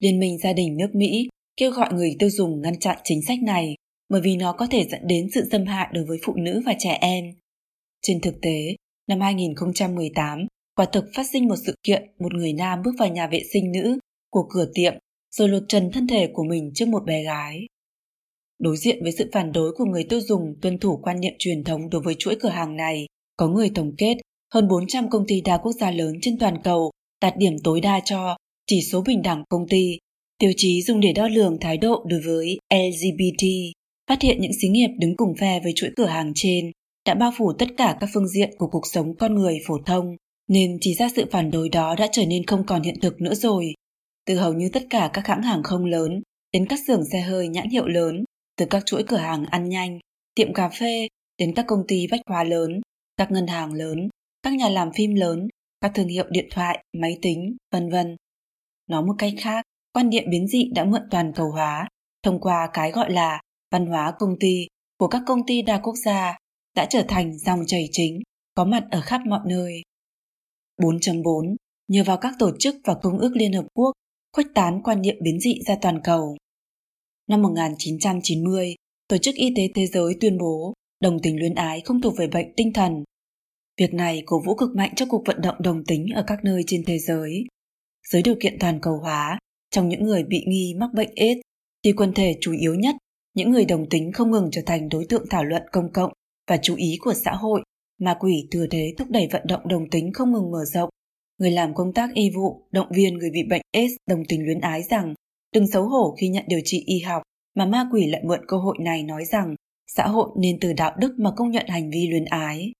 [0.00, 3.42] Liên minh gia đình nước Mỹ kêu gọi người tiêu dùng ngăn chặn chính sách
[3.42, 3.74] này
[4.08, 6.74] bởi vì nó có thể dẫn đến sự xâm hại đối với phụ nữ và
[6.78, 7.24] trẻ em.
[8.02, 8.76] Trên thực tế,
[9.08, 13.26] năm 2018, quả thực phát sinh một sự kiện một người nam bước vào nhà
[13.26, 13.98] vệ sinh nữ
[14.30, 14.94] của cửa tiệm
[15.30, 17.66] rồi lột trần thân thể của mình trước một bé gái.
[18.58, 21.64] Đối diện với sự phản đối của người tiêu dùng tuân thủ quan niệm truyền
[21.64, 24.16] thống đối với chuỗi cửa hàng này, có người tổng kết
[24.54, 26.90] hơn 400 công ty đa quốc gia lớn trên toàn cầu
[27.22, 28.36] đạt điểm tối đa cho
[28.66, 29.98] chỉ số bình đẳng công ty,
[30.38, 33.46] tiêu chí dùng để đo lường thái độ đối với LGBT,
[34.08, 36.70] phát hiện những xí nghiệp đứng cùng phe với chuỗi cửa hàng trên
[37.06, 40.16] đã bao phủ tất cả các phương diện của cuộc sống con người phổ thông,
[40.48, 43.34] nên chỉ ra sự phản đối đó đã trở nên không còn hiện thực nữa
[43.34, 43.74] rồi.
[44.26, 47.48] Từ hầu như tất cả các hãng hàng không lớn đến các xưởng xe hơi
[47.48, 48.24] nhãn hiệu lớn,
[48.56, 49.98] từ các chuỗi cửa hàng ăn nhanh,
[50.34, 52.80] tiệm cà phê đến các công ty bách hóa lớn,
[53.16, 54.08] các ngân hàng lớn,
[54.42, 55.48] các nhà làm phim lớn,
[55.80, 58.16] các thương hiệu điện thoại, máy tính, vân vân.
[58.86, 61.88] Nói một cách khác, quan niệm biến dị đã mượn toàn cầu hóa
[62.22, 63.40] thông qua cái gọi là
[63.70, 64.66] văn hóa công ty
[64.98, 66.36] của các công ty đa quốc gia
[66.74, 68.20] đã trở thành dòng chảy chính
[68.54, 69.82] có mặt ở khắp mọi nơi.
[70.82, 71.56] 4.4
[71.88, 73.92] Nhờ vào các tổ chức và công ước Liên Hợp Quốc
[74.32, 76.36] khuếch tán quan niệm biến dị ra toàn cầu.
[77.28, 78.74] Năm 1990,
[79.08, 82.26] Tổ chức Y tế Thế giới tuyên bố đồng tính luyến ái không thuộc về
[82.26, 83.04] bệnh tinh thần.
[83.80, 86.62] Việc này cổ vũ cực mạnh cho cuộc vận động đồng tính ở các nơi
[86.66, 87.44] trên thế giới.
[88.12, 89.38] Dưới điều kiện toàn cầu hóa,
[89.70, 91.40] trong những người bị nghi mắc bệnh AIDS,
[91.84, 92.96] thì quần thể chủ yếu nhất,
[93.34, 96.12] những người đồng tính không ngừng trở thành đối tượng thảo luận công cộng
[96.48, 97.62] và chú ý của xã hội,
[97.98, 100.90] mà quỷ thừa thế thúc đẩy vận động đồng tính không ngừng mở rộng.
[101.38, 104.60] Người làm công tác y vụ động viên người bị bệnh AIDS đồng tình luyến
[104.60, 105.14] ái rằng
[105.52, 107.22] đừng xấu hổ khi nhận điều trị y học,
[107.54, 109.54] mà ma quỷ lại mượn cơ hội này nói rằng
[109.86, 112.72] xã hội nên từ đạo đức mà công nhận hành vi luyến ái.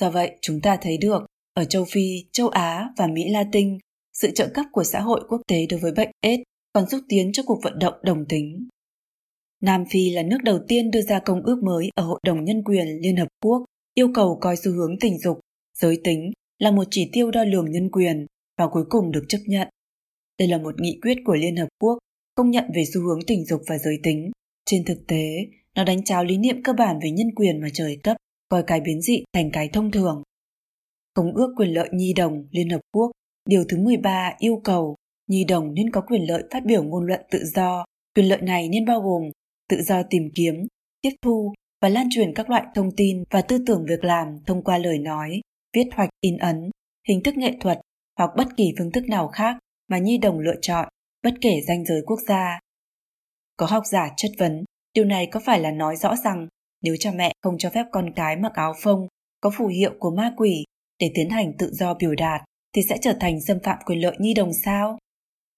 [0.00, 3.78] Do vậy, chúng ta thấy được, ở châu Phi, châu Á và Mỹ Latin,
[4.12, 6.42] sự trợ cấp của xã hội quốc tế đối với bệnh AIDS
[6.72, 8.68] còn giúp tiến cho cuộc vận động đồng tính.
[9.62, 12.62] Nam Phi là nước đầu tiên đưa ra công ước mới ở Hội đồng Nhân
[12.64, 15.40] quyền Liên Hợp Quốc yêu cầu coi xu hướng tình dục,
[15.78, 18.26] giới tính là một chỉ tiêu đo lường nhân quyền
[18.58, 19.68] và cuối cùng được chấp nhận.
[20.38, 21.98] Đây là một nghị quyết của Liên Hợp Quốc
[22.34, 24.30] công nhận về xu hướng tình dục và giới tính.
[24.66, 27.98] Trên thực tế, nó đánh cháo lý niệm cơ bản về nhân quyền mà trời
[28.02, 28.16] cấp,
[28.48, 30.22] coi cái biến dị thành cái thông thường.
[31.14, 33.10] Công ước quyền lợi nhi đồng Liên Hợp Quốc,
[33.48, 37.20] điều thứ 13 yêu cầu nhi đồng nên có quyền lợi phát biểu ngôn luận
[37.30, 37.84] tự do.
[38.14, 39.22] Quyền lợi này nên bao gồm
[39.68, 40.54] tự do tìm kiếm,
[41.02, 44.64] tiếp thu và lan truyền các loại thông tin và tư tưởng việc làm thông
[44.64, 45.40] qua lời nói,
[45.76, 46.70] viết hoạch in ấn,
[47.08, 47.80] hình thức nghệ thuật
[48.18, 49.56] hoặc bất kỳ phương thức nào khác
[49.88, 50.88] mà nhi đồng lựa chọn,
[51.22, 52.60] bất kể danh giới quốc gia.
[53.56, 54.64] Có học giả chất vấn,
[54.94, 56.48] điều này có phải là nói rõ rằng
[56.82, 59.08] nếu cha mẹ không cho phép con cái mặc áo phông
[59.40, 60.64] có phù hiệu của ma quỷ
[60.98, 62.40] để tiến hành tự do biểu đạt
[62.72, 64.98] thì sẽ trở thành xâm phạm quyền lợi nhi đồng sao?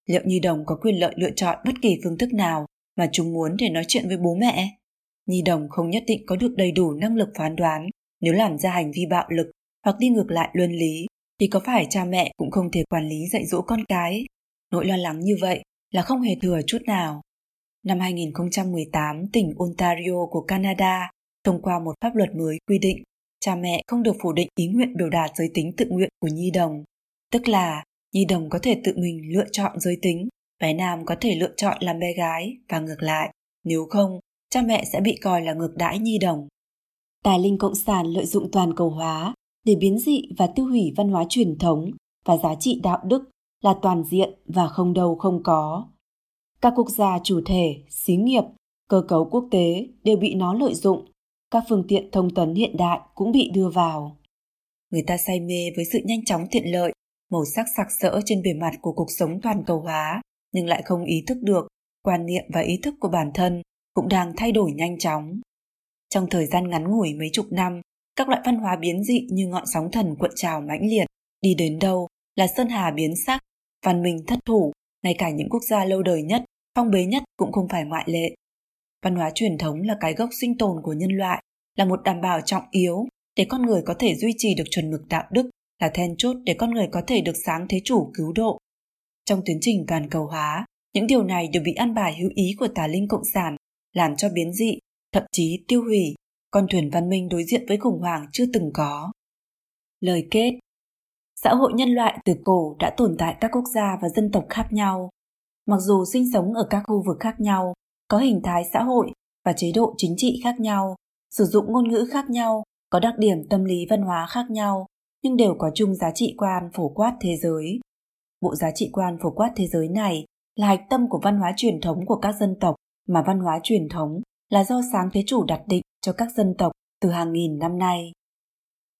[0.05, 2.65] Liệu nhi đồng có quyền lợi lựa chọn bất kỳ phương thức nào
[2.95, 4.77] mà chúng muốn để nói chuyện với bố mẹ?
[5.25, 7.89] Nhi đồng không nhất định có được đầy đủ năng lực phán đoán
[8.21, 9.51] nếu làm ra hành vi bạo lực
[9.83, 11.07] hoặc đi ngược lại luân lý
[11.39, 14.25] thì có phải cha mẹ cũng không thể quản lý dạy dỗ con cái?
[14.71, 17.21] Nỗi lo lắng như vậy là không hề thừa chút nào.
[17.83, 21.11] Năm 2018, tỉnh Ontario của Canada
[21.43, 23.03] thông qua một pháp luật mới quy định
[23.39, 26.27] cha mẹ không được phủ định ý nguyện biểu đạt giới tính tự nguyện của
[26.27, 26.83] nhi đồng.
[27.31, 27.83] Tức là
[28.13, 30.27] nhi đồng có thể tự mình lựa chọn giới tính,
[30.61, 33.33] bé nam có thể lựa chọn làm bé gái và ngược lại.
[33.63, 34.19] Nếu không,
[34.49, 36.47] cha mẹ sẽ bị coi là ngược đãi nhi đồng.
[37.23, 39.33] tài linh cộng sản lợi dụng toàn cầu hóa
[39.67, 41.91] để biến dị và tiêu hủy văn hóa truyền thống
[42.25, 43.29] và giá trị đạo đức
[43.63, 45.89] là toàn diện và không đâu không có.
[46.61, 48.43] Các quốc gia chủ thể, xí nghiệp,
[48.89, 51.11] cơ cấu quốc tế đều bị nó lợi dụng,
[51.51, 54.17] các phương tiện thông tấn hiện đại cũng bị đưa vào.
[54.91, 56.91] Người ta say mê với sự nhanh chóng tiện lợi,
[57.31, 60.21] màu sắc sặc sỡ trên bề mặt của cuộc sống toàn cầu hóa,
[60.53, 61.67] nhưng lại không ý thức được
[62.03, 63.61] quan niệm và ý thức của bản thân
[63.93, 65.39] cũng đang thay đổi nhanh chóng.
[66.09, 67.81] Trong thời gian ngắn ngủi mấy chục năm,
[68.17, 71.05] các loại văn hóa biến dị như ngọn sóng thần cuộn trào mãnh liệt,
[71.41, 73.41] đi đến đâu là sơn hà biến sắc,
[73.85, 74.71] văn minh thất thủ,
[75.03, 76.43] ngay cả những quốc gia lâu đời nhất,
[76.75, 78.35] phong bế nhất cũng không phải ngoại lệ.
[79.03, 81.43] Văn hóa truyền thống là cái gốc sinh tồn của nhân loại,
[81.75, 84.91] là một đảm bảo trọng yếu để con người có thể duy trì được chuẩn
[84.91, 85.49] mực đạo đức,
[85.81, 88.57] là then chốt để con người có thể được sáng thế chủ cứu độ.
[89.25, 92.55] Trong tiến trình toàn cầu hóa, những điều này đều bị ăn bài hữu ý
[92.59, 93.55] của tà linh cộng sản,
[93.93, 94.77] làm cho biến dị,
[95.11, 96.15] thậm chí tiêu hủy,
[96.51, 99.11] con thuyền văn minh đối diện với khủng hoảng chưa từng có.
[99.99, 100.51] Lời kết
[101.43, 104.45] Xã hội nhân loại từ cổ đã tồn tại các quốc gia và dân tộc
[104.49, 105.09] khác nhau.
[105.65, 107.73] Mặc dù sinh sống ở các khu vực khác nhau,
[108.07, 109.11] có hình thái xã hội
[109.45, 110.95] và chế độ chính trị khác nhau,
[111.31, 114.85] sử dụng ngôn ngữ khác nhau, có đặc điểm tâm lý văn hóa khác nhau,
[115.23, 117.79] nhưng đều có chung giá trị quan phổ quát thế giới.
[118.41, 120.25] Bộ giá trị quan phổ quát thế giới này
[120.55, 122.75] là hạch tâm của văn hóa truyền thống của các dân tộc,
[123.07, 126.55] mà văn hóa truyền thống là do sáng thế chủ đặt định cho các dân
[126.57, 126.71] tộc
[127.01, 128.11] từ hàng nghìn năm nay.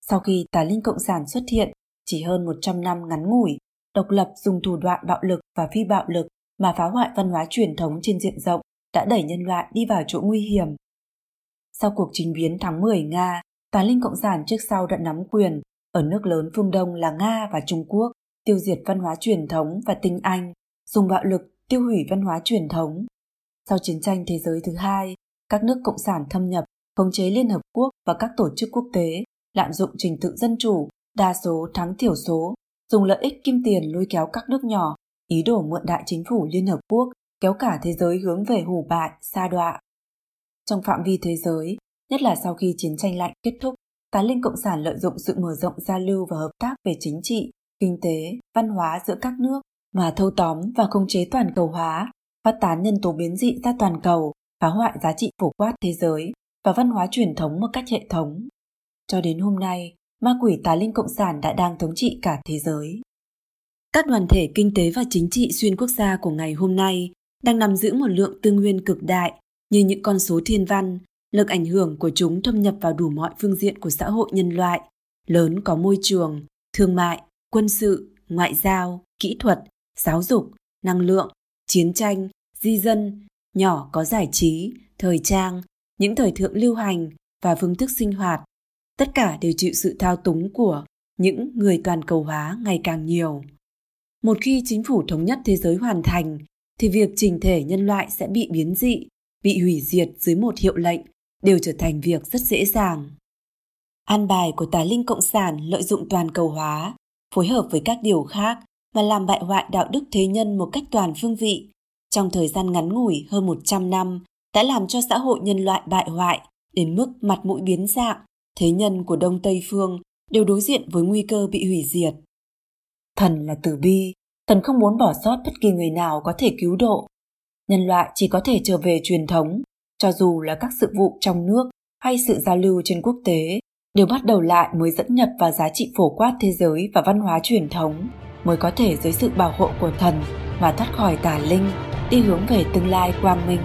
[0.02, 1.72] Sau khi tà linh cộng sản xuất hiện,
[2.06, 3.58] chỉ hơn 100 năm ngắn ngủi,
[3.94, 6.28] độc lập dùng thủ đoạn bạo lực và phi bạo lực
[6.58, 8.62] mà phá hoại văn hóa truyền thống trên diện rộng
[8.94, 10.68] đã đẩy nhân loại đi vào chỗ nguy hiểm.
[11.74, 13.42] Sau cuộc chính biến tháng 10 Nga,
[13.72, 17.12] tà linh cộng sản trước sau đã nắm quyền ở nước lớn phương Đông là
[17.12, 18.12] Nga và Trung Quốc,
[18.44, 20.54] tiêu diệt văn hóa truyền thống và tinh anh,
[20.86, 23.06] dùng bạo lực tiêu hủy văn hóa truyền thống.
[23.70, 25.16] Sau chiến tranh thế giới thứ hai,
[25.50, 28.70] các nước cộng sản thâm nhập, khống chế Liên Hợp Quốc và các tổ chức
[28.72, 29.24] quốc tế,
[29.54, 30.88] lạm dụng trình tự dân chủ,
[31.18, 32.54] đa số thắng thiểu số,
[32.92, 34.96] dùng lợi ích kim tiền lôi kéo các nước nhỏ,
[35.28, 38.62] ý đồ mượn đại chính phủ Liên Hợp Quốc kéo cả thế giới hướng về
[38.62, 39.80] hủ bại, xa đọa.
[40.66, 41.78] Trong phạm vi thế giới,
[42.10, 43.76] nhất là sau khi chiến tranh lạnh kết thúc,
[44.12, 46.94] tá linh cộng sản lợi dụng sự mở rộng giao lưu và hợp tác về
[47.00, 49.62] chính trị, kinh tế, văn hóa giữa các nước
[49.94, 52.12] mà thâu tóm và khống chế toàn cầu hóa,
[52.44, 55.76] phát tán nhân tố biến dị ra toàn cầu, phá hoại giá trị phổ quát
[55.84, 56.32] thế giới
[56.64, 58.48] và văn hóa truyền thống một cách hệ thống.
[59.08, 62.42] Cho đến hôm nay, ma quỷ tà linh cộng sản đã đang thống trị cả
[62.46, 63.02] thế giới.
[63.92, 67.12] Các đoàn thể kinh tế và chính trị xuyên quốc gia của ngày hôm nay
[67.44, 69.34] đang nắm giữ một lượng tư nguyên cực đại
[69.70, 71.00] như những con số thiên văn,
[71.32, 74.30] lực ảnh hưởng của chúng thâm nhập vào đủ mọi phương diện của xã hội
[74.34, 74.82] nhân loại,
[75.28, 79.60] lớn có môi trường, thương mại, quân sự, ngoại giao, kỹ thuật,
[80.00, 80.52] giáo dục,
[80.84, 81.32] năng lượng,
[81.68, 82.30] chiến tranh,
[82.60, 83.28] di dân,
[83.58, 85.62] nhỏ có giải trí, thời trang,
[86.00, 87.10] những thời thượng lưu hành
[87.44, 88.42] và phương thức sinh hoạt.
[88.98, 90.86] Tất cả đều chịu sự thao túng của
[91.18, 93.42] những người toàn cầu hóa ngày càng nhiều.
[94.24, 96.38] Một khi chính phủ thống nhất thế giới hoàn thành,
[96.80, 99.08] thì việc trình thể nhân loại sẽ bị biến dị,
[99.44, 101.02] bị hủy diệt dưới một hiệu lệnh
[101.44, 103.10] đều trở thành việc rất dễ dàng.
[104.06, 106.96] An bài của tà linh cộng sản lợi dụng toàn cầu hóa,
[107.36, 108.60] phối hợp với các điều khác
[108.96, 111.70] và làm bại hoại đạo đức thế nhân một cách toàn phương vị,
[112.10, 114.24] trong thời gian ngắn ngủi hơn 100 năm
[114.56, 116.42] đã làm cho xã hội nhân loại bại hoại
[116.74, 118.18] đến mức mặt mũi biến dạng,
[118.60, 122.14] thế nhân của Đông Tây Phương đều đối diện với nguy cơ bị hủy diệt.
[123.16, 124.14] Thần là tử bi,
[124.48, 127.08] thần không muốn bỏ sót bất kỳ người nào có thể cứu độ.
[127.68, 129.62] Nhân loại chỉ có thể trở về truyền thống,
[129.98, 131.70] cho dù là các sự vụ trong nước
[132.00, 133.60] hay sự giao lưu trên quốc tế,
[133.94, 137.04] đều bắt đầu lại mới dẫn nhập vào giá trị phổ quát thế giới và
[137.06, 138.08] văn hóa truyền thống,
[138.44, 140.22] mới có thể dưới sự bảo hộ của thần
[140.62, 141.70] mà thoát khỏi tà linh,
[142.10, 143.62] đi hướng về tương lai quang minh.